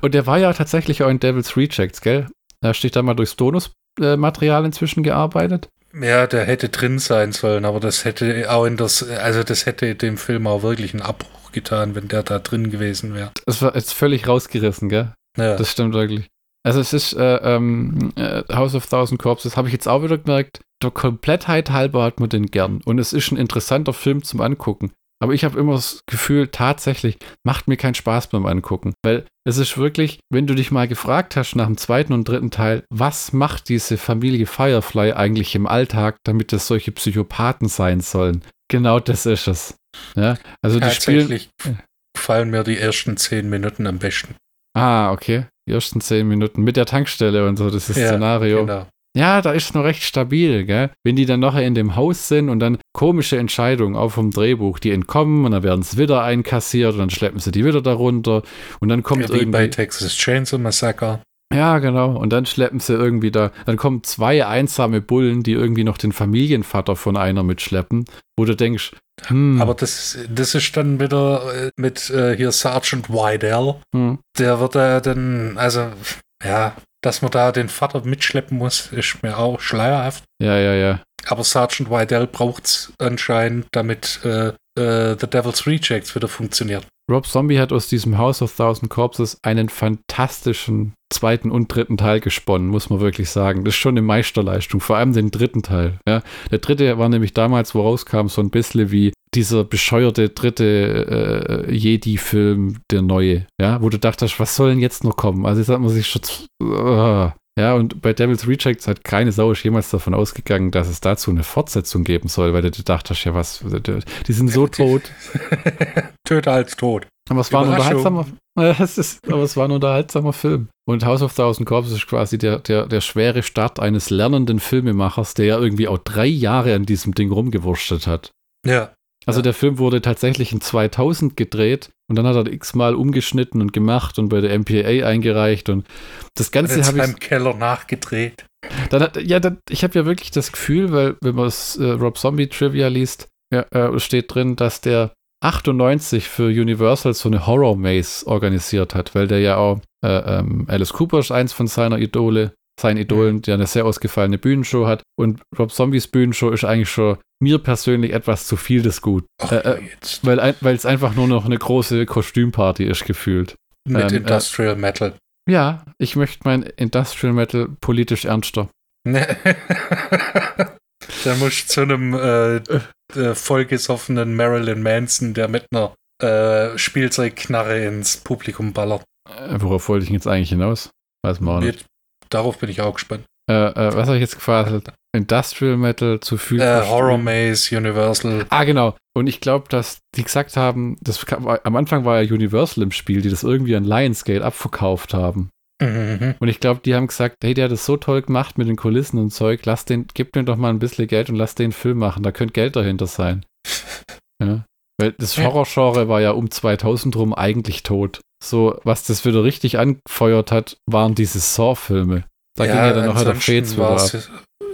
Und 0.00 0.14
der 0.14 0.26
war 0.26 0.38
ja 0.38 0.52
tatsächlich 0.52 1.02
auch 1.02 1.08
in 1.08 1.20
Devil's 1.20 1.56
Rejects, 1.56 2.00
gell? 2.00 2.26
Da 2.60 2.74
steht 2.74 2.96
da 2.96 3.02
mal 3.02 3.14
durchs 3.14 3.34
Bonusmaterial 3.34 4.64
inzwischen 4.64 5.02
gearbeitet. 5.02 5.68
Ja, 6.00 6.26
der 6.26 6.44
hätte 6.44 6.68
drin 6.70 6.98
sein 6.98 7.32
sollen, 7.32 7.64
aber 7.64 7.80
das 7.80 8.04
hätte 8.04 8.50
auch 8.50 8.64
in 8.64 8.76
das, 8.76 9.06
also 9.08 9.42
das 9.42 9.66
hätte 9.66 9.94
dem 9.94 10.16
Film 10.16 10.46
auch 10.46 10.62
wirklich 10.62 10.94
einen 10.94 11.02
Abbruch 11.02 11.52
getan, 11.52 11.94
wenn 11.94 12.08
der 12.08 12.22
da 12.22 12.38
drin 12.38 12.70
gewesen 12.70 13.14
wäre. 13.14 13.32
Das 13.44 13.60
war 13.60 13.74
jetzt 13.74 13.92
völlig 13.92 14.26
rausgerissen, 14.26 14.88
gell? 14.88 15.12
Ja. 15.36 15.56
Das 15.56 15.70
stimmt 15.70 15.94
wirklich. 15.94 16.28
Also 16.64 16.80
es 16.80 16.92
ist 16.92 17.12
äh, 17.14 17.36
ähm, 17.36 18.12
äh, 18.16 18.42
House 18.54 18.74
of 18.74 18.86
Thousand 18.86 19.20
Corpses, 19.20 19.56
habe 19.56 19.68
ich 19.68 19.72
jetzt 19.72 19.88
auch 19.88 20.02
wieder 20.02 20.16
gemerkt, 20.16 20.60
der 20.82 20.92
Komplettheit 20.92 21.70
halber 21.70 22.04
hat 22.04 22.20
man 22.20 22.28
den 22.28 22.46
gern. 22.46 22.80
Und 22.84 22.98
es 22.98 23.12
ist 23.12 23.30
ein 23.32 23.36
interessanter 23.36 23.92
Film 23.92 24.22
zum 24.22 24.40
Angucken. 24.40 24.92
Aber 25.22 25.34
ich 25.34 25.44
habe 25.44 25.58
immer 25.58 25.74
das 25.74 26.00
Gefühl, 26.06 26.48
tatsächlich 26.48 27.16
macht 27.44 27.68
mir 27.68 27.76
keinen 27.76 27.94
Spaß 27.94 28.26
beim 28.26 28.44
Angucken. 28.44 28.92
Weil 29.04 29.24
es 29.44 29.56
ist 29.56 29.78
wirklich, 29.78 30.18
wenn 30.30 30.48
du 30.48 30.54
dich 30.54 30.72
mal 30.72 30.88
gefragt 30.88 31.36
hast 31.36 31.54
nach 31.54 31.66
dem 31.66 31.76
zweiten 31.76 32.12
und 32.12 32.26
dritten 32.28 32.50
Teil, 32.50 32.82
was 32.90 33.32
macht 33.32 33.68
diese 33.68 33.98
Familie 33.98 34.46
Firefly 34.46 35.12
eigentlich 35.12 35.54
im 35.54 35.68
Alltag, 35.68 36.16
damit 36.24 36.52
es 36.52 36.66
solche 36.66 36.90
Psychopathen 36.90 37.68
sein 37.68 38.00
sollen? 38.00 38.42
Genau 38.68 38.98
das 38.98 39.26
ist 39.26 39.46
es. 39.46 39.76
Ja, 40.16 40.38
also 40.60 40.80
die 40.80 40.90
spielen. 40.90 41.28
Tatsächlich 41.28 41.50
gefallen 42.14 42.50
mir 42.50 42.64
die 42.64 42.78
ersten 42.78 43.16
zehn 43.16 43.48
Minuten 43.48 43.86
am 43.86 43.98
besten. 43.98 44.34
Ah, 44.74 45.12
okay. 45.12 45.46
Die 45.68 45.72
ersten 45.72 46.00
zehn 46.00 46.26
Minuten 46.26 46.62
mit 46.62 46.76
der 46.76 46.86
Tankstelle 46.86 47.48
und 47.48 47.58
so, 47.58 47.70
das 47.70 47.90
ist 47.90 47.96
Ja, 47.96 48.08
Szenario. 48.08 48.66
Genau. 48.66 48.86
Ja, 49.16 49.42
da 49.42 49.52
ist 49.52 49.66
es 49.66 49.74
noch 49.74 49.84
recht 49.84 50.02
stabil, 50.02 50.64
gell? 50.64 50.90
Wenn 51.04 51.16
die 51.16 51.26
dann 51.26 51.40
nachher 51.40 51.66
in 51.66 51.74
dem 51.74 51.96
Haus 51.96 52.28
sind 52.28 52.48
und 52.48 52.60
dann 52.60 52.78
komische 52.94 53.36
Entscheidungen 53.36 53.94
auch 53.94 54.08
vom 54.10 54.30
Drehbuch, 54.30 54.78
die 54.78 54.90
entkommen 54.90 55.44
und 55.44 55.52
dann 55.52 55.62
werden 55.62 55.82
sie 55.82 55.98
wieder 55.98 56.22
einkassiert 56.22 56.94
und 56.94 56.98
dann 56.98 57.10
schleppen 57.10 57.38
sie 57.38 57.50
die 57.50 57.64
wieder 57.64 57.82
darunter 57.82 58.42
und 58.80 58.88
dann 58.88 59.02
kommt 59.02 59.22
Ja, 59.22 59.28
wie 59.28 59.44
bei 59.44 59.60
irgendwie. 59.64 59.70
Texas 59.70 60.14
Chainsaw 60.16 60.58
Massacre. 60.58 61.20
Ja, 61.54 61.78
genau. 61.80 62.16
Und 62.16 62.32
dann 62.32 62.46
schleppen 62.46 62.80
sie 62.80 62.94
irgendwie 62.94 63.30
da. 63.30 63.50
Dann 63.66 63.76
kommen 63.76 64.02
zwei 64.04 64.46
einsame 64.46 65.02
Bullen, 65.02 65.42
die 65.42 65.52
irgendwie 65.52 65.84
noch 65.84 65.98
den 65.98 66.12
Familienvater 66.12 66.96
von 66.96 67.18
einer 67.18 67.42
mitschleppen, 67.42 68.06
wo 68.38 68.46
du 68.46 68.56
denkst, 68.56 68.92
hm, 69.26 69.60
Aber 69.60 69.74
das, 69.74 70.18
das 70.34 70.54
ist 70.54 70.74
dann 70.74 70.98
wieder 70.98 71.66
äh, 71.66 71.70
mit 71.76 72.08
äh, 72.08 72.34
hier 72.34 72.50
Sergeant 72.50 73.10
Wydell. 73.10 73.74
hm, 73.94 74.18
Der 74.38 74.58
wird 74.60 74.74
da 74.74 75.00
dann, 75.00 75.58
also, 75.58 75.88
ja, 76.42 76.74
dass 77.02 77.22
man 77.22 77.30
da 77.30 77.52
den 77.52 77.68
Vater 77.68 78.02
mitschleppen 78.04 78.56
muss, 78.56 78.92
ist 78.92 79.22
mir 79.22 79.38
auch 79.38 79.60
schleierhaft. 79.60 80.24
ja, 80.42 80.58
ja, 80.58 80.74
ja. 80.74 81.00
Aber 81.26 81.44
Sergeant 81.44 81.88
Wydell 81.88 82.26
braucht's 82.26 82.92
anscheinend, 82.98 83.66
damit 83.70 84.18
äh, 84.24 84.48
äh, 84.78 85.16
The 85.20 85.28
Devil's 85.28 85.66
Rejects 85.68 86.16
wieder 86.16 86.26
funktioniert. 86.26 86.86
Rob 87.10 87.26
Zombie 87.26 87.58
hat 87.58 87.72
aus 87.72 87.88
diesem 87.88 88.16
House 88.18 88.42
of 88.42 88.56
Thousand 88.56 88.88
Corpses 88.88 89.38
einen 89.42 89.68
fantastischen 89.68 90.94
zweiten 91.12 91.50
und 91.50 91.68
dritten 91.68 91.96
Teil 91.96 92.20
gesponnen, 92.20 92.68
muss 92.68 92.90
man 92.90 93.00
wirklich 93.00 93.30
sagen. 93.30 93.64
Das 93.64 93.74
ist 93.74 93.80
schon 93.80 93.94
eine 93.94 94.02
Meisterleistung, 94.02 94.80
vor 94.80 94.96
allem 94.96 95.12
den 95.12 95.30
dritten 95.30 95.62
Teil. 95.62 95.98
Ja. 96.08 96.22
Der 96.50 96.58
dritte 96.58 96.98
war 96.98 97.08
nämlich 97.08 97.34
damals, 97.34 97.74
wo 97.74 97.82
rauskam, 97.82 98.28
so 98.28 98.40
ein 98.40 98.50
bisschen 98.50 98.90
wie 98.90 99.12
dieser 99.34 99.64
bescheuerte 99.64 100.28
dritte 100.28 101.66
äh, 101.68 101.74
Jedi-Film, 101.74 102.78
der 102.90 103.02
neue, 103.02 103.46
ja, 103.60 103.80
wo 103.80 103.88
du 103.88 103.98
dachtest, 103.98 104.38
was 104.38 104.56
soll 104.56 104.70
denn 104.70 104.78
jetzt 104.78 105.04
noch 105.04 105.16
kommen? 105.16 105.46
Also 105.46 105.60
jetzt 105.60 105.68
hat 105.68 105.80
man 105.80 105.88
sich 105.88 106.06
schon. 106.06 106.22
Uh, 106.62 107.30
ja, 107.58 107.74
und 107.74 108.00
bei 108.00 108.14
Devil's 108.14 108.48
Rejects 108.48 108.88
hat 108.88 109.04
keine 109.04 109.30
Sau 109.30 109.52
jemals 109.52 109.90
davon 109.90 110.14
ausgegangen, 110.14 110.70
dass 110.70 110.88
es 110.88 111.00
dazu 111.00 111.30
eine 111.30 111.42
Fortsetzung 111.42 112.02
geben 112.02 112.28
soll, 112.28 112.54
weil 112.54 112.62
du 112.62 112.70
gedacht 112.70 113.10
hast, 113.10 113.24
ja 113.24 113.34
was, 113.34 113.62
die 114.26 114.32
sind 114.32 114.48
so 114.48 114.66
tot. 114.66 115.02
Töter 116.26 116.52
als 116.52 116.76
tot. 116.76 117.06
Aber 117.28 117.40
es 117.40 117.52
war 117.52 117.62
ein 117.62 117.68
unterhaltsamer, 117.68 118.26
es 118.78 118.96
ist, 118.96 119.20
aber 119.30 119.42
es 119.42 119.56
war 119.56 119.68
ein 119.68 119.72
unterhaltsamer 119.72 120.32
Film. 120.32 120.68
Und 120.88 121.04
House 121.04 121.22
of 121.22 121.34
Thousand 121.34 121.66
Corpses 121.66 121.92
ist 121.92 122.06
quasi 122.06 122.38
der, 122.38 122.58
der, 122.58 122.86
der 122.86 123.00
schwere 123.02 123.42
Start 123.42 123.80
eines 123.80 124.08
lernenden 124.08 124.58
Filmemachers, 124.58 125.34
der 125.34 125.46
ja 125.46 125.58
irgendwie 125.58 125.88
auch 125.88 125.98
drei 125.98 126.26
Jahre 126.26 126.74
an 126.74 126.86
diesem 126.86 127.14
Ding 127.14 127.30
rumgewurschtelt 127.30 128.06
hat. 128.06 128.30
Ja. 128.66 128.92
Also 129.26 129.40
ja. 129.40 129.42
der 129.42 129.54
Film 129.54 129.78
wurde 129.78 130.02
tatsächlich 130.02 130.52
in 130.52 130.60
2000 130.60 131.36
gedreht 131.36 131.90
und 132.08 132.16
dann 132.16 132.26
hat 132.26 132.36
er 132.36 132.52
x-mal 132.52 132.94
umgeschnitten 132.94 133.60
und 133.60 133.72
gemacht 133.72 134.18
und 134.18 134.28
bei 134.28 134.40
der 134.40 134.58
MPA 134.58 135.06
eingereicht 135.06 135.68
und 135.68 135.86
das 136.34 136.50
Ganze 136.50 136.84
habe 136.84 136.98
ich 136.98 137.04
im 137.04 137.18
Keller 137.18 137.54
nachgedreht. 137.54 138.46
Dann 138.90 139.02
hat, 139.02 139.16
ja, 139.16 139.40
dann, 139.40 139.58
ich 139.68 139.84
habe 139.84 139.98
ja 139.98 140.06
wirklich 140.06 140.30
das 140.30 140.52
Gefühl, 140.52 140.92
weil 140.92 141.16
wenn 141.20 141.34
man 141.34 141.46
das 141.46 141.76
äh, 141.76 141.84
Rob 141.84 142.18
Zombie 142.18 142.48
Trivia 142.48 142.88
liest, 142.88 143.28
ja, 143.52 143.62
äh, 143.70 143.98
steht 143.98 144.34
drin, 144.34 144.56
dass 144.56 144.80
der 144.80 145.12
98 145.42 146.28
für 146.28 146.46
Universal 146.46 147.14
so 147.14 147.28
eine 147.28 147.46
Horror 147.46 147.76
Maze 147.76 148.26
organisiert 148.26 148.94
hat, 148.94 149.14
weil 149.14 149.26
der 149.26 149.40
ja 149.40 149.56
auch 149.56 149.80
äh, 150.04 150.38
ähm, 150.38 150.66
Alice 150.68 150.92
Cooper 150.92 151.18
ist 151.18 151.32
eins 151.32 151.52
von 151.52 151.66
seiner 151.66 151.98
Idole, 151.98 152.54
seinen 152.82 152.98
Idolen, 152.98 153.36
mhm. 153.36 153.42
der 153.42 153.54
eine 153.54 153.66
sehr 153.66 153.86
ausgefallene 153.86 154.38
Bühnenshow 154.38 154.86
hat 154.86 155.02
und 155.18 155.40
Rob 155.58 155.72
Zombies 155.72 156.08
Bühnenshow 156.08 156.50
ist 156.50 156.64
eigentlich 156.64 156.90
schon 156.90 157.16
mir 157.42 157.58
persönlich 157.58 158.12
etwas 158.12 158.46
zu 158.46 158.56
viel 158.56 158.82
des 158.82 159.00
Gut. 159.00 159.24
Ach, 159.40 159.50
äh, 159.52 159.56
äh, 159.56 159.80
weil, 160.22 160.74
es 160.74 160.86
einfach 160.86 161.14
nur 161.14 161.26
noch 161.26 161.44
eine 161.44 161.58
große 161.58 162.06
Kostümparty 162.06 162.84
ist, 162.84 163.04
gefühlt. 163.04 163.56
Mit 163.88 164.12
ähm, 164.12 164.18
Industrial 164.18 164.74
äh, 164.74 164.78
Metal. 164.78 165.14
Ja, 165.50 165.84
ich 165.98 166.14
möchte 166.14 166.38
mein 166.44 166.62
Industrial 166.62 167.34
Metal 167.34 167.68
politisch 167.80 168.26
ernster. 168.26 168.68
da 169.04 169.26
muss 171.40 171.66
zu 171.66 171.80
einem 171.80 172.14
äh, 172.14 172.60
äh, 173.16 173.34
vollgesoffenen 173.34 174.36
Marilyn 174.36 174.82
Manson, 174.82 175.34
der 175.34 175.48
mit 175.48 175.66
einer 175.72 175.96
äh, 176.22 176.78
Spielzeugknarre 176.78 177.84
ins 177.84 178.18
Publikum 178.18 178.72
ballert. 178.72 179.02
Äh, 179.28 179.60
worauf 179.60 179.88
wollte 179.88 180.04
ich 180.04 180.10
jetzt 180.10 180.28
eigentlich 180.28 180.50
hinaus? 180.50 180.90
Weiß 181.24 181.40
man 181.40 181.56
auch 181.56 181.60
nicht. 181.60 181.84
Darauf 182.32 182.58
bin 182.58 182.70
ich 182.70 182.80
auch 182.80 182.94
gespannt. 182.94 183.24
Äh, 183.50 183.54
äh, 183.54 183.94
was 183.94 184.06
habe 184.06 184.16
ich 184.16 184.22
jetzt 184.22 184.36
gefragt? 184.36 184.92
Industrial 185.14 185.76
Metal 185.76 186.20
zu 186.20 186.38
viel. 186.38 186.60
Äh, 186.60 186.82
Horror 186.86 187.18
Maze, 187.18 187.76
Universal. 187.76 188.46
Ah, 188.48 188.64
genau. 188.64 188.96
Und 189.14 189.26
ich 189.26 189.40
glaube, 189.40 189.68
dass 189.68 189.98
die 190.16 190.22
gesagt 190.22 190.56
haben, 190.56 190.96
das 191.00 191.24
am 191.30 191.76
Anfang 191.76 192.04
war 192.04 192.22
ja 192.22 192.32
Universal 192.32 192.82
im 192.82 192.92
Spiel, 192.92 193.20
die 193.20 193.28
das 193.28 193.42
irgendwie 193.42 193.76
an 193.76 193.84
Lionsgate 193.84 194.44
abverkauft 194.44 195.12
haben. 195.12 195.50
Mhm. 195.82 196.36
Und 196.38 196.48
ich 196.48 196.60
glaube, 196.60 196.80
die 196.84 196.94
haben 196.94 197.08
gesagt, 197.08 197.36
hey, 197.42 197.54
der 197.54 197.64
hat 197.64 197.72
das 197.72 197.84
so 197.84 197.96
toll 197.96 198.22
gemacht 198.22 198.56
mit 198.56 198.68
den 198.68 198.76
Kulissen 198.76 199.18
und 199.18 199.30
Zeug, 199.30 199.60
lass 199.64 199.84
den, 199.84 200.06
gib 200.14 200.32
dem 200.32 200.46
doch 200.46 200.56
mal 200.56 200.70
ein 200.70 200.78
bisschen 200.78 201.08
Geld 201.08 201.28
und 201.28 201.36
lass 201.36 201.54
den 201.54 201.72
Film 201.72 201.98
machen, 201.98 202.22
da 202.22 202.30
könnte 202.30 202.52
Geld 202.52 202.76
dahinter 202.76 203.06
sein. 203.06 203.44
ja. 204.42 204.64
Weil 204.98 205.12
das 205.18 205.36
Horrorgenre 205.36 206.08
war 206.08 206.20
ja 206.20 206.30
um 206.30 206.50
2000 206.50 207.16
rum 207.16 207.34
eigentlich 207.34 207.82
tot. 207.82 208.20
So, 208.42 208.78
was 208.82 209.04
das 209.04 209.24
wieder 209.24 209.44
richtig 209.44 209.78
angefeuert 209.78 210.50
hat, 210.50 210.76
waren 210.86 211.14
diese 211.14 211.38
Saw-Filme. 211.38 212.24
Da 212.56 212.64
ja, 212.64 212.72
ging 212.72 212.82
ja 212.82 212.92
dann 212.92 213.06
noch 213.06 213.22
der 213.22 213.36
Fates 213.36 213.78
ab. 213.78 214.00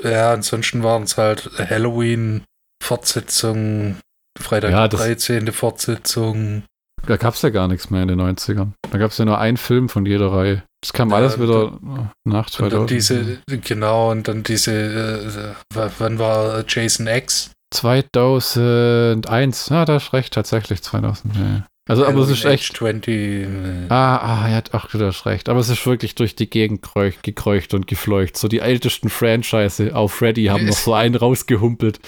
Ja, 0.03 0.33
ansonsten 0.33 0.83
waren 0.83 1.03
es 1.03 1.19
halt 1.19 1.51
Halloween-Fortsetzungen, 1.59 3.99
Freitag 4.41 4.71
ja, 4.71 4.89
der 4.89 4.99
13. 4.99 5.53
Fortsetzung. 5.53 6.63
Da 7.07 7.19
gab 7.19 7.35
es 7.35 7.43
ja 7.43 7.51
gar 7.51 7.69
nichts 7.69 7.91
mehr 7.91 8.01
in 8.03 8.09
den 8.09 8.19
90ern. 8.21 8.73
Da 8.91 8.99
gab 8.99 9.11
es 9.11 9.19
ja 9.19 9.27
nur 9.27 9.39
einen 9.39 9.59
Film 9.59 9.89
von 9.89 10.05
jeder 10.07 10.33
Reihe. 10.33 10.65
Das 10.81 10.93
kam 10.93 11.11
ja, 11.11 11.17
alles 11.17 11.41
wieder 11.41 11.71
dann, 11.71 12.11
nach 12.25 12.51
2000. 12.51 12.91
diese, 12.91 13.39
genau, 13.49 14.11
und 14.13 14.29
dann 14.29 14.45
diese, 14.45 14.73
äh, 14.73 15.53
wann 15.75 16.19
war 16.19 16.65
Jason 16.67 17.07
X? 17.07 17.51
2001. 17.75 19.69
Ja, 19.69 19.85
da 19.85 19.97
ist 19.97 20.15
recht, 20.15 20.33
tatsächlich 20.33 20.83
2000. 20.83 21.37
Ja. 21.37 21.67
Also, 21.89 22.07
aber 22.07 22.21
es 22.21 22.29
ist 22.29 22.45
echt. 22.45 22.77
20. 22.77 23.09
Äh. 23.09 23.47
Ah, 23.89 24.17
ah, 24.19 24.49
ja, 24.51 24.63
ach, 24.73 24.91
du 24.91 25.05
hast 25.05 25.25
recht. 25.25 25.49
Aber 25.49 25.59
es 25.59 25.71
ist 25.71 25.85
wirklich 25.87 26.15
durch 26.15 26.37
die 26.37 26.49
Gegend 26.49 26.87
gekreucht 27.23 27.73
und 27.73 27.87
gefleucht. 27.87 28.37
So 28.37 28.47
die 28.47 28.59
ältesten 28.61 29.09
Franchise 29.09 29.97
auf 29.97 30.13
Freddy 30.13 30.45
haben 30.45 30.67
noch 30.67 30.77
so 30.77 30.93
einen 30.93 31.15
rausgehumpelt. 31.15 31.99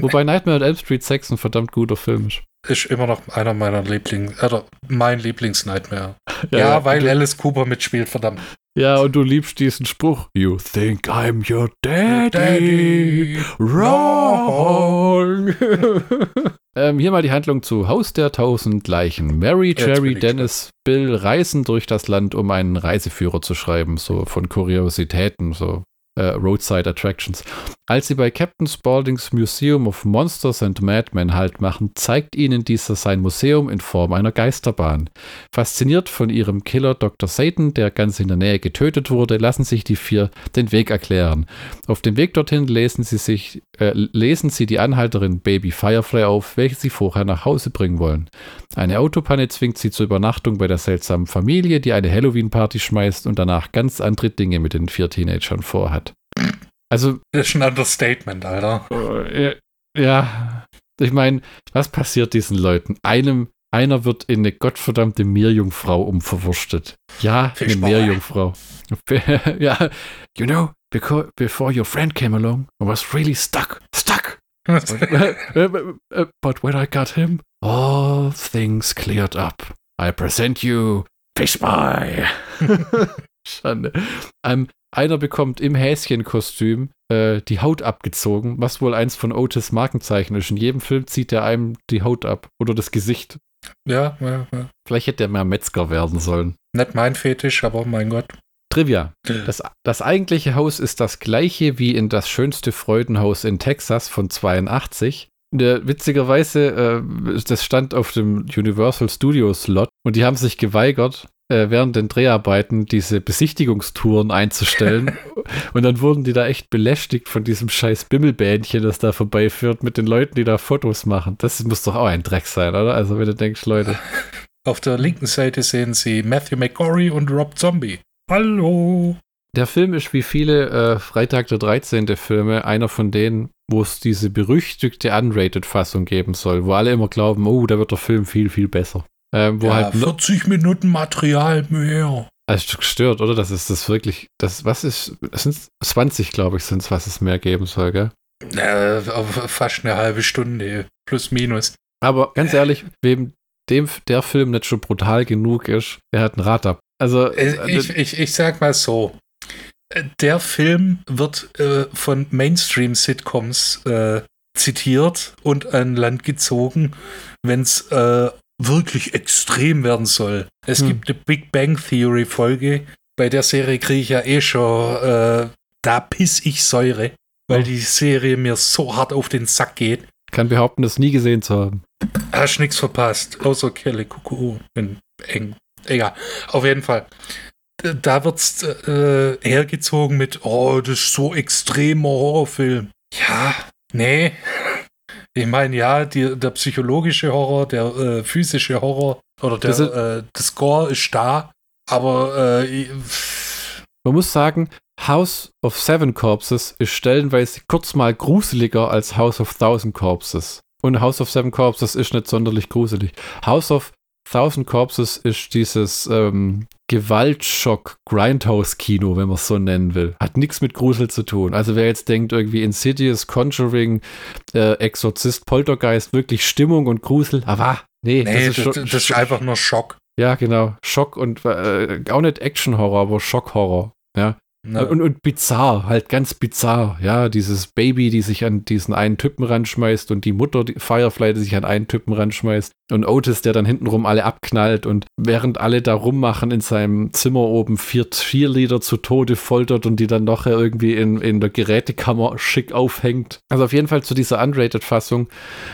Wobei 0.00 0.24
Nightmare 0.24 0.56
on 0.56 0.62
Elm 0.62 0.76
Street 0.76 1.02
6 1.02 1.32
ein 1.32 1.38
verdammt 1.38 1.72
guter 1.72 1.96
Film 1.96 2.28
ist. 2.28 2.42
Ist 2.66 2.86
immer 2.86 3.06
noch 3.06 3.28
einer 3.28 3.54
meiner 3.54 3.82
Lieblings, 3.82 4.42
oder 4.42 4.64
mein 4.88 5.18
Lieblings-Nightmare. 5.18 6.16
Ja, 6.50 6.58
ja, 6.58 6.84
weil 6.84 7.06
Alice 7.08 7.36
Cooper 7.36 7.66
mitspielt, 7.66 8.08
verdammt. 8.08 8.40
Ja, 8.76 8.96
und 8.96 9.14
du 9.14 9.22
liebst 9.22 9.60
diesen 9.60 9.86
Spruch. 9.86 10.28
You 10.34 10.56
think 10.56 11.08
I'm 11.08 11.48
your 11.48 11.70
daddy. 11.82 12.30
daddy. 12.30 13.38
Wrong. 13.58 15.54
ähm, 16.76 16.98
hier 16.98 17.12
mal 17.12 17.22
die 17.22 17.30
Handlung 17.30 17.62
zu 17.62 17.86
Haus 17.86 18.14
der 18.14 18.32
tausend 18.32 18.88
Leichen. 18.88 19.38
Mary, 19.38 19.76
Jerry, 19.78 20.14
Dennis, 20.14 20.70
Bill 20.84 21.14
reisen 21.14 21.62
durch 21.62 21.86
das 21.86 22.08
Land, 22.08 22.34
um 22.34 22.50
einen 22.50 22.76
Reiseführer 22.76 23.40
zu 23.42 23.54
schreiben, 23.54 23.96
so 23.96 24.24
von 24.24 24.48
Kuriositäten, 24.48 25.52
so 25.52 25.84
äh, 26.16 26.26
Roadside 26.26 26.88
Attractions. 26.88 27.44
Als 27.86 28.08
sie 28.08 28.14
bei 28.14 28.30
Captain 28.30 28.66
Spauldings 28.66 29.32
Museum 29.32 29.86
of 29.86 30.06
Monsters 30.06 30.62
and 30.62 30.80
Madmen 30.80 31.34
Halt 31.34 31.60
machen, 31.60 31.90
zeigt 31.94 32.34
ihnen 32.34 32.64
dieser 32.64 32.96
sein 32.96 33.20
Museum 33.20 33.68
in 33.68 33.80
Form 33.80 34.14
einer 34.14 34.32
Geisterbahn. 34.32 35.10
Fasziniert 35.52 36.08
von 36.08 36.30
ihrem 36.30 36.64
Killer 36.64 36.94
Dr. 36.94 37.28
Satan, 37.28 37.74
der 37.74 37.90
ganz 37.90 38.20
in 38.20 38.28
der 38.28 38.38
Nähe 38.38 38.58
getötet 38.58 39.10
wurde, 39.10 39.36
lassen 39.36 39.64
sich 39.64 39.84
die 39.84 39.96
vier 39.96 40.30
den 40.56 40.72
Weg 40.72 40.90
erklären. 40.90 41.44
Auf 41.86 42.00
dem 42.00 42.16
Weg 42.16 42.32
dorthin 42.32 42.66
lesen 42.66 43.04
sie, 43.04 43.18
sich, 43.18 43.62
äh, 43.78 43.92
lesen 43.94 44.48
sie 44.48 44.64
die 44.64 44.78
Anhalterin 44.78 45.40
Baby 45.40 45.70
Firefly 45.70 46.24
auf, 46.24 46.56
welche 46.56 46.76
sie 46.76 46.90
vorher 46.90 47.26
nach 47.26 47.44
Hause 47.44 47.68
bringen 47.68 47.98
wollen. 47.98 48.30
Eine 48.74 48.98
Autopanne 48.98 49.48
zwingt 49.48 49.78
sie 49.78 49.90
zur 49.90 50.04
Übernachtung 50.04 50.58
bei 50.58 50.66
der 50.66 50.78
seltsamen 50.78 51.26
Familie, 51.26 51.80
die 51.80 51.92
eine 51.92 52.10
Halloween-Party 52.10 52.80
schmeißt 52.80 53.26
und 53.26 53.38
danach 53.38 53.72
ganz 53.72 54.00
andere 54.00 54.30
Dinge 54.30 54.58
mit 54.58 54.74
den 54.74 54.88
vier 54.88 55.10
Teenagern 55.10 55.62
vorhat. 55.62 56.03
Also. 56.90 57.20
Das 57.32 57.48
ist 57.48 57.54
ein 57.54 57.62
Understatement, 57.62 58.44
Alter. 58.44 58.86
Äh, 59.30 59.56
ja. 59.96 60.66
Ich 61.00 61.12
meine, 61.12 61.40
was 61.72 61.88
passiert 61.88 62.34
diesen 62.34 62.56
Leuten? 62.56 62.96
Einem, 63.02 63.48
einer 63.72 64.04
wird 64.04 64.24
in 64.24 64.40
eine 64.40 64.52
gottverdammte 64.52 65.24
Meerjungfrau 65.24 66.02
umverwurstet. 66.02 66.94
Ja, 67.20 67.50
Fischball. 67.50 67.76
eine 67.76 67.96
Meerjungfrau. 67.96 68.52
ja, 69.58 69.90
you 70.38 70.46
know, 70.46 70.70
because, 70.90 71.28
before 71.36 71.72
your 71.76 71.84
friend 71.84 72.14
came 72.14 72.36
along, 72.36 72.68
I 72.80 72.86
was 72.86 73.12
really 73.12 73.34
stuck. 73.34 73.80
Stuck! 73.94 74.38
but 74.66 76.62
when 76.62 76.74
I 76.74 76.86
got 76.86 77.10
him, 77.10 77.40
all 77.60 78.30
things 78.30 78.94
cleared 78.94 79.36
up. 79.36 79.74
I 79.98 80.10
present 80.10 80.62
you 80.62 81.04
Fish 81.36 81.58
Pie. 81.58 82.28
Schande. 83.46 83.92
Um, 84.42 84.68
einer 84.96 85.18
bekommt 85.18 85.60
im 85.60 85.74
Häschenkostüm 85.74 86.90
äh, 87.10 87.40
die 87.42 87.60
Haut 87.60 87.82
abgezogen, 87.82 88.56
was 88.58 88.80
wohl 88.80 88.94
eins 88.94 89.16
von 89.16 89.32
Otis 89.32 89.72
Markenzeichen 89.72 90.36
ist. 90.36 90.50
In 90.50 90.56
jedem 90.56 90.80
Film 90.80 91.06
zieht 91.06 91.32
er 91.32 91.44
einem 91.44 91.76
die 91.90 92.02
Haut 92.02 92.24
ab 92.24 92.48
oder 92.60 92.74
das 92.74 92.90
Gesicht. 92.90 93.38
Ja, 93.88 94.16
ja, 94.20 94.46
ja. 94.52 94.68
Vielleicht 94.86 95.06
hätte 95.06 95.24
er 95.24 95.28
mehr 95.28 95.44
Metzger 95.44 95.90
werden 95.90 96.20
sollen. 96.20 96.56
Nicht 96.74 96.94
mein 96.94 97.14
Fetisch, 97.14 97.64
aber 97.64 97.84
mein 97.84 98.10
Gott. 98.10 98.26
Trivia. 98.70 99.12
Das, 99.22 99.62
das 99.84 100.02
eigentliche 100.02 100.54
Haus 100.54 100.80
ist 100.80 101.00
das 101.00 101.20
gleiche 101.20 101.78
wie 101.78 101.94
in 101.94 102.08
das 102.08 102.28
schönste 102.28 102.72
Freudenhaus 102.72 103.44
in 103.44 103.58
Texas 103.58 104.08
von 104.08 104.30
82. 104.30 105.28
Der, 105.54 105.86
witzigerweise, 105.86 107.02
äh, 107.36 107.40
das 107.46 107.64
stand 107.64 107.94
auf 107.94 108.10
dem 108.10 108.46
Universal 108.56 109.08
Studios 109.08 109.68
Lot 109.68 109.88
und 110.04 110.16
die 110.16 110.24
haben 110.24 110.36
sich 110.36 110.58
geweigert, 110.58 111.28
äh, 111.48 111.70
während 111.70 111.96
den 111.96 112.08
Dreharbeiten 112.08 112.86
diese 112.86 113.20
Besichtigungstouren 113.20 114.30
einzustellen. 114.30 115.16
und 115.74 115.82
dann 115.82 116.00
wurden 116.00 116.24
die 116.24 116.32
da 116.32 116.46
echt 116.46 116.70
belästigt 116.70 117.28
von 117.28 117.44
diesem 117.44 117.68
scheiß 117.68 118.06
Bimmelbähnchen, 118.06 118.82
das 118.82 118.98
da 118.98 119.12
vorbeiführt, 119.12 119.82
mit 119.82 119.96
den 119.96 120.06
Leuten, 120.06 120.34
die 120.34 120.44
da 120.44 120.58
Fotos 120.58 121.06
machen. 121.06 121.36
Das 121.38 121.62
muss 121.64 121.82
doch 121.82 121.94
auch 121.94 122.06
ein 122.06 122.22
Dreck 122.22 122.46
sein, 122.46 122.70
oder? 122.70 122.94
Also, 122.94 123.18
wenn 123.18 123.26
du 123.26 123.34
denkst, 123.34 123.66
Leute. 123.66 123.98
Auf 124.66 124.80
der 124.80 124.96
linken 124.96 125.26
Seite 125.26 125.62
sehen 125.62 125.92
Sie 125.92 126.22
Matthew 126.22 126.56
McGorry 126.56 127.10
und 127.10 127.30
Rob 127.30 127.58
Zombie. 127.58 127.98
Hallo! 128.30 129.18
Der 129.54 129.66
Film 129.66 129.92
ist 129.92 130.12
wie 130.14 130.22
viele 130.22 130.70
äh, 130.70 130.98
Freitag 130.98 131.48
der 131.48 131.58
13. 131.58 132.16
Filme 132.16 132.64
einer 132.64 132.88
von 132.88 133.10
denen, 133.10 133.50
wo 133.70 133.82
es 133.82 134.00
diese 134.00 134.30
berüchtigte 134.30 135.16
Unrated-Fassung 135.16 136.06
geben 136.06 136.34
soll, 136.34 136.64
wo 136.64 136.72
alle 136.72 136.92
immer 136.92 137.08
glauben, 137.08 137.46
oh, 137.46 137.66
da 137.66 137.78
wird 137.78 137.90
der 137.90 137.98
Film 137.98 138.24
viel, 138.24 138.48
viel 138.48 138.68
besser. 138.68 139.04
Ähm, 139.34 139.60
wo 139.60 139.66
ja, 139.66 139.74
halt 139.74 139.94
40 139.94 140.46
Minuten 140.46 140.88
Material 140.88 141.66
mehr. 141.68 142.28
Also 142.46 142.76
gestört, 142.76 143.20
oder? 143.20 143.34
Das 143.34 143.50
ist 143.50 143.70
das 143.70 143.88
wirklich, 143.88 144.28
das, 144.38 144.64
was 144.64 144.84
ist, 144.84 145.16
das 145.30 145.44
sind 145.44 145.56
20, 145.82 146.30
glaube 146.30 146.58
ich, 146.58 146.64
sind 146.64 146.82
es, 146.82 146.90
was 146.90 147.06
es 147.06 147.20
mehr 147.20 147.38
geben 147.38 147.66
soll, 147.66 147.92
gell? 147.92 148.10
Äh, 148.56 149.00
fast 149.00 149.84
eine 149.84 149.96
halbe 149.96 150.22
Stunde, 150.22 150.86
plus 151.06 151.30
minus. 151.30 151.74
Aber 152.00 152.32
ganz 152.34 152.52
ehrlich, 152.52 152.84
wem 153.02 153.32
dem 153.70 153.88
der 154.08 154.22
Film 154.22 154.50
nicht 154.50 154.66
schon 154.66 154.80
brutal 154.80 155.24
genug 155.24 155.68
ist, 155.68 155.98
der 156.12 156.20
hat 156.20 156.36
ein 156.36 156.40
Rad 156.40 156.66
ab. 156.66 156.80
Also, 157.00 157.32
äh, 157.32 157.70
ich, 157.70 157.90
ich, 157.90 158.18
ich 158.18 158.32
sag 158.32 158.60
mal 158.60 158.74
so, 158.74 159.16
der 160.20 160.38
Film 160.38 160.98
wird 161.08 161.58
äh, 161.58 161.86
von 161.94 162.26
Mainstream-Sitcoms 162.30 163.86
äh, 163.86 164.22
zitiert 164.56 165.34
und 165.42 165.74
an 165.74 165.96
Land 165.96 166.24
gezogen, 166.24 166.92
wenn 167.42 167.62
es 167.62 167.90
äh, 167.90 168.30
wirklich 168.66 169.14
extrem 169.14 169.84
werden 169.84 170.06
soll. 170.06 170.48
Es 170.66 170.80
hm. 170.80 170.88
gibt 170.88 171.08
eine 171.08 171.18
Big 171.26 171.52
Bang 171.52 171.76
Theory 171.76 172.24
Folge. 172.24 172.86
Bei 173.16 173.28
der 173.28 173.42
Serie 173.42 173.78
kriege 173.78 174.00
ich 174.00 174.08
ja 174.08 174.24
eh 174.24 174.40
schon, 174.40 174.96
äh, 174.96 175.48
da 175.82 176.00
piss 176.00 176.44
ich 176.44 176.64
Säure, 176.64 177.12
weil 177.48 177.60
oh. 177.60 177.64
die 177.64 177.78
Serie 177.78 178.36
mir 178.36 178.56
so 178.56 178.96
hart 178.96 179.12
auf 179.12 179.28
den 179.28 179.46
Sack 179.46 179.76
geht. 179.76 180.06
Kann 180.32 180.48
behaupten, 180.48 180.82
das 180.82 180.98
nie 180.98 181.12
gesehen 181.12 181.42
zu 181.42 181.54
haben. 181.54 181.82
Hast 182.32 182.58
nichts 182.58 182.76
verpasst, 182.76 183.40
außer 183.40 183.70
Kelly 183.70 184.04
Kuckuck 184.04 184.60
in 184.74 184.98
eng. 185.28 185.54
Egal, 185.86 186.14
auf 186.48 186.64
jeden 186.64 186.82
Fall 186.82 187.06
da 187.92 188.24
wird's 188.24 188.62
äh, 188.62 189.36
hergezogen 189.42 190.16
mit, 190.16 190.44
oh, 190.44 190.80
das 190.80 191.00
ist 191.00 191.12
so 191.12 191.34
extremer 191.34 192.08
Horrorfilm. 192.08 192.90
Ja, 193.28 193.54
nee. 193.92 194.32
Ich 195.36 195.46
meine, 195.46 195.74
ja, 195.74 196.04
die, 196.04 196.36
der 196.36 196.50
psychologische 196.50 197.32
Horror, 197.32 197.66
der 197.66 197.84
äh, 197.96 198.24
physische 198.24 198.80
Horror 198.80 199.20
oder 199.42 199.58
der, 199.58 199.70
das, 199.70 199.80
äh, 199.80 200.22
das 200.32 200.46
Score 200.46 200.90
ist 200.90 201.12
da, 201.12 201.50
aber 201.90 202.64
äh, 202.64 202.86
man 204.04 204.14
muss 204.14 204.32
sagen, 204.32 204.68
House 205.00 205.50
of 205.62 205.78
Seven 205.78 206.14
Corpses 206.14 206.74
ist 206.78 206.92
stellenweise 206.92 207.62
kurz 207.66 207.94
mal 207.94 208.14
gruseliger 208.14 208.90
als 208.90 209.16
House 209.16 209.40
of 209.40 209.54
Thousand 209.54 209.94
Corpses. 209.94 210.60
Und 210.82 211.00
House 211.00 211.20
of 211.20 211.30
Seven 211.30 211.50
Corpses 211.50 211.94
ist 211.94 212.14
nicht 212.14 212.28
sonderlich 212.28 212.68
gruselig. 212.68 213.12
House 213.44 213.70
of 213.70 213.92
Thousand 214.30 214.66
Corpses 214.66 215.16
ist 215.16 215.54
dieses 215.54 216.06
ähm, 216.06 216.66
Gewaltschock 216.88 217.96
Grindhouse 218.06 218.78
Kino, 218.78 219.16
wenn 219.16 219.28
man 219.28 219.36
es 219.36 219.46
so 219.46 219.58
nennen 219.58 219.94
will. 219.94 220.14
Hat 220.20 220.36
nichts 220.36 220.60
mit 220.60 220.74
Grusel 220.74 221.08
zu 221.08 221.22
tun. 221.22 221.54
Also 221.54 221.76
wer 221.76 221.86
jetzt 221.86 222.08
denkt, 222.08 222.32
irgendwie 222.32 222.62
Insidious, 222.62 223.26
Conjuring, 223.26 224.00
äh, 224.54 224.74
Exorzist, 224.74 225.46
Poltergeist, 225.46 226.12
wirklich 226.12 226.46
Stimmung 226.46 226.86
und 226.86 227.02
Grusel, 227.02 227.42
aber 227.46 227.80
nee, 228.02 228.22
nee 228.24 228.48
das, 228.48 228.58
ist, 228.58 228.66
das, 228.66 228.74
das 228.74 228.94
ist 228.94 229.12
einfach 229.12 229.40
nur 229.40 229.56
Schock. 229.56 229.96
Ja, 230.18 230.34
genau. 230.36 230.76
Schock 230.84 231.16
und 231.16 231.44
äh, 231.44 232.02
auch 232.10 232.20
nicht 232.20 232.38
Action-Horror, 232.38 233.00
aber 233.00 233.20
Schockhorror. 233.20 233.92
Ja. 234.16 234.36
Ne. 234.66 234.86
Und, 234.86 235.02
und 235.02 235.22
bizarr, 235.22 235.86
halt 235.86 236.08
ganz 236.08 236.32
bizarr. 236.32 236.98
Ja, 237.02 237.28
dieses 237.28 237.66
Baby, 237.66 238.08
die 238.08 238.22
sich 238.22 238.44
an 238.46 238.64
diesen 238.64 238.94
einen 238.94 239.18
Typen 239.18 239.44
ranschmeißt 239.44 240.10
und 240.10 240.24
die 240.24 240.32
Mutter, 240.32 240.64
die 240.64 240.74
Firefly, 240.78 241.34
die 241.34 241.40
sich 241.40 241.54
an 241.54 241.66
einen 241.66 241.86
Typen 241.86 242.14
ranschmeißt 242.14 242.72
und 242.90 243.06
Otis, 243.06 243.42
der 243.42 243.52
dann 243.52 243.66
hintenrum 243.66 244.06
alle 244.06 244.24
abknallt 244.24 244.86
und 244.86 245.06
während 245.18 245.60
alle 245.60 245.82
da 245.82 245.92
rummachen 245.92 246.50
in 246.50 246.60
seinem 246.60 247.12
Zimmer 247.12 247.40
oben 247.40 247.76
vier 247.76 248.08
Cheerleader 248.08 248.80
zu 248.80 248.96
Tode 248.96 249.36
foltert 249.36 249.84
und 249.84 249.96
die 249.96 250.06
dann 250.06 250.24
noch 250.24 250.46
irgendwie 250.46 250.94
in, 250.94 251.20
in 251.20 251.40
der 251.40 251.50
Gerätekammer 251.50 252.38
schick 252.38 252.72
aufhängt. 252.72 253.40
Also 253.50 253.64
auf 253.64 253.72
jeden 253.74 253.88
Fall 253.88 254.02
zu 254.02 254.14
dieser 254.14 254.42
Unrated-Fassung, 254.42 255.28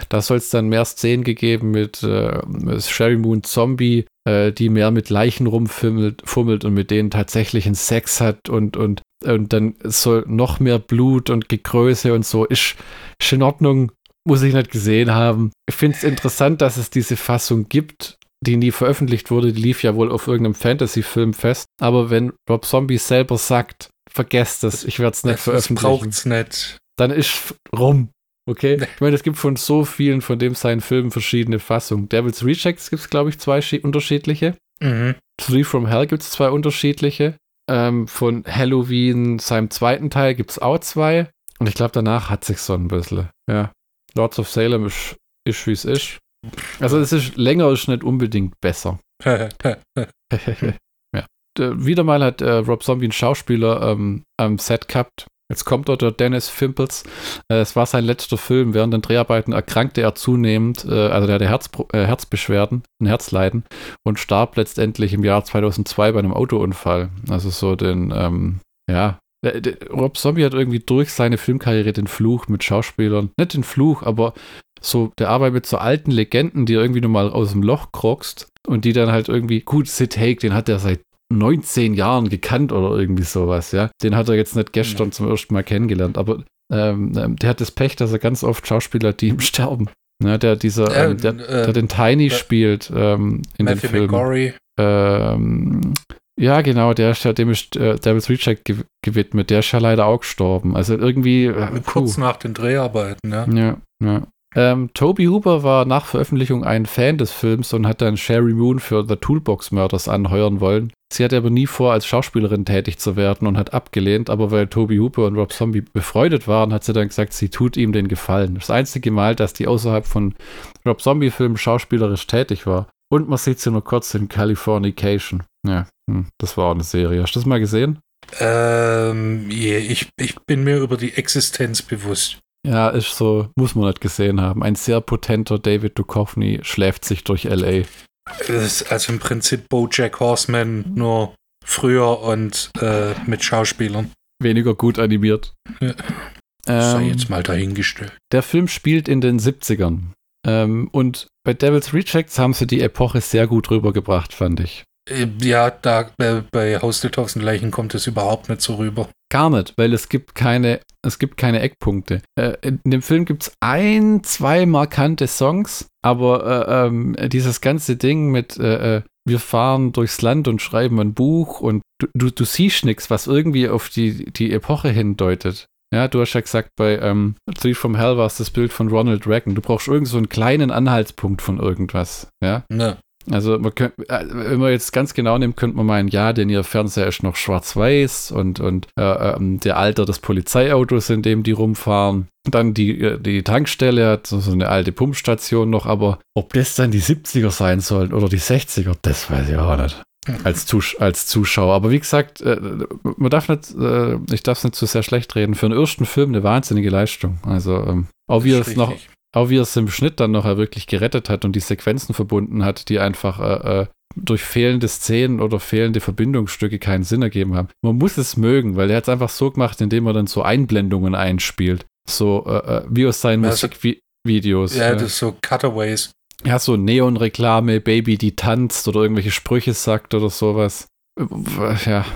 da 0.08 0.20
soll 0.20 0.38
es 0.38 0.50
dann 0.50 0.68
mehr 0.68 0.84
Szenen 0.84 1.22
gegeben 1.22 1.70
mit 1.70 2.02
äh, 2.02 2.40
Sherry 2.80 3.16
Moon 3.16 3.44
Zombie, 3.44 4.04
äh, 4.26 4.52
die 4.52 4.68
mehr 4.68 4.90
mit 4.90 5.10
Leichen 5.10 5.46
rumfummelt 5.46 6.22
fummelt 6.24 6.64
und 6.64 6.74
mit 6.74 6.90
denen 6.90 7.10
tatsächlich 7.10 7.66
einen 7.66 7.74
Sex 7.74 8.20
hat 8.20 8.48
und, 8.48 8.76
und, 8.76 9.02
und 9.24 9.52
dann 9.52 9.74
soll 9.82 10.24
noch 10.26 10.60
mehr 10.60 10.78
Blut 10.78 11.30
und 11.30 11.48
Gegröße 11.48 12.12
und 12.14 12.24
so. 12.24 12.44
Ist, 12.44 12.76
ist 13.20 13.32
in 13.32 13.42
Ordnung, 13.42 13.92
muss 14.26 14.42
ich 14.42 14.54
nicht 14.54 14.70
gesehen 14.70 15.12
haben. 15.12 15.52
Ich 15.68 15.74
finde 15.74 15.96
es 15.96 16.04
interessant, 16.04 16.60
dass 16.60 16.76
es 16.76 16.90
diese 16.90 17.16
Fassung 17.16 17.68
gibt, 17.68 18.16
die 18.44 18.56
nie 18.56 18.70
veröffentlicht 18.70 19.30
wurde. 19.30 19.52
Die 19.52 19.62
lief 19.62 19.82
ja 19.82 19.94
wohl 19.94 20.10
auf 20.10 20.26
irgendeinem 20.26 20.54
Fantasy-Film 20.54 21.34
fest. 21.34 21.66
Aber 21.80 22.10
wenn 22.10 22.32
Rob 22.48 22.64
Zombie 22.64 22.98
selber 22.98 23.38
sagt, 23.38 23.90
vergesst 24.10 24.64
es, 24.64 24.84
ich 24.84 24.98
werde 24.98 25.14
es 25.14 25.24
nicht 25.24 25.40
veröffentlichen. 25.40 25.82
braucht's 25.82 26.24
nicht. 26.26 26.78
Dann 26.96 27.10
ist 27.10 27.54
rum. 27.76 28.10
Okay? 28.50 28.78
Ich 28.82 29.00
meine, 29.00 29.14
es 29.14 29.22
gibt 29.22 29.36
von 29.38 29.54
so 29.54 29.84
vielen 29.84 30.22
von 30.22 30.40
dem 30.40 30.56
seinen 30.56 30.80
Filmen 30.80 31.12
verschiedene 31.12 31.60
Fassungen. 31.60 32.08
Devil's 32.08 32.44
Rejects 32.44 32.90
gibt 32.90 33.00
es, 33.00 33.08
glaube 33.08 33.30
ich, 33.30 33.38
zwei 33.38 33.62
unterschiedliche. 33.82 34.56
Mhm. 34.82 35.14
Three 35.36 35.62
from 35.62 35.86
Hell 35.86 36.08
gibt 36.08 36.22
es 36.22 36.30
zwei 36.30 36.50
unterschiedliche. 36.50 37.36
Ähm, 37.70 38.08
von 38.08 38.44
Halloween, 38.48 39.38
seinem 39.38 39.70
zweiten 39.70 40.10
Teil, 40.10 40.34
gibt 40.34 40.50
es 40.50 40.58
auch 40.58 40.80
zwei. 40.80 41.30
Und 41.60 41.68
ich 41.68 41.76
glaube, 41.76 41.92
danach 41.92 42.28
hat 42.28 42.44
sich 42.44 42.58
so 42.58 42.74
ein 42.74 42.88
bisschen. 42.88 43.28
Ja. 43.48 43.70
Lords 44.16 44.40
of 44.40 44.50
Salem 44.50 44.86
ist, 44.86 45.16
ist 45.46 45.64
wie 45.68 45.72
es 45.72 45.84
ist. 45.84 46.18
Also, 46.80 46.98
es 46.98 47.12
ist 47.12 47.36
länger, 47.36 47.70
ist 47.70 47.86
nicht 47.86 48.02
unbedingt 48.02 48.54
besser. 48.60 48.98
ja. 49.24 49.48
Wieder 51.56 52.02
mal 52.02 52.24
hat 52.24 52.40
äh, 52.40 52.50
Rob 52.50 52.82
Zombie 52.82 53.04
einen 53.04 53.12
Schauspieler 53.12 53.92
ähm, 53.92 54.24
am 54.38 54.58
Set 54.58 54.88
gehabt, 54.88 55.28
Jetzt 55.50 55.64
kommt 55.64 55.88
dort 55.88 56.00
der 56.00 56.12
Dennis 56.12 56.48
Fimples. 56.48 57.02
Äh, 57.50 57.56
es 57.56 57.74
war 57.74 57.84
sein 57.84 58.04
letzter 58.04 58.38
Film. 58.38 58.72
Während 58.72 58.94
den 58.94 59.02
Dreharbeiten 59.02 59.52
erkrankte 59.52 60.00
er 60.00 60.14
zunehmend, 60.14 60.86
äh, 60.88 61.08
also 61.08 61.26
der 61.26 61.34
hatte 61.34 61.48
Herz, 61.48 61.68
äh, 61.92 62.06
Herzbeschwerden, 62.06 62.84
ein 63.02 63.06
Herzleiden 63.06 63.64
und 64.04 64.20
starb 64.20 64.56
letztendlich 64.56 65.12
im 65.12 65.24
Jahr 65.24 65.44
2002 65.44 66.12
bei 66.12 66.18
einem 66.20 66.32
Autounfall. 66.32 67.10
Also 67.28 67.50
so 67.50 67.76
den, 67.76 68.12
ähm, 68.14 68.60
ja. 68.88 69.18
Rob 69.90 70.18
Zombie 70.18 70.44
hat 70.44 70.52
irgendwie 70.52 70.80
durch 70.80 71.12
seine 71.12 71.38
Filmkarriere 71.38 71.94
den 71.94 72.06
Fluch 72.06 72.48
mit 72.48 72.62
Schauspielern, 72.62 73.30
nicht 73.38 73.54
den 73.54 73.64
Fluch, 73.64 74.02
aber 74.02 74.34
so 74.82 75.12
der 75.18 75.30
Arbeit 75.30 75.54
mit 75.54 75.64
so 75.64 75.78
alten 75.78 76.10
Legenden, 76.10 76.66
die 76.66 76.74
irgendwie 76.74 77.00
nur 77.00 77.10
mal 77.10 77.30
aus 77.30 77.52
dem 77.52 77.62
Loch 77.62 77.90
krogst 77.90 78.48
und 78.66 78.84
die 78.84 78.92
dann 78.92 79.10
halt 79.10 79.30
irgendwie, 79.30 79.60
gut, 79.60 79.88
Sid 79.88 80.18
Haig, 80.18 80.40
den 80.40 80.52
hat 80.52 80.68
er 80.68 80.78
seit 80.78 81.00
19 81.30 81.94
Jahren 81.94 82.28
gekannt 82.28 82.72
oder 82.72 82.96
irgendwie 82.96 83.22
sowas, 83.22 83.72
ja. 83.72 83.90
Den 84.02 84.16
hat 84.16 84.28
er 84.28 84.34
jetzt 84.34 84.56
nicht 84.56 84.72
gestern 84.72 85.08
mhm. 85.08 85.12
zum 85.12 85.28
ersten 85.28 85.54
Mal 85.54 85.62
kennengelernt, 85.62 86.18
aber 86.18 86.42
ähm, 86.72 87.12
ähm, 87.16 87.36
der 87.36 87.50
hat 87.50 87.60
das 87.60 87.70
Pech, 87.70 87.96
dass 87.96 88.12
er 88.12 88.18
ganz 88.18 88.44
oft 88.44 88.66
Schauspieler, 88.66 89.12
die 89.12 89.28
ihm 89.28 89.40
sterben. 89.40 89.88
Ja, 90.22 90.36
der 90.36 90.56
dieser, 90.56 90.94
ähm, 90.94 91.16
der, 91.16 91.32
äh, 91.32 91.64
der, 91.64 91.72
den 91.72 91.88
Tiny 91.88 92.26
äh, 92.26 92.30
spielt 92.30 92.92
ähm, 92.94 93.42
in 93.56 93.64
Matthew 93.64 93.88
dem 93.88 94.08
Film. 94.10 94.54
Ähm, 94.78 95.94
ja, 96.38 96.60
genau, 96.62 96.94
der 96.94 97.10
ist 97.10 97.24
ja, 97.24 97.32
dem 97.32 97.50
ist 97.50 97.76
äh, 97.76 97.96
Devil's 97.96 98.28
Reject 98.28 98.64
ge 98.64 98.76
gewidmet. 99.02 99.50
Der 99.50 99.60
ist 99.60 99.72
ja 99.72 99.78
leider 99.78 100.06
auch 100.06 100.20
gestorben. 100.20 100.76
Also 100.76 100.96
irgendwie. 100.96 101.46
Äh, 101.46 101.80
Kurz 101.84 102.16
nach 102.16 102.36
den 102.36 102.54
Dreharbeiten, 102.54 103.30
ja. 103.30 103.46
Ja, 103.46 103.76
ja. 104.02 104.26
Ähm, 104.56 104.90
Toby 104.94 105.26
Hooper 105.26 105.62
war 105.62 105.84
nach 105.84 106.06
Veröffentlichung 106.06 106.64
ein 106.64 106.86
Fan 106.86 107.18
des 107.18 107.30
Films 107.30 107.72
und 107.72 107.86
hat 107.86 108.00
dann 108.00 108.16
Sherry 108.16 108.52
Moon 108.52 108.80
für 108.80 109.06
The 109.06 109.16
Toolbox 109.16 109.70
Murders 109.70 110.08
anheuern 110.08 110.60
wollen. 110.60 110.92
Sie 111.12 111.24
hatte 111.24 111.36
aber 111.36 111.50
nie 111.50 111.66
vor, 111.66 111.92
als 111.92 112.06
Schauspielerin 112.06 112.64
tätig 112.64 112.98
zu 112.98 113.16
werden 113.16 113.46
und 113.46 113.56
hat 113.56 113.74
abgelehnt, 113.74 114.30
aber 114.30 114.50
weil 114.50 114.66
Toby 114.66 114.96
Hooper 114.98 115.26
und 115.26 115.36
Rob 115.36 115.52
Zombie 115.52 115.82
befreundet 115.82 116.48
waren, 116.48 116.72
hat 116.72 116.84
sie 116.84 116.92
dann 116.92 117.08
gesagt, 117.08 117.32
sie 117.32 117.48
tut 117.48 117.76
ihm 117.76 117.92
den 117.92 118.08
Gefallen. 118.08 118.54
Das 118.54 118.70
einzige 118.70 119.10
Mal, 119.10 119.34
dass 119.34 119.52
die 119.52 119.66
außerhalb 119.66 120.06
von 120.06 120.34
Rob 120.86 121.00
Zombie-Filmen 121.00 121.56
schauspielerisch 121.56 122.26
tätig 122.26 122.66
war. 122.66 122.88
Und 123.12 123.28
man 123.28 123.38
sieht 123.38 123.58
sie 123.58 123.70
nur 123.72 123.82
kurz 123.82 124.14
in 124.14 124.28
Californication. 124.28 125.42
Ja, 125.66 125.86
hm, 126.08 126.26
das 126.38 126.56
war 126.56 126.66
auch 126.66 126.74
eine 126.74 126.84
Serie. 126.84 127.22
Hast 127.22 127.34
du 127.34 127.40
das 127.40 127.46
mal 127.46 127.60
gesehen? 127.60 127.98
Ähm, 128.38 129.48
yeah, 129.50 129.78
ich, 129.78 130.10
ich 130.16 130.36
bin 130.46 130.62
mir 130.62 130.78
über 130.78 130.96
die 130.96 131.14
Existenz 131.14 131.82
bewusst. 131.82 132.38
Ja, 132.66 132.90
ist 132.90 133.16
so, 133.16 133.48
muss 133.56 133.74
man 133.74 133.86
nicht 133.86 134.00
gesehen 134.00 134.40
haben. 134.40 134.62
Ein 134.62 134.74
sehr 134.74 135.00
potenter 135.00 135.58
David 135.58 135.98
Duchovny 135.98 136.60
schläft 136.62 137.04
sich 137.04 137.24
durch 137.24 137.46
L.A. 137.46 137.84
Also 138.88 139.12
im 139.12 139.18
Prinzip 139.18 139.68
Bojack 139.68 140.20
Horseman 140.20 140.84
nur 140.94 141.34
früher 141.64 142.20
und 142.20 142.70
äh, 142.80 143.14
mit 143.26 143.42
Schauspielern. 143.42 144.12
Weniger 144.42 144.74
gut 144.74 144.98
animiert. 144.98 145.54
Ja. 145.80 145.94
Sei 146.66 147.02
ähm, 147.02 147.08
jetzt 147.08 147.30
mal 147.30 147.42
dahingestellt. 147.42 148.16
Der 148.32 148.42
Film 148.42 148.68
spielt 148.68 149.08
in 149.08 149.20
den 149.20 149.40
70ern. 149.40 150.12
Ähm, 150.46 150.88
und 150.92 151.26
bei 151.44 151.54
Devil's 151.54 151.92
Rejects 151.92 152.38
haben 152.38 152.54
sie 152.54 152.66
die 152.66 152.80
Epoche 152.80 153.20
sehr 153.20 153.46
gut 153.46 153.70
rübergebracht, 153.70 154.32
fand 154.32 154.60
ich. 154.60 154.84
Äh, 155.10 155.28
ja, 155.42 155.70
da 155.70 156.10
äh, 156.18 156.42
bei 156.50 156.78
Haus 156.80 157.00
der 157.00 157.10
tausend 157.10 157.44
Leichen 157.44 157.70
kommt 157.70 157.94
es 157.94 158.06
überhaupt 158.06 158.48
nicht 158.48 158.62
so 158.62 158.76
rüber. 158.76 159.08
Gar 159.30 159.50
nicht, 159.50 159.74
weil 159.76 159.92
es 159.92 160.08
gibt 160.08 160.34
keine, 160.34 160.80
es 161.04 161.18
gibt 161.18 161.36
keine 161.36 161.60
Eckpunkte. 161.60 162.22
Äh, 162.38 162.56
in 162.62 162.80
dem 162.84 163.02
Film 163.02 163.24
gibt 163.24 163.44
es 163.44 163.52
ein, 163.60 164.22
zwei 164.24 164.66
markante 164.66 165.26
Songs, 165.26 165.88
aber 166.02 166.66
äh, 166.68 166.86
ähm, 166.86 167.16
dieses 167.28 167.60
ganze 167.60 167.96
Ding 167.96 168.30
mit 168.30 168.58
äh, 168.58 168.96
äh, 168.96 169.02
wir 169.26 169.38
fahren 169.38 169.92
durchs 169.92 170.22
Land 170.22 170.48
und 170.48 170.62
schreiben 170.62 170.98
ein 170.98 171.14
Buch 171.14 171.60
und 171.60 171.82
du, 171.98 172.08
du, 172.14 172.30
du 172.30 172.44
siehst 172.44 172.84
nichts, 172.84 173.10
was 173.10 173.26
irgendwie 173.26 173.68
auf 173.68 173.88
die, 173.88 174.24
die 174.32 174.52
Epoche 174.52 174.88
hindeutet. 174.88 175.66
Ja, 175.92 176.08
du 176.08 176.20
hast 176.20 176.32
ja 176.34 176.40
gesagt, 176.40 176.70
bei 176.76 176.98
ähm, 176.98 177.34
Three 177.54 177.74
from 177.74 177.96
Hell 177.96 178.16
war 178.16 178.26
es 178.26 178.36
das 178.36 178.50
Bild 178.50 178.72
von 178.72 178.88
Ronald 178.88 179.26
Reagan. 179.26 179.54
Du 179.54 179.60
brauchst 179.60 179.88
irgend 179.88 180.08
so 180.08 180.16
einen 180.16 180.28
kleinen 180.28 180.70
Anhaltspunkt 180.70 181.42
von 181.42 181.58
irgendwas. 181.58 182.28
Ja. 182.42 182.64
Ne. 182.70 182.98
Also, 183.30 183.58
man 183.58 183.74
könnt, 183.74 183.98
äh, 184.08 184.24
wenn 184.28 184.60
man 184.60 184.72
jetzt 184.72 184.92
ganz 184.92 185.14
genau 185.14 185.38
nimmt, 185.38 185.56
könnte 185.56 185.76
man 185.76 185.86
meinen, 185.86 186.08
ja, 186.08 186.32
denn 186.32 186.48
ihr 186.48 186.64
Fernseher 186.64 187.06
ist 187.06 187.22
noch 187.22 187.36
schwarz-weiß 187.36 188.32
und, 188.32 188.60
und 188.60 188.88
äh, 188.98 189.02
ähm, 189.02 189.60
der 189.60 189.76
Alter 189.76 190.04
des 190.04 190.18
Polizeiautos, 190.18 191.10
in 191.10 191.22
dem 191.22 191.42
die 191.42 191.52
rumfahren. 191.52 192.28
Dann 192.44 192.74
die, 192.74 193.00
äh, 193.00 193.18
die 193.18 193.42
Tankstelle 193.42 194.08
hat 194.08 194.26
so, 194.26 194.50
eine 194.50 194.68
alte 194.68 194.92
Pumpstation 194.92 195.70
noch, 195.70 195.86
aber 195.86 196.18
ob 196.34 196.52
das 196.52 196.74
dann 196.74 196.90
die 196.90 197.02
70er 197.02 197.50
sein 197.50 197.80
sollen 197.80 198.12
oder 198.12 198.28
die 198.28 198.40
60er, 198.40 198.96
das 199.02 199.30
weiß 199.30 199.48
ich 199.48 199.56
auch 199.56 199.76
nicht. 199.76 200.02
Als, 200.44 200.66
Zus 200.66 200.96
als 200.98 201.26
Zuschauer. 201.26 201.74
Aber 201.74 201.90
wie 201.90 201.98
gesagt, 201.98 202.40
äh, 202.42 202.60
man 203.16 203.30
darf 203.30 203.48
nicht, 203.48 203.74
ich 204.30 204.42
darf 204.42 204.58
es 204.58 204.64
nicht 204.64 204.76
zu 204.76 204.86
sehr 204.86 205.02
schlecht 205.02 205.34
reden. 205.34 205.54
Für 205.54 205.66
einen 205.66 205.78
ersten 205.78 206.04
Film 206.04 206.30
eine 206.30 206.42
wahnsinnige 206.42 206.90
Leistung. 206.90 207.38
Also, 207.42 207.76
ähm, 207.86 208.06
auch 208.28 208.44
wie 208.44 208.52
es 208.52 208.76
noch, 208.76 208.92
auch 209.32 209.48
wie 209.48 209.58
er 209.58 209.62
es 209.62 209.76
im 209.76 209.88
Schnitt 209.88 210.20
dann 210.20 210.32
noch 210.32 210.44
wirklich 210.44 210.86
gerettet 210.86 211.28
hat 211.28 211.44
und 211.44 211.54
die 211.54 211.60
Sequenzen 211.60 212.14
verbunden 212.14 212.64
hat, 212.64 212.88
die 212.88 212.98
einfach 212.98 213.40
äh, 213.40 213.80
äh, 213.82 213.86
durch 214.16 214.42
fehlende 214.42 214.88
Szenen 214.88 215.40
oder 215.40 215.60
fehlende 215.60 216.00
Verbindungsstücke 216.00 216.78
keinen 216.78 217.04
Sinn 217.04 217.22
ergeben 217.22 217.54
haben. 217.54 217.68
Man 217.82 217.96
muss 217.96 218.18
es 218.18 218.36
mögen, 218.36 218.76
weil 218.76 218.90
er 218.90 218.96
hat 218.96 219.04
es 219.04 219.08
einfach 219.08 219.28
so 219.28 219.50
gemacht, 219.50 219.80
indem 219.80 220.06
er 220.06 220.12
dann 220.12 220.26
so 220.26 220.42
Einblendungen 220.42 221.14
einspielt. 221.14 221.86
So 222.08 222.44
äh, 222.46 222.78
äh 222.78 222.82
wie 222.88 223.06
aus 223.06 223.20
seinen 223.20 223.44
also, 223.44 223.68
Musikvideos. 223.68 224.76
Ja, 224.76 224.94
das 224.94 225.02
ist 225.04 225.18
so 225.18 225.36
Cutaways 225.40 226.10
ja, 226.44 226.58
so 226.58 226.76
Neon-Reklame, 226.76 227.80
Baby, 227.80 228.16
die 228.16 228.36
tanzt 228.36 228.88
oder 228.88 229.02
irgendwelche 229.02 229.30
Sprüche 229.30 229.74
sagt 229.74 230.14
oder 230.14 230.30
sowas. 230.30 230.88
Ja. 231.84 232.06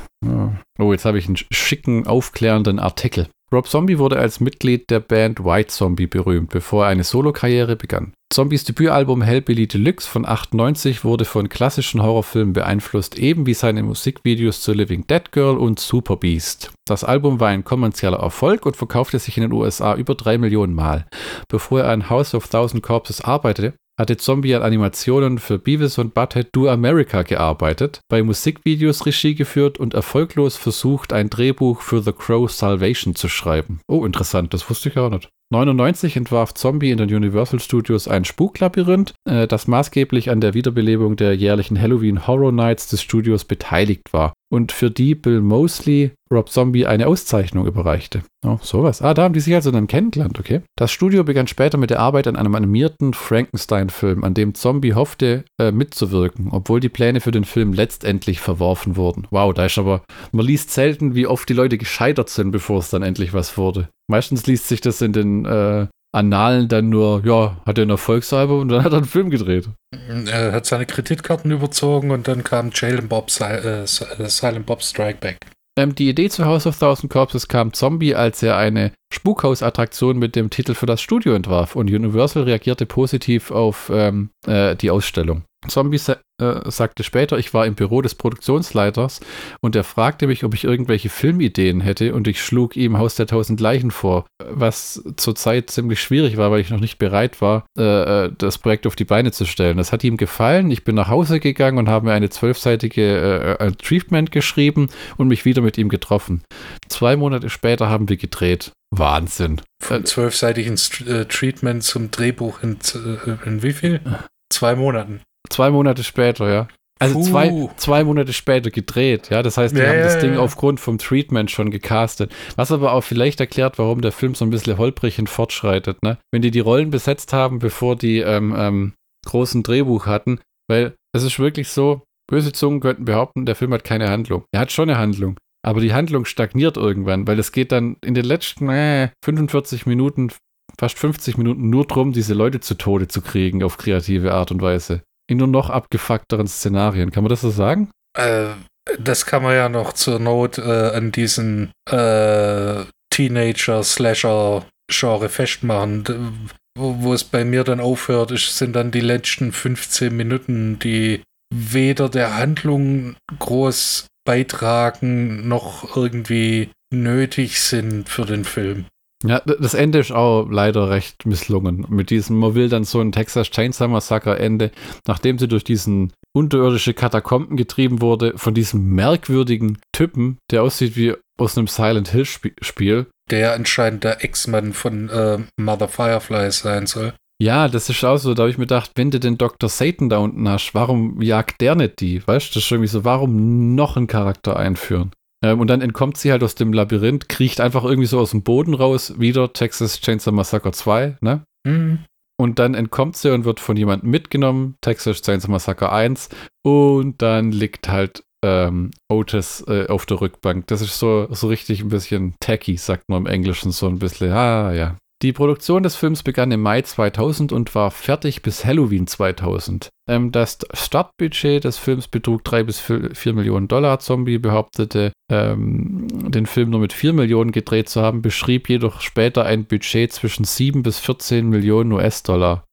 Oh, 0.78 0.92
jetzt 0.92 1.04
habe 1.04 1.18
ich 1.18 1.26
einen 1.26 1.36
schicken, 1.36 2.06
aufklärenden 2.06 2.78
Artikel. 2.78 3.28
Rob 3.54 3.68
Zombie 3.68 3.98
wurde 3.98 4.18
als 4.18 4.40
Mitglied 4.40 4.90
der 4.90 4.98
Band 4.98 5.44
White 5.44 5.68
Zombie 5.68 6.08
berühmt, 6.08 6.50
bevor 6.50 6.84
er 6.84 6.90
eine 6.90 7.04
Solokarriere 7.04 7.76
begann. 7.76 8.12
Zombies 8.32 8.64
Debütalbum 8.64 9.22
Hellbilly 9.22 9.68
Deluxe 9.68 10.08
von 10.08 10.26
98 10.26 11.04
wurde 11.04 11.24
von 11.24 11.48
klassischen 11.48 12.02
Horrorfilmen 12.02 12.52
beeinflusst, 12.52 13.16
eben 13.16 13.46
wie 13.46 13.54
seine 13.54 13.84
Musikvideos 13.84 14.60
zu 14.60 14.72
Living 14.72 15.06
Dead 15.06 15.30
Girl 15.30 15.56
und 15.56 15.78
Super 15.78 16.16
Beast. 16.16 16.72
Das 16.84 17.04
Album 17.04 17.38
war 17.38 17.50
ein 17.50 17.62
kommerzieller 17.62 18.18
Erfolg 18.18 18.66
und 18.66 18.76
verkaufte 18.76 19.20
sich 19.20 19.36
in 19.36 19.42
den 19.42 19.52
USA 19.52 19.94
über 19.94 20.16
drei 20.16 20.36
Millionen 20.36 20.74
Mal. 20.74 21.06
Bevor 21.48 21.82
er 21.82 21.90
an 21.90 22.10
House 22.10 22.34
of 22.34 22.48
Thousand 22.48 22.82
Corpses 22.82 23.20
arbeitete, 23.20 23.74
hatte 23.98 24.16
Zombie 24.16 24.54
an 24.54 24.62
Animationen 24.62 25.38
für 25.38 25.58
Beavis 25.58 25.98
und 25.98 26.14
Butthead 26.14 26.48
Do 26.52 26.68
America 26.68 27.22
gearbeitet, 27.22 28.00
bei 28.08 28.22
Musikvideos 28.22 29.06
Regie 29.06 29.34
geführt 29.34 29.78
und 29.78 29.94
erfolglos 29.94 30.56
versucht, 30.56 31.12
ein 31.12 31.30
Drehbuch 31.30 31.80
für 31.80 32.02
The 32.02 32.12
Crow 32.12 32.50
Salvation 32.50 33.14
zu 33.14 33.28
schreiben. 33.28 33.80
Oh, 33.88 34.04
interessant, 34.04 34.52
das 34.52 34.68
wusste 34.68 34.88
ich 34.88 34.98
auch 34.98 35.10
nicht. 35.10 35.28
1999 35.52 36.16
entwarf 36.16 36.54
Zombie 36.54 36.90
in 36.90 36.98
den 36.98 37.14
Universal 37.14 37.60
Studios 37.60 38.08
ein 38.08 38.24
Spuklabyrinth, 38.24 39.14
äh, 39.28 39.46
das 39.46 39.68
maßgeblich 39.68 40.30
an 40.30 40.40
der 40.40 40.54
Wiederbelebung 40.54 41.16
der 41.16 41.34
jährlichen 41.34 41.80
Halloween 41.80 42.26
Horror 42.26 42.50
Nights 42.50 42.88
des 42.88 43.02
Studios 43.02 43.44
beteiligt 43.44 44.12
war 44.12 44.32
und 44.54 44.70
für 44.70 44.90
die 44.90 45.16
Bill 45.16 45.40
Mosley 45.40 46.12
Rob 46.32 46.48
Zombie 46.48 46.86
eine 46.86 47.08
Auszeichnung 47.08 47.66
überreichte. 47.66 48.22
Oh, 48.46 48.58
sowas. 48.62 49.02
Ah, 49.02 49.12
da 49.12 49.24
haben 49.24 49.34
die 49.34 49.40
sich 49.40 49.54
also 49.54 49.72
dann 49.72 49.88
kennengelernt, 49.88 50.38
okay. 50.38 50.62
Das 50.76 50.92
Studio 50.92 51.24
begann 51.24 51.48
später 51.48 51.76
mit 51.76 51.90
der 51.90 51.98
Arbeit 51.98 52.28
an 52.28 52.36
einem 52.36 52.54
animierten 52.54 53.14
Frankenstein-Film, 53.14 54.22
an 54.22 54.34
dem 54.34 54.54
Zombie 54.54 54.94
hoffte, 54.94 55.44
äh, 55.60 55.72
mitzuwirken, 55.72 56.48
obwohl 56.52 56.78
die 56.78 56.88
Pläne 56.88 57.20
für 57.20 57.32
den 57.32 57.44
Film 57.44 57.72
letztendlich 57.72 58.40
verworfen 58.40 58.96
wurden. 58.96 59.26
Wow, 59.30 59.52
da 59.52 59.66
ist 59.66 59.78
aber, 59.78 60.02
man 60.30 60.46
liest 60.46 60.70
selten, 60.70 61.16
wie 61.16 61.26
oft 61.26 61.48
die 61.48 61.54
Leute 61.54 61.76
gescheitert 61.76 62.28
sind, 62.28 62.52
bevor 62.52 62.78
es 62.78 62.90
dann 62.90 63.02
endlich 63.02 63.34
was 63.34 63.58
wurde. 63.58 63.88
Meistens 64.08 64.46
liest 64.46 64.68
sich 64.68 64.80
das 64.80 65.02
in 65.02 65.12
den 65.12 65.44
äh, 65.46 65.88
Annalen 66.14 66.68
dann 66.68 66.88
nur, 66.88 67.22
ja, 67.24 67.56
hat 67.66 67.78
er 67.78 67.82
einen 67.82 67.90
Erfolgsalbum 67.90 68.60
und 68.60 68.68
dann 68.68 68.84
hat 68.84 68.92
er 68.92 68.98
einen 68.98 69.06
Film 69.06 69.30
gedreht. 69.30 69.68
Er 70.26 70.52
hat 70.52 70.66
seine 70.66 70.86
Kreditkarten 70.86 71.50
überzogen 71.50 72.10
und 72.10 72.28
dann 72.28 72.44
kam 72.44 72.70
Jalen 72.72 73.08
Bob, 73.08 73.28
äh, 73.40 73.86
Silent 73.86 74.66
Bob 74.66 74.82
Strike 74.82 75.18
Back. 75.20 75.38
Ähm, 75.76 75.94
die 75.94 76.08
Idee 76.08 76.28
zu 76.28 76.44
House 76.44 76.66
of 76.66 76.78
Thousand 76.78 77.12
Corpses 77.12 77.48
kam 77.48 77.72
Zombie, 77.72 78.14
als 78.14 78.42
er 78.42 78.56
eine 78.56 78.92
Spukhaus-Attraktion 79.12 80.16
mit 80.18 80.36
dem 80.36 80.50
Titel 80.50 80.74
für 80.74 80.86
das 80.86 81.00
Studio 81.00 81.34
entwarf 81.34 81.74
und 81.74 81.90
Universal 81.90 82.44
reagierte 82.44 82.86
positiv 82.86 83.50
auf 83.50 83.90
ähm, 83.92 84.30
äh, 84.46 84.76
die 84.76 84.90
Ausstellung. 84.90 85.42
Zombie 85.66 85.98
äh, 86.44 86.70
sagte 86.70 87.04
später, 87.04 87.38
ich 87.38 87.54
war 87.54 87.66
im 87.66 87.74
Büro 87.74 88.02
des 88.02 88.14
Produktionsleiters 88.14 89.20
und 89.60 89.76
er 89.76 89.84
fragte 89.84 90.26
mich, 90.26 90.44
ob 90.44 90.54
ich 90.54 90.64
irgendwelche 90.64 91.08
Filmideen 91.08 91.80
hätte 91.80 92.14
und 92.14 92.28
ich 92.28 92.42
schlug 92.42 92.76
ihm 92.76 92.98
Haus 92.98 93.14
der 93.14 93.26
tausend 93.26 93.60
Leichen 93.60 93.90
vor, 93.90 94.26
was 94.38 95.02
zurzeit 95.16 95.70
ziemlich 95.70 96.00
schwierig 96.00 96.36
war, 96.36 96.50
weil 96.50 96.60
ich 96.60 96.70
noch 96.70 96.80
nicht 96.80 96.98
bereit 96.98 97.40
war, 97.40 97.66
äh, 97.78 98.24
äh 98.24 98.30
das 98.36 98.58
Projekt 98.58 98.86
auf 98.86 98.96
die 98.96 99.04
Beine 99.04 99.32
zu 99.32 99.44
stellen. 99.44 99.76
Das 99.76 99.92
hat 99.92 100.04
ihm 100.04 100.16
gefallen. 100.16 100.70
Ich 100.70 100.84
bin 100.84 100.94
nach 100.94 101.08
Hause 101.08 101.40
gegangen 101.40 101.78
und 101.78 101.88
habe 101.88 102.06
mir 102.06 102.12
eine 102.12 102.30
zwölfseitige 102.30 103.56
äh, 103.58 103.72
Treatment 103.72 104.32
geschrieben 104.32 104.90
und 105.16 105.28
mich 105.28 105.44
wieder 105.44 105.62
mit 105.62 105.78
ihm 105.78 105.88
getroffen. 105.88 106.42
Zwei 106.88 107.16
Monate 107.16 107.50
später 107.50 107.88
haben 107.88 108.08
wir 108.08 108.16
gedreht. 108.16 108.72
Wahnsinn. 108.90 109.60
Von 109.82 110.04
zwölfseitigen 110.04 110.78
äh, 111.06 111.24
Treatment 111.26 111.82
zum 111.82 112.10
Drehbuch 112.10 112.62
in, 112.62 112.78
in 113.44 113.62
wie 113.62 113.72
viel? 113.72 114.00
Zwei 114.50 114.76
Monaten. 114.76 115.20
Zwei 115.50 115.70
Monate 115.70 116.02
später, 116.02 116.52
ja. 116.52 116.68
Also 117.00 117.20
zwei, 117.22 117.68
zwei 117.76 118.04
Monate 118.04 118.32
später 118.32 118.70
gedreht, 118.70 119.28
ja. 119.30 119.42
Das 119.42 119.56
heißt, 119.56 119.74
die 119.74 119.80
ja, 119.80 119.88
haben 119.88 119.98
das 119.98 120.18
Ding 120.20 120.36
aufgrund 120.36 120.80
vom 120.80 120.98
Treatment 120.98 121.50
schon 121.50 121.70
gecastet. 121.70 122.32
Was 122.56 122.70
aber 122.72 122.92
auch 122.92 123.02
vielleicht 123.02 123.40
erklärt, 123.40 123.78
warum 123.78 124.00
der 124.00 124.12
Film 124.12 124.34
so 124.34 124.44
ein 124.44 124.50
bisschen 124.50 124.78
holprig 124.78 125.18
und 125.18 125.28
fortschreitet, 125.28 126.02
ne? 126.02 126.18
Wenn 126.32 126.42
die 126.42 126.50
die 126.50 126.60
Rollen 126.60 126.90
besetzt 126.90 127.32
haben, 127.32 127.58
bevor 127.58 127.96
die 127.96 128.18
ähm, 128.18 128.54
ähm, 128.56 128.92
großen 129.26 129.62
Drehbuch 129.62 130.06
hatten, 130.06 130.40
weil 130.68 130.94
es 131.12 131.24
ist 131.24 131.38
wirklich 131.38 131.68
so, 131.68 132.02
böse 132.30 132.52
Zungen 132.52 132.80
könnten 132.80 133.04
behaupten, 133.04 133.44
der 133.44 133.56
Film 133.56 133.72
hat 133.74 133.84
keine 133.84 134.08
Handlung. 134.08 134.44
Er 134.52 134.60
hat 134.60 134.72
schon 134.72 134.88
eine 134.88 134.98
Handlung, 134.98 135.36
aber 135.62 135.80
die 135.80 135.92
Handlung 135.92 136.24
stagniert 136.24 136.76
irgendwann, 136.76 137.26
weil 137.26 137.38
es 137.38 137.52
geht 137.52 137.72
dann 137.72 137.96
in 138.04 138.14
den 138.14 138.24
letzten 138.24 138.68
äh, 138.68 139.10
45 139.24 139.86
Minuten, 139.86 140.30
fast 140.78 140.98
50 140.98 141.38
Minuten 141.38 141.70
nur 141.70 141.86
darum, 141.86 142.12
diese 142.12 142.34
Leute 142.34 142.60
zu 142.60 142.76
Tode 142.76 143.08
zu 143.08 143.20
kriegen 143.20 143.64
auf 143.64 143.78
kreative 143.78 144.32
Art 144.32 144.52
und 144.52 144.62
Weise 144.62 145.02
in 145.26 145.38
nur 145.38 145.46
noch 145.46 145.70
abgefuckteren 145.70 146.46
Szenarien. 146.46 147.10
Kann 147.10 147.24
man 147.24 147.30
das 147.30 147.40
so 147.40 147.48
sagen? 147.50 147.90
Äh, 148.16 148.50
das 148.98 149.24
kann 149.26 149.42
man 149.42 149.54
ja 149.54 149.68
noch 149.68 149.92
zur 149.92 150.18
Not 150.18 150.56
äh, 150.58 150.90
an 150.90 151.12
diesen 151.12 151.72
äh, 151.90 152.84
Teenager-Slasher-Genre 153.10 155.28
festmachen. 155.28 156.48
Wo, 156.76 156.96
wo, 157.00 157.12
es 157.14 157.22
bei 157.24 157.44
mir 157.44 157.64
dann 157.64 157.80
aufhört, 157.80 158.30
ist, 158.32 158.58
sind 158.58 158.74
dann 158.74 158.90
die 158.90 159.00
letzten 159.00 159.52
15 159.52 160.16
Minuten, 160.16 160.78
die 160.80 161.22
weder 161.54 162.08
der 162.08 162.36
Handlung 162.36 163.14
groß 163.38 164.08
beitragen 164.26 165.46
noch 165.46 165.96
irgendwie 165.96 166.70
nötig 166.92 167.60
sind 167.60 168.08
für 168.08 168.24
den 168.24 168.44
Film. 168.44 168.86
Ja, 169.26 169.40
das 169.40 169.74
Ende 169.74 170.00
ist 170.00 170.12
auch 170.12 170.46
leider 170.50 170.90
recht 170.90 171.24
misslungen. 171.24 171.86
Mit 171.88 172.10
diesem, 172.10 172.38
man 172.38 172.54
will 172.54 172.68
dann 172.68 172.84
so 172.84 173.00
ein 173.00 173.12
Texas 173.12 173.50
Chainsaw 173.50 173.88
Massacre 173.88 174.38
Ende, 174.38 174.70
nachdem 175.06 175.38
sie 175.38 175.48
durch 175.48 175.64
diesen 175.64 176.12
unterirdische 176.32 176.92
Katakomben 176.92 177.56
getrieben 177.56 178.02
wurde, 178.02 178.34
von 178.36 178.52
diesem 178.54 178.90
merkwürdigen 178.90 179.78
Typen, 179.92 180.38
der 180.50 180.62
aussieht 180.62 180.96
wie 180.96 181.14
aus 181.38 181.56
einem 181.56 181.68
Silent 181.68 182.08
Hill 182.08 182.26
Spiel. 182.26 183.06
Der 183.30 183.54
anscheinend 183.54 184.04
der 184.04 184.22
Ex-Mann 184.22 184.74
von 184.74 185.08
äh, 185.08 185.38
Mother 185.56 185.88
Firefly 185.88 186.50
sein 186.50 186.86
soll. 186.86 187.14
Ja, 187.40 187.68
das 187.68 187.88
ist 187.88 188.04
auch 188.04 188.18
so, 188.18 188.34
da 188.34 188.42
habe 188.42 188.50
ich 188.50 188.58
mir 188.58 188.64
gedacht, 188.64 188.92
wenn 188.94 189.10
du 189.10 189.18
den 189.18 189.38
Dr. 189.38 189.68
Satan 189.68 190.08
da 190.08 190.18
unten 190.18 190.48
hast, 190.48 190.74
warum 190.74 191.20
jagt 191.20 191.60
der 191.60 191.74
nicht 191.74 192.00
die? 192.00 192.24
Weißt 192.26 192.50
du, 192.50 192.54
das 192.54 192.64
ist 192.64 192.70
irgendwie 192.70 192.88
so, 192.88 193.04
warum 193.04 193.74
noch 193.74 193.96
einen 193.96 194.06
Charakter 194.06 194.56
einführen? 194.56 195.10
Ähm, 195.44 195.60
und 195.60 195.68
dann 195.68 195.82
entkommt 195.82 196.16
sie 196.16 196.32
halt 196.32 196.42
aus 196.42 196.54
dem 196.54 196.72
Labyrinth, 196.72 197.28
kriecht 197.28 197.60
einfach 197.60 197.84
irgendwie 197.84 198.06
so 198.06 198.18
aus 198.18 198.30
dem 198.30 198.42
Boden 198.42 198.72
raus, 198.72 199.20
wieder 199.20 199.52
Texas 199.52 200.00
Chainsaw 200.00 200.32
Massacre 200.34 200.72
2, 200.72 201.18
ne? 201.20 201.44
Mhm. 201.66 201.98
Und 202.40 202.58
dann 202.58 202.74
entkommt 202.74 203.16
sie 203.16 203.32
und 203.32 203.44
wird 203.44 203.60
von 203.60 203.76
jemandem 203.76 204.10
mitgenommen, 204.10 204.76
Texas 204.80 205.20
Chainsaw 205.20 205.50
Massacre 205.50 205.92
1. 205.92 206.30
Und 206.64 207.20
dann 207.20 207.52
liegt 207.52 207.88
halt 207.88 208.24
ähm, 208.42 208.90
Otis 209.08 209.62
äh, 209.68 209.86
auf 209.88 210.06
der 210.06 210.22
Rückbank. 210.22 210.66
Das 210.66 210.80
ist 210.80 210.98
so, 210.98 211.28
so 211.30 211.48
richtig 211.48 211.82
ein 211.82 211.90
bisschen 211.90 212.34
tacky, 212.40 212.78
sagt 212.78 213.08
man 213.08 213.22
im 213.22 213.26
Englischen 213.26 213.70
so 213.70 213.86
ein 213.86 213.98
bisschen. 213.98 214.32
Ah, 214.32 214.72
ja. 214.72 214.96
Die 215.22 215.32
Produktion 215.32 215.82
des 215.82 215.96
Films 215.96 216.22
begann 216.22 216.50
im 216.50 216.60
Mai 216.60 216.82
2000 216.82 217.52
und 217.52 217.74
war 217.74 217.90
fertig 217.90 218.42
bis 218.42 218.64
Halloween 218.64 219.06
2000. 219.06 219.88
Ähm, 220.08 220.32
das 220.32 220.58
Startbudget 220.74 221.64
des 221.64 221.78
Films 221.78 222.08
betrug 222.08 222.44
3 222.44 222.64
bis 222.64 222.80
4 222.80 223.32
Millionen 223.32 223.68
Dollar. 223.68 224.00
Zombie 224.00 224.38
behauptete, 224.38 225.12
ähm, 225.30 226.08
den 226.30 226.46
Film 226.46 226.70
nur 226.70 226.80
mit 226.80 226.92
4 226.92 227.12
Millionen 227.14 227.52
gedreht 227.52 227.88
zu 227.88 228.02
haben, 228.02 228.20
beschrieb 228.20 228.68
jedoch 228.68 229.00
später 229.00 229.44
ein 229.46 229.64
Budget 229.64 230.12
zwischen 230.12 230.44
7 230.44 230.82
bis 230.82 230.98
14 230.98 231.48
Millionen 231.48 231.92
US-Dollar. 231.92 232.64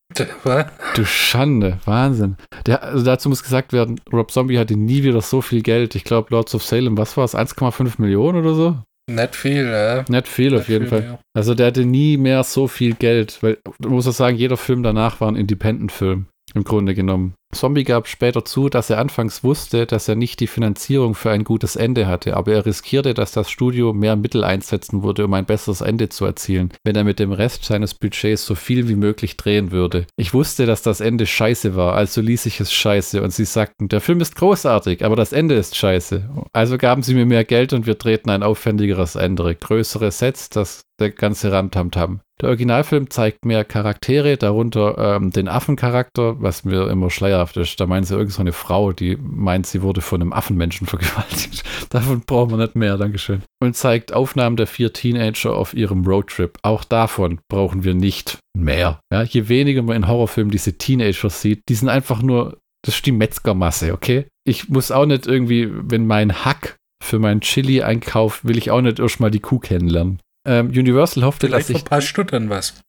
Du 0.96 1.06
Schande, 1.06 1.80
Wahnsinn. 1.86 2.36
Der, 2.66 2.84
also 2.84 3.06
dazu 3.06 3.30
muss 3.30 3.44
gesagt 3.44 3.72
werden, 3.72 4.02
Rob 4.12 4.30
Zombie 4.30 4.60
hatte 4.60 4.76
nie 4.76 5.04
wieder 5.04 5.22
so 5.22 5.42
viel 5.42 5.62
Geld. 5.62 5.96
Ich 5.96 6.04
glaube, 6.04 6.28
Lords 6.32 6.54
of 6.54 6.64
Salem, 6.64 6.98
was 6.98 7.16
war 7.16 7.24
es, 7.24 7.36
1,5 7.36 7.94
Millionen 7.98 8.40
oder 8.40 8.54
so? 8.54 8.78
Nicht 9.10 9.36
viel, 9.36 9.66
ja. 9.66 10.06
Nicht 10.08 10.28
viel 10.28 10.54
auf 10.54 10.60
Nicht 10.62 10.70
jeden 10.70 10.88
viel 10.88 10.90
Fall. 10.90 11.02
mehr. 11.02 11.20
Also 11.34 11.54
der 11.56 11.68
hatte 11.68 11.86
nie 11.86 12.18
mehr 12.18 12.44
so 12.44 12.68
viel 12.68 12.94
Geld, 12.94 13.42
weil, 13.42 13.58
du 13.80 13.90
musst 13.90 14.08
auch 14.08 14.14
sagen, 14.14 14.38
jeder 14.38 14.58
Film 14.58 14.84
danach 14.84 15.20
war 15.22 15.30
ein 15.30 15.36
Independent-Film, 15.36 16.28
im 16.54 16.64
Grunde 16.64 16.94
genommen. 16.94 17.34
Zombie 17.54 17.84
gab 17.84 18.08
später 18.08 18.46
zu, 18.46 18.70
dass 18.70 18.90
er 18.90 18.98
anfangs 18.98 19.44
wusste, 19.44 19.86
dass 19.86 20.08
er 20.08 20.16
nicht 20.16 20.40
die 20.40 20.48
Finanzierung 20.48 21.16
für 21.16 21.32
ein 21.32 21.44
gutes 21.44 21.76
Ende 21.76 22.08
hatte, 22.08 22.38
aber 22.38 22.54
er 22.54 22.66
riskierte, 22.66 23.14
dass 23.14 23.34
das 23.34 23.50
Studio 23.50 23.94
mehr 23.94 24.16
Mittel 24.16 24.44
einsetzen 24.44 25.04
würde, 25.04 25.26
um 25.26 25.34
ein 25.34 25.46
besseres 25.46 25.82
Ende 25.82 26.10
zu 26.10 26.26
erzielen, 26.26 26.72
wenn 26.84 26.96
er 26.96 27.04
mit 27.04 27.20
dem 27.20 27.32
Rest 27.32 27.66
seines 27.66 27.94
Budgets 27.94 28.46
so 28.46 28.56
viel 28.56 28.88
wie 28.88 28.96
möglich 28.96 29.38
drehen 29.38 29.72
würde. 29.72 30.08
Ich 30.16 30.34
wusste, 30.34 30.66
dass 30.66 30.82
das 30.82 31.02
Ende 31.02 31.26
scheiße 31.26 31.76
war, 31.76 31.94
also 31.94 32.22
ließ 32.22 32.46
ich 32.46 32.60
es 32.62 32.72
scheiße 32.72 33.22
und 33.22 33.34
sie 33.34 33.46
sagten, 33.46 33.90
der 33.90 34.02
Film 34.02 34.22
ist 34.22 34.36
großartig, 34.36 35.04
aber 35.04 35.16
das 35.16 35.34
Ende 35.34 35.56
ist 35.56 35.76
scheiße. 35.76 36.30
Also 36.54 36.78
gaben 36.78 37.04
sie 37.04 37.14
mir 37.14 37.26
mehr 37.26 37.44
Geld 37.44 37.74
und 37.74 37.86
wir 37.86 37.96
drehten 37.96 38.32
ein 38.32 38.44
aufwendigeres 38.44 39.16
Ende, 39.16 39.56
größere 39.56 40.12
Sets, 40.12 40.50
das 40.50 40.84
der 41.02 41.12
ganze 41.12 41.52
Ramtamtam. 41.52 42.22
Der 42.42 42.50
Originalfilm 42.50 43.10
zeigt 43.12 43.46
mehr 43.46 43.64
Charaktere, 43.64 44.36
darunter 44.36 44.98
ähm, 44.98 45.32
den 45.32 45.48
Affencharakter, 45.48 46.42
was 46.42 46.64
mir 46.64 46.90
immer 46.90 47.12
schleierhaft 47.12 47.56
ist. 47.58 47.80
Da 47.80 47.86
meinen 47.86 48.04
sie 48.04 48.16
irgend 48.16 48.34
so 48.34 48.42
eine 48.42 48.52
Frau, 48.52 48.94
die 48.94 49.16
meint, 49.16 49.68
sie 49.68 49.84
wurde 49.84 50.02
von 50.02 50.22
einem 50.22 50.34
Affenmenschen 50.34 50.88
vergewaltigt. 50.88 51.64
Davon 51.90 52.22
brauchen 52.22 52.52
wir 52.52 52.58
nicht 52.58 52.76
mehr, 52.76 52.98
Dankeschön. 52.98 53.44
Und 53.62 53.76
zeigt 53.76 54.14
Aufnahmen 54.14 54.56
der 54.56 54.66
vier 54.68 54.92
Teenager 54.92 55.56
auf 55.56 55.74
ihrem 55.74 56.04
Roadtrip. 56.06 56.58
Auch 56.64 56.84
davon 56.84 57.40
brauchen 57.48 57.84
wir 57.84 57.94
nicht 57.94 58.40
mehr. 58.58 59.00
Ja, 59.14 59.22
je 59.22 59.48
weniger 59.48 59.84
man 59.84 59.98
in 59.98 60.08
Horrorfilmen 60.08 60.52
diese 60.52 60.78
Teenager 60.78 61.30
sieht, 61.30 61.62
die 61.70 61.76
sind 61.76 61.90
einfach 61.90 62.24
nur, 62.24 62.58
das 62.84 62.96
ist 62.96 63.06
die 63.06 63.12
Metzgermasse, 63.12 63.94
okay? 63.94 64.26
Ich 64.46 64.70
muss 64.70 64.92
auch 64.92 65.06
nicht 65.06 65.28
irgendwie, 65.28 65.70
wenn 65.72 66.08
mein 66.08 66.44
Hack 66.44 66.78
für 67.04 67.20
meinen 67.20 67.42
Chili 67.42 67.82
einkauft, 67.84 68.46
will 68.46 68.58
ich 68.58 68.72
auch 68.72 68.82
nicht 68.82 69.00
erst 69.00 69.20
mal 69.20 69.32
die 69.32 69.40
Kuh 69.40 69.60
kennenlernen. 69.60 70.20
Ähm, 70.48 70.68
Universal 70.68 71.24
hoffte, 71.24 71.48
dass 71.48 71.68
Vielleicht 71.68 71.70
ich 71.70 71.90
verpasst 71.90 72.18
du 72.18 72.24
dann 72.24 72.50
was. 72.50 72.82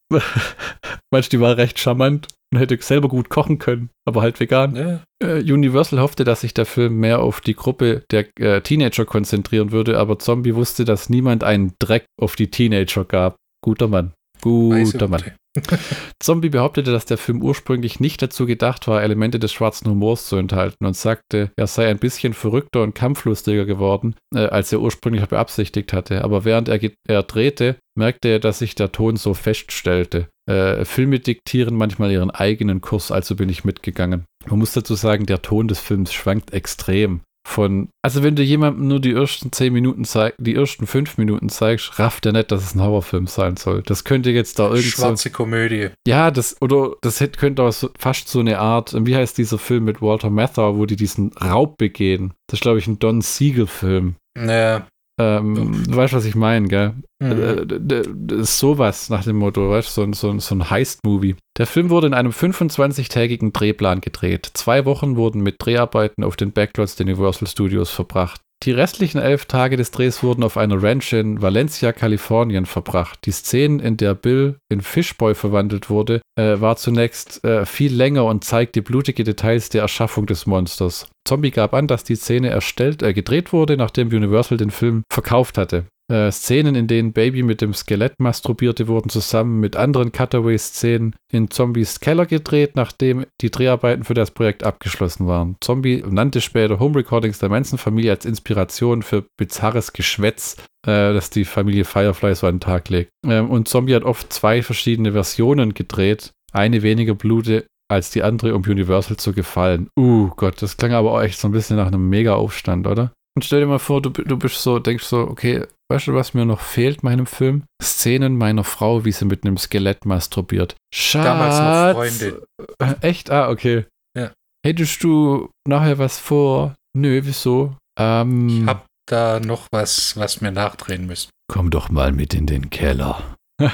Meinst 1.10 1.32
die 1.32 1.40
war 1.40 1.56
recht 1.56 1.78
charmant 1.78 2.28
und 2.52 2.58
hätte 2.58 2.78
selber 2.80 3.08
gut 3.08 3.28
kochen 3.28 3.58
können, 3.58 3.90
aber 4.06 4.22
halt 4.22 4.40
vegan. 4.40 4.72
Ne? 4.72 5.02
Äh, 5.22 5.40
Universal 5.40 6.00
hoffte, 6.00 6.24
dass 6.24 6.42
sich 6.42 6.54
der 6.54 6.66
Film 6.66 6.98
mehr 7.00 7.20
auf 7.20 7.40
die 7.40 7.54
Gruppe 7.54 8.04
der 8.10 8.26
äh, 8.38 8.60
Teenager 8.60 9.04
konzentrieren 9.04 9.72
würde, 9.72 9.98
aber 9.98 10.18
Zombie 10.18 10.54
wusste, 10.54 10.84
dass 10.84 11.10
niemand 11.10 11.44
einen 11.44 11.74
Dreck 11.78 12.04
auf 12.20 12.36
die 12.36 12.50
Teenager 12.50 13.04
gab. 13.04 13.36
Guter 13.62 13.88
Mann. 13.88 14.12
Guter 14.42 15.08
Mann. 15.08 15.22
Zombie 16.18 16.48
behauptete, 16.48 16.92
dass 16.92 17.04
der 17.04 17.18
Film 17.18 17.42
ursprünglich 17.42 18.00
nicht 18.00 18.22
dazu 18.22 18.46
gedacht 18.46 18.88
war, 18.88 19.02
Elemente 19.02 19.38
des 19.38 19.52
schwarzen 19.52 19.90
Humors 19.90 20.26
zu 20.26 20.36
enthalten 20.36 20.86
und 20.86 20.96
sagte, 20.96 21.50
er 21.56 21.66
sei 21.66 21.88
ein 21.88 21.98
bisschen 21.98 22.32
verrückter 22.32 22.82
und 22.82 22.94
kampflustiger 22.94 23.66
geworden, 23.66 24.14
äh, 24.34 24.46
als 24.46 24.72
er 24.72 24.80
ursprünglich 24.80 25.26
beabsichtigt 25.26 25.92
hatte. 25.92 26.24
Aber 26.24 26.44
während 26.44 26.68
er, 26.68 26.80
er 27.06 27.22
drehte, 27.22 27.76
merkte 27.96 28.28
er, 28.28 28.38
dass 28.38 28.60
sich 28.60 28.74
der 28.74 28.92
Ton 28.92 29.16
so 29.16 29.34
feststellte. 29.34 30.28
Äh, 30.48 30.84
Filme 30.84 31.20
diktieren 31.20 31.76
manchmal 31.76 32.10
ihren 32.10 32.30
eigenen 32.30 32.80
Kurs, 32.80 33.12
also 33.12 33.36
bin 33.36 33.48
ich 33.48 33.64
mitgegangen. 33.64 34.24
Man 34.46 34.58
muss 34.58 34.72
dazu 34.72 34.94
sagen, 34.94 35.26
der 35.26 35.42
Ton 35.42 35.68
des 35.68 35.78
Films 35.78 36.12
schwankt 36.12 36.52
extrem. 36.52 37.20
Von, 37.44 37.88
also 38.02 38.22
wenn 38.22 38.36
du 38.36 38.42
jemandem 38.42 38.88
nur 38.88 39.00
die 39.00 39.12
ersten 39.12 39.50
zehn 39.52 39.72
Minuten 39.72 40.04
zeigst, 40.04 40.38
die 40.40 40.54
ersten 40.54 40.86
fünf 40.86 41.18
Minuten 41.18 41.48
zeigst, 41.48 41.98
rafft 41.98 42.24
er 42.24 42.32
nicht, 42.32 42.52
dass 42.52 42.62
es 42.62 42.74
ein 42.74 42.82
Horrorfilm 42.82 43.26
sein 43.26 43.56
soll. 43.56 43.82
Das 43.84 44.04
könnte 44.04 44.30
jetzt 44.30 44.58
da 44.58 44.68
irgend 44.68 44.84
so, 44.84 45.02
Schwarze 45.02 45.30
Komödie. 45.30 45.90
ja, 46.06 46.30
das, 46.30 46.56
oder 46.60 46.96
das 47.02 47.20
hätte, 47.20 47.38
könnte 47.38 47.62
auch 47.64 47.72
so, 47.72 47.90
fast 47.98 48.28
so 48.28 48.40
eine 48.40 48.58
Art, 48.58 48.94
wie 49.06 49.16
heißt 49.16 49.36
dieser 49.38 49.58
Film 49.58 49.84
mit 49.84 50.00
Walter 50.00 50.30
Matthau, 50.30 50.76
wo 50.78 50.86
die 50.86 50.96
diesen 50.96 51.32
Raub 51.32 51.76
begehen? 51.78 52.32
Das 52.46 52.58
ist, 52.58 52.62
glaube 52.62 52.78
ich, 52.78 52.86
ein 52.86 52.98
Don 52.98 53.20
Siegel-Film. 53.20 54.14
Ja. 54.38 54.86
Ähm, 55.20 55.84
du 55.86 55.94
weißt, 55.96 56.14
was 56.14 56.24
ich 56.24 56.34
meine, 56.34 56.68
gell? 56.68 56.94
Mhm. 57.20 57.30
Äh, 57.32 57.66
d- 57.66 58.02
Das 58.14 58.38
ist 58.38 58.58
sowas 58.58 59.10
nach 59.10 59.24
dem 59.24 59.36
Motto, 59.36 59.68
weißt 59.70 59.88
du, 59.88 59.92
so, 59.92 60.02
ein- 60.02 60.12
so, 60.14 60.30
ein- 60.30 60.40
so 60.40 60.54
ein 60.54 60.70
Heist-Movie. 60.70 61.36
Der 61.58 61.66
Film 61.66 61.90
wurde 61.90 62.06
in 62.06 62.14
einem 62.14 62.32
25-tägigen 62.32 63.52
Drehplan 63.52 64.00
gedreht. 64.00 64.50
Zwei 64.54 64.84
Wochen 64.84 65.16
wurden 65.16 65.42
mit 65.42 65.56
Dreharbeiten 65.58 66.24
auf 66.24 66.36
den 66.36 66.52
Backlots 66.52 66.96
der 66.96 67.06
Universal 67.06 67.46
Studios 67.46 67.90
verbracht. 67.90 68.40
Die 68.62 68.70
restlichen 68.70 69.18
elf 69.18 69.46
Tage 69.46 69.76
des 69.76 69.90
Drehs 69.90 70.22
wurden 70.22 70.44
auf 70.44 70.56
einer 70.56 70.80
Ranch 70.80 71.12
in 71.12 71.42
Valencia, 71.42 71.92
Kalifornien 71.92 72.64
verbracht. 72.64 73.18
Die 73.26 73.32
Szene, 73.32 73.82
in 73.82 73.96
der 73.96 74.14
Bill 74.14 74.56
in 74.68 74.82
Fishboy 74.82 75.34
verwandelt 75.34 75.90
wurde, 75.90 76.20
äh, 76.38 76.60
war 76.60 76.76
zunächst 76.76 77.42
äh, 77.44 77.66
viel 77.66 77.92
länger 77.92 78.24
und 78.24 78.44
zeigte 78.44 78.80
blutige 78.80 79.24
Details 79.24 79.68
der 79.68 79.82
Erschaffung 79.82 80.26
des 80.26 80.46
Monsters. 80.46 81.08
Zombie 81.26 81.50
gab 81.50 81.74
an, 81.74 81.88
dass 81.88 82.04
die 82.04 82.14
Szene 82.14 82.50
erstellt, 82.50 83.02
äh, 83.02 83.12
gedreht 83.12 83.52
wurde, 83.52 83.76
nachdem 83.76 84.08
Universal 84.08 84.58
den 84.58 84.70
Film 84.70 85.02
verkauft 85.12 85.58
hatte. 85.58 85.86
Äh, 86.12 86.30
Szenen, 86.30 86.74
in 86.74 86.88
denen 86.88 87.14
Baby 87.14 87.42
mit 87.42 87.62
dem 87.62 87.72
Skelett 87.72 88.20
masturbierte, 88.20 88.86
wurden 88.86 89.08
zusammen 89.08 89.60
mit 89.60 89.76
anderen 89.76 90.12
Cutaway-Szenen 90.12 91.16
in 91.32 91.50
Zombies 91.50 92.00
Keller 92.00 92.26
gedreht, 92.26 92.72
nachdem 92.76 93.24
die 93.40 93.50
Dreharbeiten 93.50 94.04
für 94.04 94.12
das 94.12 94.30
Projekt 94.30 94.62
abgeschlossen 94.62 95.26
waren. 95.26 95.56
Zombie 95.62 96.04
nannte 96.06 96.42
später 96.42 96.78
Home 96.78 96.96
Recordings 96.96 97.38
der 97.38 97.48
Manson-Familie 97.48 98.10
als 98.10 98.26
Inspiration 98.26 99.00
für 99.00 99.24
bizarres 99.38 99.94
Geschwätz, 99.94 100.58
äh, 100.86 101.14
das 101.14 101.30
die 101.30 101.46
Familie 101.46 101.86
Firefly 101.86 102.34
so 102.34 102.46
an 102.46 102.56
den 102.56 102.60
Tag 102.60 102.90
legt. 102.90 103.10
Ähm, 103.26 103.50
und 103.50 103.68
Zombie 103.68 103.94
hat 103.94 104.04
oft 104.04 104.30
zwei 104.34 104.62
verschiedene 104.62 105.12
Versionen 105.12 105.72
gedreht, 105.72 106.32
eine 106.52 106.82
weniger 106.82 107.14
Blute 107.14 107.64
als 107.90 108.10
die 108.10 108.22
andere, 108.22 108.54
um 108.54 108.62
Universal 108.62 109.16
zu 109.16 109.32
gefallen. 109.32 109.88
Uh 109.98 110.28
Gott, 110.36 110.60
das 110.60 110.76
klang 110.76 110.92
aber 110.92 111.12
auch 111.12 111.22
echt 111.22 111.38
so 111.38 111.48
ein 111.48 111.52
bisschen 111.52 111.78
nach 111.78 111.86
einem 111.86 112.10
Mega-Aufstand, 112.10 112.86
oder? 112.86 113.12
Und 113.34 113.44
stell 113.44 113.60
dir 113.60 113.66
mal 113.66 113.78
vor, 113.78 114.02
du, 114.02 114.10
du 114.10 114.36
bist 114.36 114.62
so, 114.62 114.78
denkst 114.78 115.04
so, 115.04 115.20
okay, 115.20 115.64
weißt 115.90 116.08
du, 116.08 116.14
was 116.14 116.34
mir 116.34 116.44
noch 116.44 116.60
fehlt 116.60 117.02
meinem 117.02 117.26
Film? 117.26 117.64
Szenen 117.82 118.36
meiner 118.36 118.62
Frau, 118.64 119.04
wie 119.06 119.12
sie 119.12 119.24
mit 119.24 119.44
einem 119.44 119.56
Skelett 119.56 120.04
masturbiert. 120.04 120.76
Schatz. 120.94 121.24
Damals 121.24 121.58
noch 121.58 121.94
Freundin. 121.94 122.42
Äh, 122.78 123.08
Echt? 123.08 123.30
Ah, 123.30 123.48
okay. 123.48 123.86
Ja. 124.18 124.32
Hättest 124.66 125.02
du 125.02 125.48
nachher 125.66 125.98
was 125.98 126.18
vor? 126.18 126.74
Nö, 126.94 127.20
wieso? 127.24 127.74
Ähm, 127.98 128.48
Ich 128.48 128.66
hab 128.66 128.84
da 129.08 129.40
noch 129.40 129.66
was, 129.72 130.16
was 130.16 130.40
mir 130.42 130.52
nachdrehen 130.52 131.06
müsst. 131.06 131.30
komm 131.50 131.70
doch 131.70 131.88
mal 131.88 132.12
mit 132.12 132.34
in 132.34 132.46
den 132.46 132.68
Keller. 132.70 133.34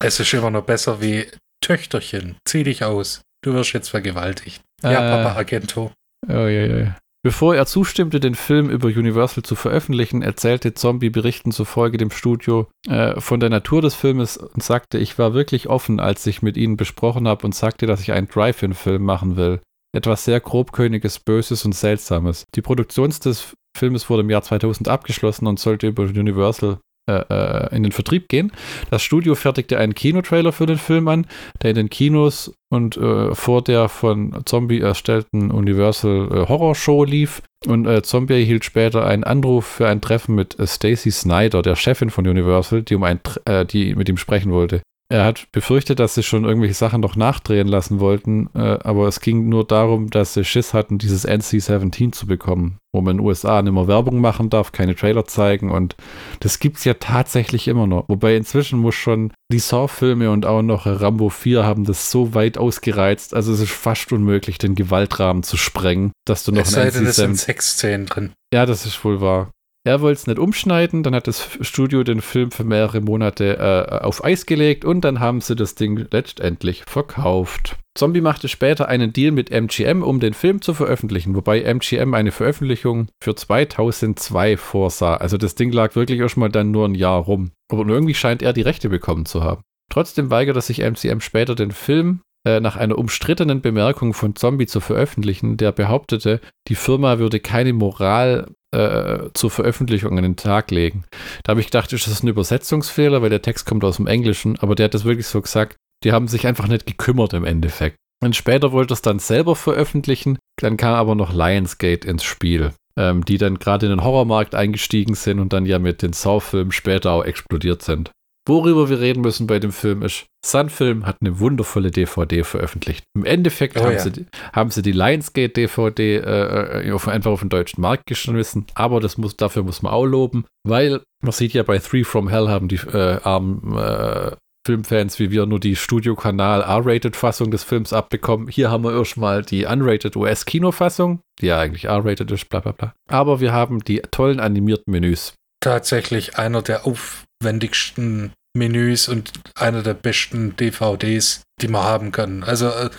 Es 0.00 0.20
ist 0.20 0.32
immer 0.32 0.50
noch 0.50 0.62
besser 0.62 1.00
wie 1.00 1.26
Töchterchen, 1.60 2.36
zieh 2.46 2.62
dich 2.62 2.84
aus. 2.84 3.20
Du 3.44 3.52
wirst 3.54 3.72
jetzt 3.72 3.88
vergewaltigt. 3.88 4.62
Ja, 4.82 4.90
Äh. 4.92 5.24
Papa 5.24 5.36
Argento. 5.36 5.90
Oh, 6.28 6.32
ja, 6.32 6.66
ja. 6.66 6.96
Bevor 7.28 7.54
er 7.54 7.66
zustimmte, 7.66 8.20
den 8.20 8.34
Film 8.34 8.70
über 8.70 8.88
Universal 8.88 9.42
zu 9.42 9.54
veröffentlichen, 9.54 10.22
erzählte 10.22 10.72
Zombie 10.72 11.10
Berichten 11.10 11.52
zufolge 11.52 11.98
dem 11.98 12.10
Studio 12.10 12.68
äh, 12.88 13.20
von 13.20 13.38
der 13.38 13.50
Natur 13.50 13.82
des 13.82 13.94
Filmes 13.94 14.38
und 14.38 14.62
sagte, 14.62 14.96
ich 14.96 15.18
war 15.18 15.34
wirklich 15.34 15.68
offen, 15.68 16.00
als 16.00 16.26
ich 16.26 16.40
mit 16.40 16.56
ihnen 16.56 16.78
besprochen 16.78 17.28
habe 17.28 17.44
und 17.44 17.54
sagte, 17.54 17.84
dass 17.84 18.00
ich 18.00 18.12
einen 18.12 18.28
Drive-In-Film 18.28 19.02
machen 19.02 19.36
will. 19.36 19.60
Etwas 19.94 20.24
sehr 20.24 20.40
grobköniges, 20.40 21.18
Böses 21.18 21.66
und 21.66 21.74
Seltsames. 21.74 22.46
Die 22.54 22.62
Produktion 22.62 23.10
des 23.10 23.52
Filmes 23.76 24.08
wurde 24.08 24.22
im 24.22 24.30
Jahr 24.30 24.42
2000 24.42 24.88
abgeschlossen 24.88 25.46
und 25.46 25.60
sollte 25.60 25.86
über 25.86 26.04
Universal 26.04 26.78
äh, 27.08 27.24
äh, 27.30 27.74
in 27.76 27.82
den 27.82 27.92
Vertrieb 27.92 28.28
gehen. 28.28 28.52
Das 28.90 29.02
Studio 29.02 29.34
fertigte 29.34 29.78
einen 29.78 29.94
Kinotrailer 29.94 30.52
für 30.52 30.66
den 30.66 30.78
Film 30.78 31.08
an, 31.08 31.26
der 31.62 31.70
in 31.70 31.76
den 31.76 31.90
Kinos 31.90 32.54
und 32.70 32.96
äh, 32.96 33.34
vor 33.34 33.62
der 33.62 33.88
von 33.88 34.42
Zombie 34.44 34.80
erstellten 34.80 35.50
Universal 35.50 36.28
äh, 36.30 36.48
Horror 36.48 36.74
Show 36.74 37.04
lief. 37.04 37.42
Und 37.66 37.86
äh, 37.86 38.02
Zombie 38.02 38.34
erhielt 38.34 38.64
später 38.64 39.06
einen 39.06 39.24
Anruf 39.24 39.66
für 39.66 39.88
ein 39.88 40.00
Treffen 40.00 40.34
mit 40.34 40.58
äh, 40.58 40.66
Stacy 40.66 41.10
Snyder, 41.10 41.62
der 41.62 41.76
Chefin 41.76 42.10
von 42.10 42.26
Universal, 42.26 42.82
die, 42.82 42.94
um 42.94 43.02
ein, 43.04 43.20
äh, 43.46 43.64
die 43.64 43.94
mit 43.94 44.08
ihm 44.08 44.18
sprechen 44.18 44.52
wollte. 44.52 44.82
Er 45.10 45.24
hat 45.24 45.50
befürchtet, 45.52 46.00
dass 46.00 46.14
sie 46.14 46.22
schon 46.22 46.44
irgendwelche 46.44 46.74
Sachen 46.74 47.00
noch 47.00 47.16
nachdrehen 47.16 47.66
lassen 47.66 47.98
wollten, 47.98 48.50
äh, 48.54 48.78
aber 48.82 49.08
es 49.08 49.20
ging 49.20 49.48
nur 49.48 49.66
darum, 49.66 50.10
dass 50.10 50.34
sie 50.34 50.44
Schiss 50.44 50.74
hatten, 50.74 50.98
dieses 50.98 51.26
NC-17 51.26 52.12
zu 52.12 52.26
bekommen, 52.26 52.76
wo 52.92 53.00
man 53.00 53.12
in 53.12 53.16
den 53.18 53.26
USA 53.26 53.62
nicht 53.62 53.72
mehr 53.72 53.88
Werbung 53.88 54.20
machen 54.20 54.50
darf, 54.50 54.70
keine 54.70 54.94
Trailer 54.94 55.24
zeigen 55.24 55.70
und 55.70 55.96
das 56.40 56.58
gibt's 56.58 56.84
ja 56.84 56.92
tatsächlich 56.92 57.68
immer 57.68 57.86
noch. 57.86 58.04
Wobei 58.08 58.36
inzwischen 58.36 58.80
muss 58.80 58.96
schon 58.96 59.32
die 59.50 59.60
Saw-Filme 59.60 60.30
und 60.30 60.44
auch 60.44 60.60
noch 60.60 60.84
Rambo 60.84 61.30
4 61.30 61.64
haben 61.64 61.84
das 61.84 62.10
so 62.10 62.34
weit 62.34 62.58
ausgereizt, 62.58 63.32
also 63.34 63.54
es 63.54 63.60
ist 63.60 63.72
fast 63.72 64.12
unmöglich, 64.12 64.58
den 64.58 64.74
Gewaltrahmen 64.74 65.42
zu 65.42 65.56
sprengen, 65.56 66.12
dass 66.26 66.44
du 66.44 66.52
noch 66.52 66.62
Es 66.62 66.74
ein 66.76 66.90
sei 66.92 66.98
denn, 66.98 67.06
es 67.06 67.16
sind 67.16 67.32
NC-17 67.32 67.38
Sexszenen 67.38 68.06
drin. 68.06 68.32
ja, 68.52 68.66
das 68.66 68.84
ist 68.84 69.02
wohl 69.04 69.22
wahr. 69.22 69.50
Er 69.84 70.00
wollte 70.00 70.20
es 70.20 70.26
nicht 70.26 70.38
umschneiden, 70.38 71.02
dann 71.02 71.14
hat 71.14 71.28
das 71.28 71.48
Studio 71.60 72.02
den 72.02 72.20
Film 72.20 72.50
für 72.50 72.64
mehrere 72.64 73.00
Monate 73.00 73.56
äh, 73.58 74.04
auf 74.04 74.24
Eis 74.24 74.44
gelegt 74.44 74.84
und 74.84 75.02
dann 75.02 75.20
haben 75.20 75.40
sie 75.40 75.56
das 75.56 75.76
Ding 75.76 76.06
letztendlich 76.10 76.84
verkauft. 76.84 77.76
Zombie 77.96 78.20
machte 78.20 78.48
später 78.48 78.88
einen 78.88 79.12
Deal 79.12 79.32
mit 79.32 79.50
MGM, 79.50 80.02
um 80.02 80.20
den 80.20 80.34
Film 80.34 80.62
zu 80.62 80.74
veröffentlichen, 80.74 81.34
wobei 81.34 81.62
MGM 81.62 82.14
eine 82.14 82.32
Veröffentlichung 82.32 83.08
für 83.22 83.34
2002 83.34 84.56
vorsah. 84.56 85.16
Also 85.16 85.36
das 85.36 85.54
Ding 85.54 85.72
lag 85.72 85.94
wirklich 85.96 86.20
erstmal 86.20 86.50
dann 86.50 86.70
nur 86.70 86.86
ein 86.86 86.94
Jahr 86.94 87.20
rum. 87.20 87.52
Aber 87.70 87.86
irgendwie 87.86 88.14
scheint 88.14 88.42
er 88.42 88.52
die 88.52 88.62
Rechte 88.62 88.88
bekommen 88.88 89.26
zu 89.26 89.42
haben. 89.42 89.62
Trotzdem 89.90 90.30
weigerte 90.30 90.60
sich 90.60 90.80
MCM 90.80 91.20
später 91.20 91.54
den 91.54 91.70
Film 91.70 92.20
äh, 92.44 92.60
nach 92.60 92.76
einer 92.76 92.98
umstrittenen 92.98 93.62
Bemerkung 93.62 94.14
von 94.14 94.36
Zombie 94.36 94.66
zu 94.66 94.80
veröffentlichen, 94.80 95.56
der 95.56 95.72
behauptete, 95.72 96.40
die 96.68 96.74
Firma 96.74 97.18
würde 97.18 97.40
keine 97.40 97.72
Moral 97.72 98.48
äh, 98.74 99.30
zur 99.34 99.50
Veröffentlichung 99.50 100.16
an 100.16 100.24
den 100.24 100.36
Tag 100.36 100.70
legen. 100.70 101.04
Da 101.42 101.50
habe 101.50 101.60
ich 101.60 101.66
gedacht, 101.66 101.92
ist 101.92 102.06
das 102.06 102.22
ein 102.22 102.28
Übersetzungsfehler, 102.28 103.22
weil 103.22 103.30
der 103.30 103.42
Text 103.42 103.66
kommt 103.66 103.84
aus 103.84 103.96
dem 103.96 104.06
Englischen, 104.06 104.58
aber 104.58 104.74
der 104.74 104.84
hat 104.84 104.94
das 104.94 105.04
wirklich 105.04 105.26
so 105.26 105.40
gesagt. 105.40 105.76
Die 106.04 106.12
haben 106.12 106.28
sich 106.28 106.46
einfach 106.46 106.68
nicht 106.68 106.86
gekümmert 106.86 107.32
im 107.32 107.44
Endeffekt. 107.44 107.96
Und 108.22 108.36
später 108.36 108.72
wollte 108.72 108.94
es 108.94 109.02
dann 109.02 109.18
selber 109.18 109.56
veröffentlichen. 109.56 110.38
Dann 110.60 110.76
kam 110.76 110.94
aber 110.94 111.14
noch 111.14 111.32
Lionsgate 111.32 112.06
ins 112.06 112.24
Spiel, 112.24 112.72
ähm, 112.96 113.24
die 113.24 113.38
dann 113.38 113.58
gerade 113.58 113.86
in 113.86 113.90
den 113.90 114.04
Horrormarkt 114.04 114.54
eingestiegen 114.54 115.14
sind 115.14 115.38
und 115.38 115.52
dann 115.52 115.66
ja 115.66 115.78
mit 115.78 116.02
den 116.02 116.12
Saw-Filmen 116.12 116.72
später 116.72 117.12
auch 117.12 117.24
explodiert 117.24 117.82
sind. 117.82 118.10
Worüber 118.48 118.88
wir 118.88 118.98
reden 118.98 119.20
müssen 119.20 119.46
bei 119.46 119.58
dem 119.58 119.72
Film 119.72 120.02
ist, 120.02 120.26
Sunfilm 120.44 121.04
hat 121.04 121.18
eine 121.20 121.38
wundervolle 121.38 121.90
DVD 121.90 122.44
veröffentlicht. 122.44 123.04
Im 123.14 123.26
Endeffekt 123.26 123.76
Oh 123.76 123.84
haben, 123.84 123.92
ja. 123.92 123.98
sie, 123.98 124.26
haben 124.54 124.70
sie 124.70 124.80
die 124.80 124.92
Lionsgate 124.92 125.52
DVD 125.52 126.16
äh, 126.16 126.90
auf, 126.92 127.08
einfach 127.08 127.30
auf 127.30 127.40
den 127.40 127.50
deutschen 127.50 127.82
Markt 127.82 128.06
geschmissen, 128.06 128.66
aber 128.74 129.00
das 129.00 129.18
muss, 129.18 129.36
dafür 129.36 129.64
muss 129.64 129.82
man 129.82 129.92
auch 129.92 130.06
loben, 130.06 130.46
weil 130.66 131.02
man 131.22 131.32
sieht 131.32 131.52
ja 131.52 131.62
bei 131.62 131.78
Three 131.78 132.04
from 132.04 132.28
Hell 132.28 132.48
haben 132.48 132.68
die 132.68 132.76
äh, 132.76 133.20
armen 133.22 133.76
äh, 133.76 134.36
Filmfans 134.66 135.18
wie 135.18 135.30
wir 135.30 135.46
nur 135.46 135.60
die 135.60 135.76
Studiokanal 135.76 136.60
R-Rated-Fassung 136.60 137.50
des 137.50 137.64
Films 137.64 137.94
abbekommen. 137.94 138.48
Hier 138.48 138.70
haben 138.70 138.84
wir 138.84 138.92
erstmal 138.92 139.42
die 139.42 139.64
Unrated 139.64 140.14
US-Kinofassung, 140.14 141.20
die 141.40 141.46
ja 141.46 141.58
eigentlich 141.58 141.86
R-Rated 141.86 142.30
ist, 142.30 142.48
bla 142.50 142.60
bla 142.60 142.72
bla. 142.72 142.94
Aber 143.08 143.40
wir 143.40 143.52
haben 143.52 143.80
die 143.80 144.02
tollen 144.10 144.40
animierten 144.40 144.90
Menüs. 144.90 145.32
Tatsächlich 145.60 146.38
einer 146.38 146.60
der 146.60 146.86
aufwendigsten 146.86 148.32
Menüs 148.58 149.08
und 149.08 149.32
einer 149.54 149.82
der 149.82 149.94
besten 149.94 150.56
DVDs, 150.56 151.42
die 151.60 151.68
man 151.68 151.84
haben 151.84 152.12
kann. 152.12 152.44
Also 152.44 152.66
äh, 152.68 152.90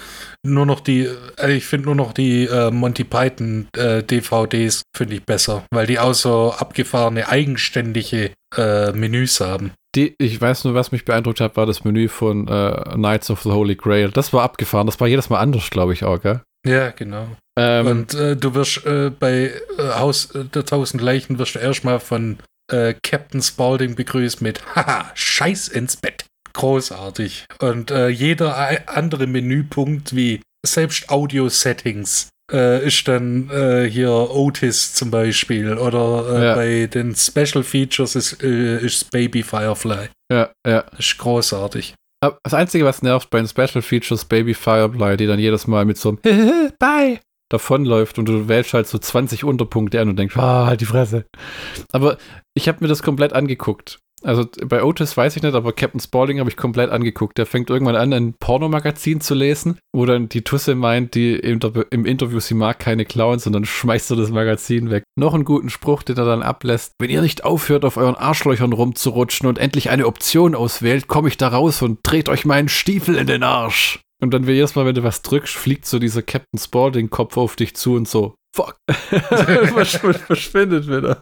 nur 0.43 0.65
noch 0.65 0.79
die, 0.79 1.09
also 1.37 1.53
ich 1.53 1.65
finde 1.65 1.87
nur 1.87 1.95
noch 1.95 2.13
die 2.13 2.45
äh, 2.45 2.71
Monty 2.71 3.03
Python 3.03 3.67
äh, 3.75 4.01
DVDs 4.03 4.83
finde 4.95 5.15
ich 5.15 5.25
besser, 5.25 5.65
weil 5.71 5.85
die 5.87 5.99
auch 5.99 6.13
so 6.13 6.53
abgefahrene, 6.57 7.27
eigenständige 7.29 8.31
äh, 8.55 8.91
Menüs 8.91 9.39
haben. 9.39 9.71
Die, 9.95 10.15
ich 10.19 10.39
weiß 10.39 10.65
nur, 10.65 10.75
was 10.75 10.91
mich 10.91 11.03
beeindruckt 11.03 11.41
hat, 11.41 11.57
war 11.57 11.65
das 11.65 11.83
Menü 11.83 12.07
von 12.07 12.47
äh, 12.47 12.83
Knights 12.93 13.31
of 13.31 13.41
the 13.41 13.49
Holy 13.49 13.75
Grail. 13.75 14.11
Das 14.11 14.33
war 14.33 14.43
abgefahren. 14.43 14.85
Das 14.85 14.99
war 14.99 15.07
jedes 15.07 15.29
Mal 15.29 15.39
anders, 15.39 15.69
glaube 15.71 15.93
ich 15.93 16.03
auch, 16.03 16.21
gell? 16.21 16.41
Ja, 16.65 16.91
genau. 16.91 17.27
Ähm, 17.57 17.87
Und 17.87 18.13
äh, 18.13 18.35
du 18.35 18.53
wirst 18.53 18.85
äh, 18.85 19.09
bei 19.09 19.51
äh, 19.77 19.89
Haus 19.97 20.29
der 20.33 20.65
tausend 20.65 21.01
Leichen 21.01 21.39
wirst 21.39 21.55
du 21.55 21.59
erstmal 21.59 21.99
von 21.99 22.37
äh, 22.71 22.93
Captain 23.03 23.41
Spaulding 23.41 23.95
begrüßt 23.95 24.41
mit 24.41 24.61
Haha, 24.75 25.11
Scheiß 25.15 25.67
ins 25.69 25.97
Bett. 25.97 26.25
Großartig. 26.53 27.45
Und 27.59 27.91
äh, 27.91 28.09
jeder 28.09 28.55
andere 28.87 29.27
Menüpunkt 29.27 30.15
wie 30.15 30.41
selbst 30.65 31.09
Audio-Settings 31.09 32.29
äh, 32.51 32.85
ist 32.85 33.07
dann 33.07 33.49
äh, 33.49 33.89
hier 33.89 34.11
Otis 34.11 34.93
zum 34.93 35.11
Beispiel 35.11 35.77
oder 35.77 36.25
äh, 36.39 36.45
Ja. 36.45 36.55
bei 36.55 36.87
den 36.87 37.15
Special 37.15 37.63
Features 37.63 38.15
ist, 38.15 38.43
äh, 38.43 38.79
ist 38.83 39.09
Baby 39.11 39.43
Firefly. 39.43 40.09
ja, 40.31 40.51
ja. 40.67 40.79
Ist 40.97 41.17
großartig. 41.17 41.93
Das 42.43 42.53
Einzige, 42.53 42.83
was 42.83 43.01
nervt 43.01 43.29
bei 43.29 43.37
den 43.37 43.47
Special 43.47 43.81
Features, 43.81 44.25
Baby 44.25 44.53
Firefly, 44.53 45.15
die 45.15 45.25
dann 45.27 45.39
jedes 45.39 45.67
Mal 45.67 45.85
mit 45.85 45.97
so 45.97 46.09
einem 46.09 46.71
Bye 46.79 47.19
davonläuft 47.49 48.19
und 48.19 48.25
du 48.25 48.47
wählst 48.47 48.73
halt 48.73 48.87
so 48.87 48.97
20 48.97 49.43
Unterpunkte 49.43 49.99
an 49.99 50.09
und 50.09 50.17
denkst, 50.17 50.37
ah, 50.37 50.67
halt 50.67 50.81
die 50.81 50.85
Fresse. 50.85 51.25
Aber 51.91 52.17
ich 52.53 52.67
habe 52.67 52.79
mir 52.81 52.87
das 52.87 53.03
komplett 53.03 53.33
angeguckt. 53.33 53.99
Also 54.21 54.45
bei 54.65 54.83
Otis 54.83 55.15
weiß 55.15 55.37
ich 55.37 55.43
nicht, 55.43 55.55
aber 55.55 55.71
Captain 55.71 55.99
Spaulding 55.99 56.39
habe 56.39 56.49
ich 56.49 56.57
komplett 56.57 56.89
angeguckt. 56.89 57.37
Der 57.37 57.45
fängt 57.45 57.69
irgendwann 57.69 57.95
an, 57.95 58.13
ein 58.13 58.33
Pornomagazin 58.33 59.21
zu 59.21 59.33
lesen, 59.33 59.77
wo 59.93 60.05
dann 60.05 60.27
die 60.27 60.43
Tusse 60.43 60.75
meint, 60.75 61.15
die 61.15 61.35
im, 61.35 61.59
im 61.89 62.05
Interview, 62.05 62.39
sie 62.39 62.53
mag 62.53 62.79
keine 62.79 63.05
Clowns 63.05 63.47
und 63.47 63.53
dann 63.53 63.65
schmeißt 63.65 64.11
er 64.11 64.17
das 64.17 64.29
Magazin 64.29 64.89
weg. 64.89 65.03
Noch 65.15 65.33
einen 65.33 65.45
guten 65.45 65.69
Spruch, 65.69 66.03
den 66.03 66.17
er 66.17 66.25
dann 66.25 66.43
ablässt. 66.43 66.93
Wenn 66.99 67.09
ihr 67.09 67.21
nicht 67.21 67.45
aufhört, 67.45 67.85
auf 67.85 67.97
euren 67.97 68.15
Arschlöchern 68.15 68.73
rumzurutschen 68.73 69.47
und 69.47 69.57
endlich 69.57 69.89
eine 69.89 70.05
Option 70.05 70.55
auswählt, 70.55 71.07
komme 71.07 71.29
ich 71.29 71.37
da 71.37 71.47
raus 71.47 71.81
und 71.81 71.99
dreht 72.03 72.29
euch 72.29 72.45
meinen 72.45 72.69
Stiefel 72.69 73.15
in 73.15 73.27
den 73.27 73.43
Arsch. 73.43 73.99
Und 74.21 74.31
dann 74.33 74.43
jedes 74.47 74.75
Mal, 74.75 74.85
wenn 74.85 74.95
du 74.95 75.03
was 75.03 75.21
drückst, 75.21 75.55
fliegt 75.55 75.85
so 75.85 75.97
dieser 75.99 76.21
Captain 76.21 76.59
Spaulding-Kopf 76.59 77.37
auf 77.37 77.55
dich 77.55 77.75
zu 77.75 77.95
und 77.95 78.07
so, 78.07 78.35
fuck. 78.55 78.75
Verschw- 78.89 80.13
Verschwindet 80.17 80.87
wieder. 80.87 81.21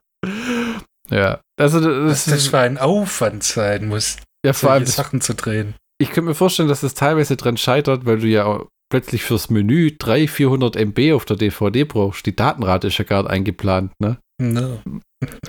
Ja, 1.09 1.39
also 1.59 1.79
Was 1.81 2.25
das, 2.25 2.33
das 2.33 2.47
für 2.47 2.59
ein 2.59 2.77
Aufwand 2.77 3.43
sein 3.43 3.87
muss, 3.87 4.17
ja, 4.45 4.53
vor 4.53 4.71
allem, 4.71 4.83
das, 4.85 4.95
Sachen 4.95 5.21
zu 5.21 5.35
drehen. 5.35 5.75
ich 6.01 6.09
könnte 6.09 6.29
mir 6.29 6.35
vorstellen, 6.35 6.67
dass 6.69 6.81
das 6.81 6.95
teilweise 6.95 7.37
dran 7.37 7.55
scheitert, 7.57 8.05
weil 8.05 8.19
du 8.19 8.27
ja 8.27 8.63
plötzlich 8.89 9.23
fürs 9.23 9.49
Menü 9.49 9.91
300, 9.97 10.29
400 10.29 10.75
MB 10.75 11.13
auf 11.13 11.25
der 11.25 11.37
DVD 11.37 11.83
brauchst. 11.85 12.25
Die 12.25 12.35
Datenrate 12.35 12.87
ist 12.87 12.97
ja 12.97 13.05
gerade 13.05 13.29
eingeplant, 13.29 13.91
ne? 13.99 14.17
No. 14.41 14.81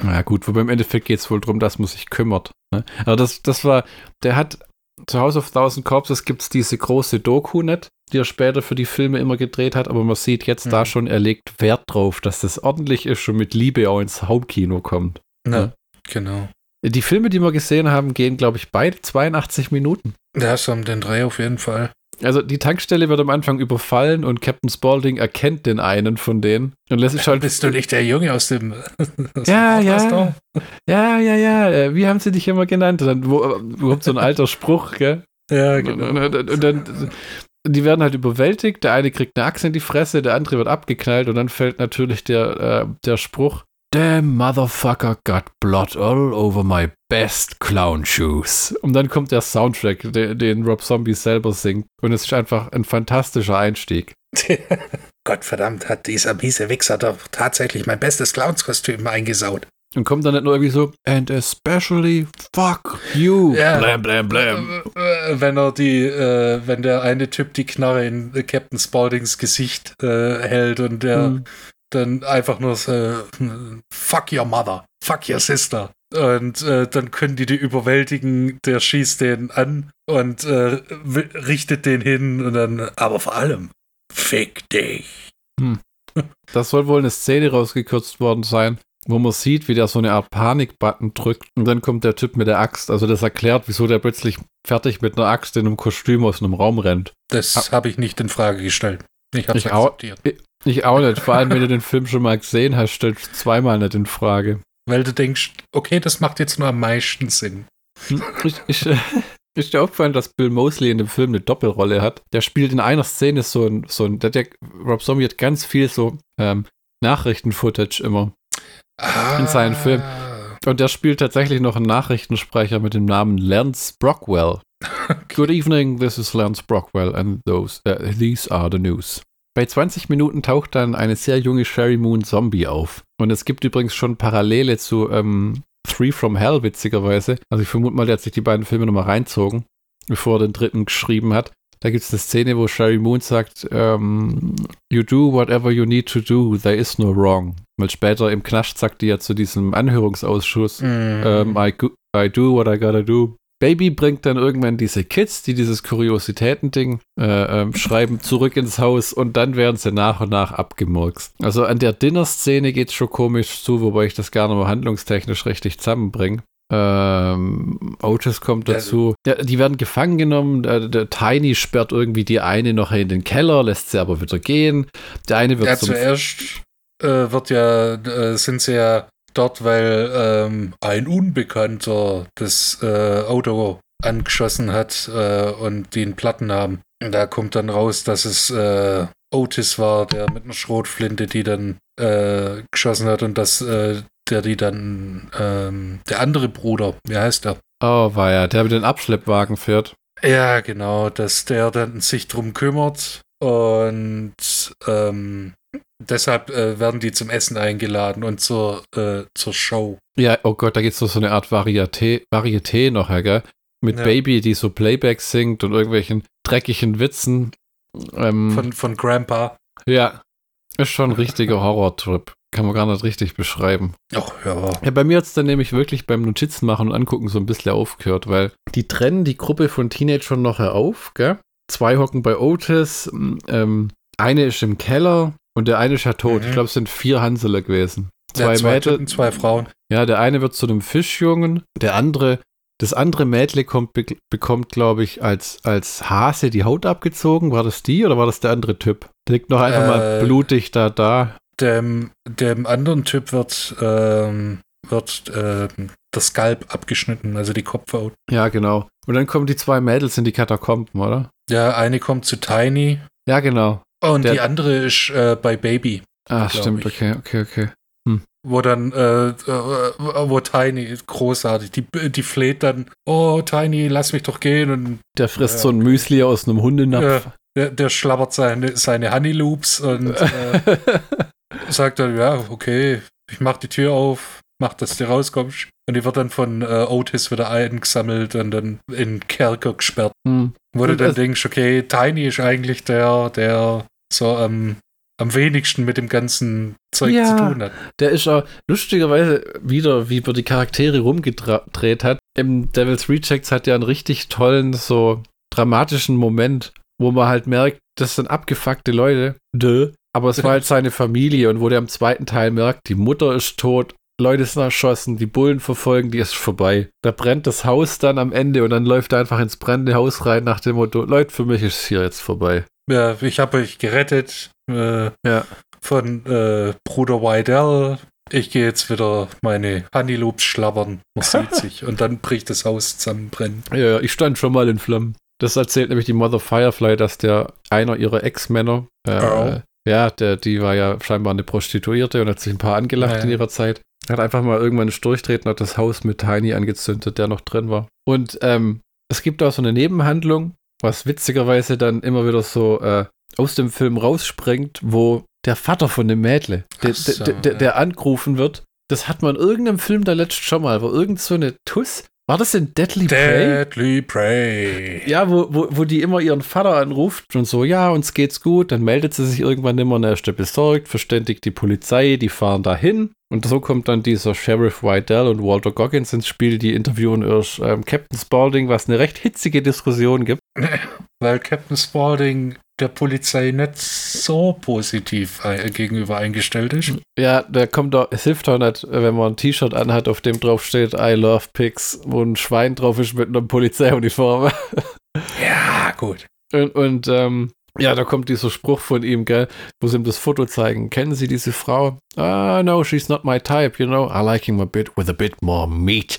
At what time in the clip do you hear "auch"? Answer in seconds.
13.91-14.01, 99.73-99.97, 100.85-101.01, 298.29-298.45, 349.43-349.53, 388.49-388.59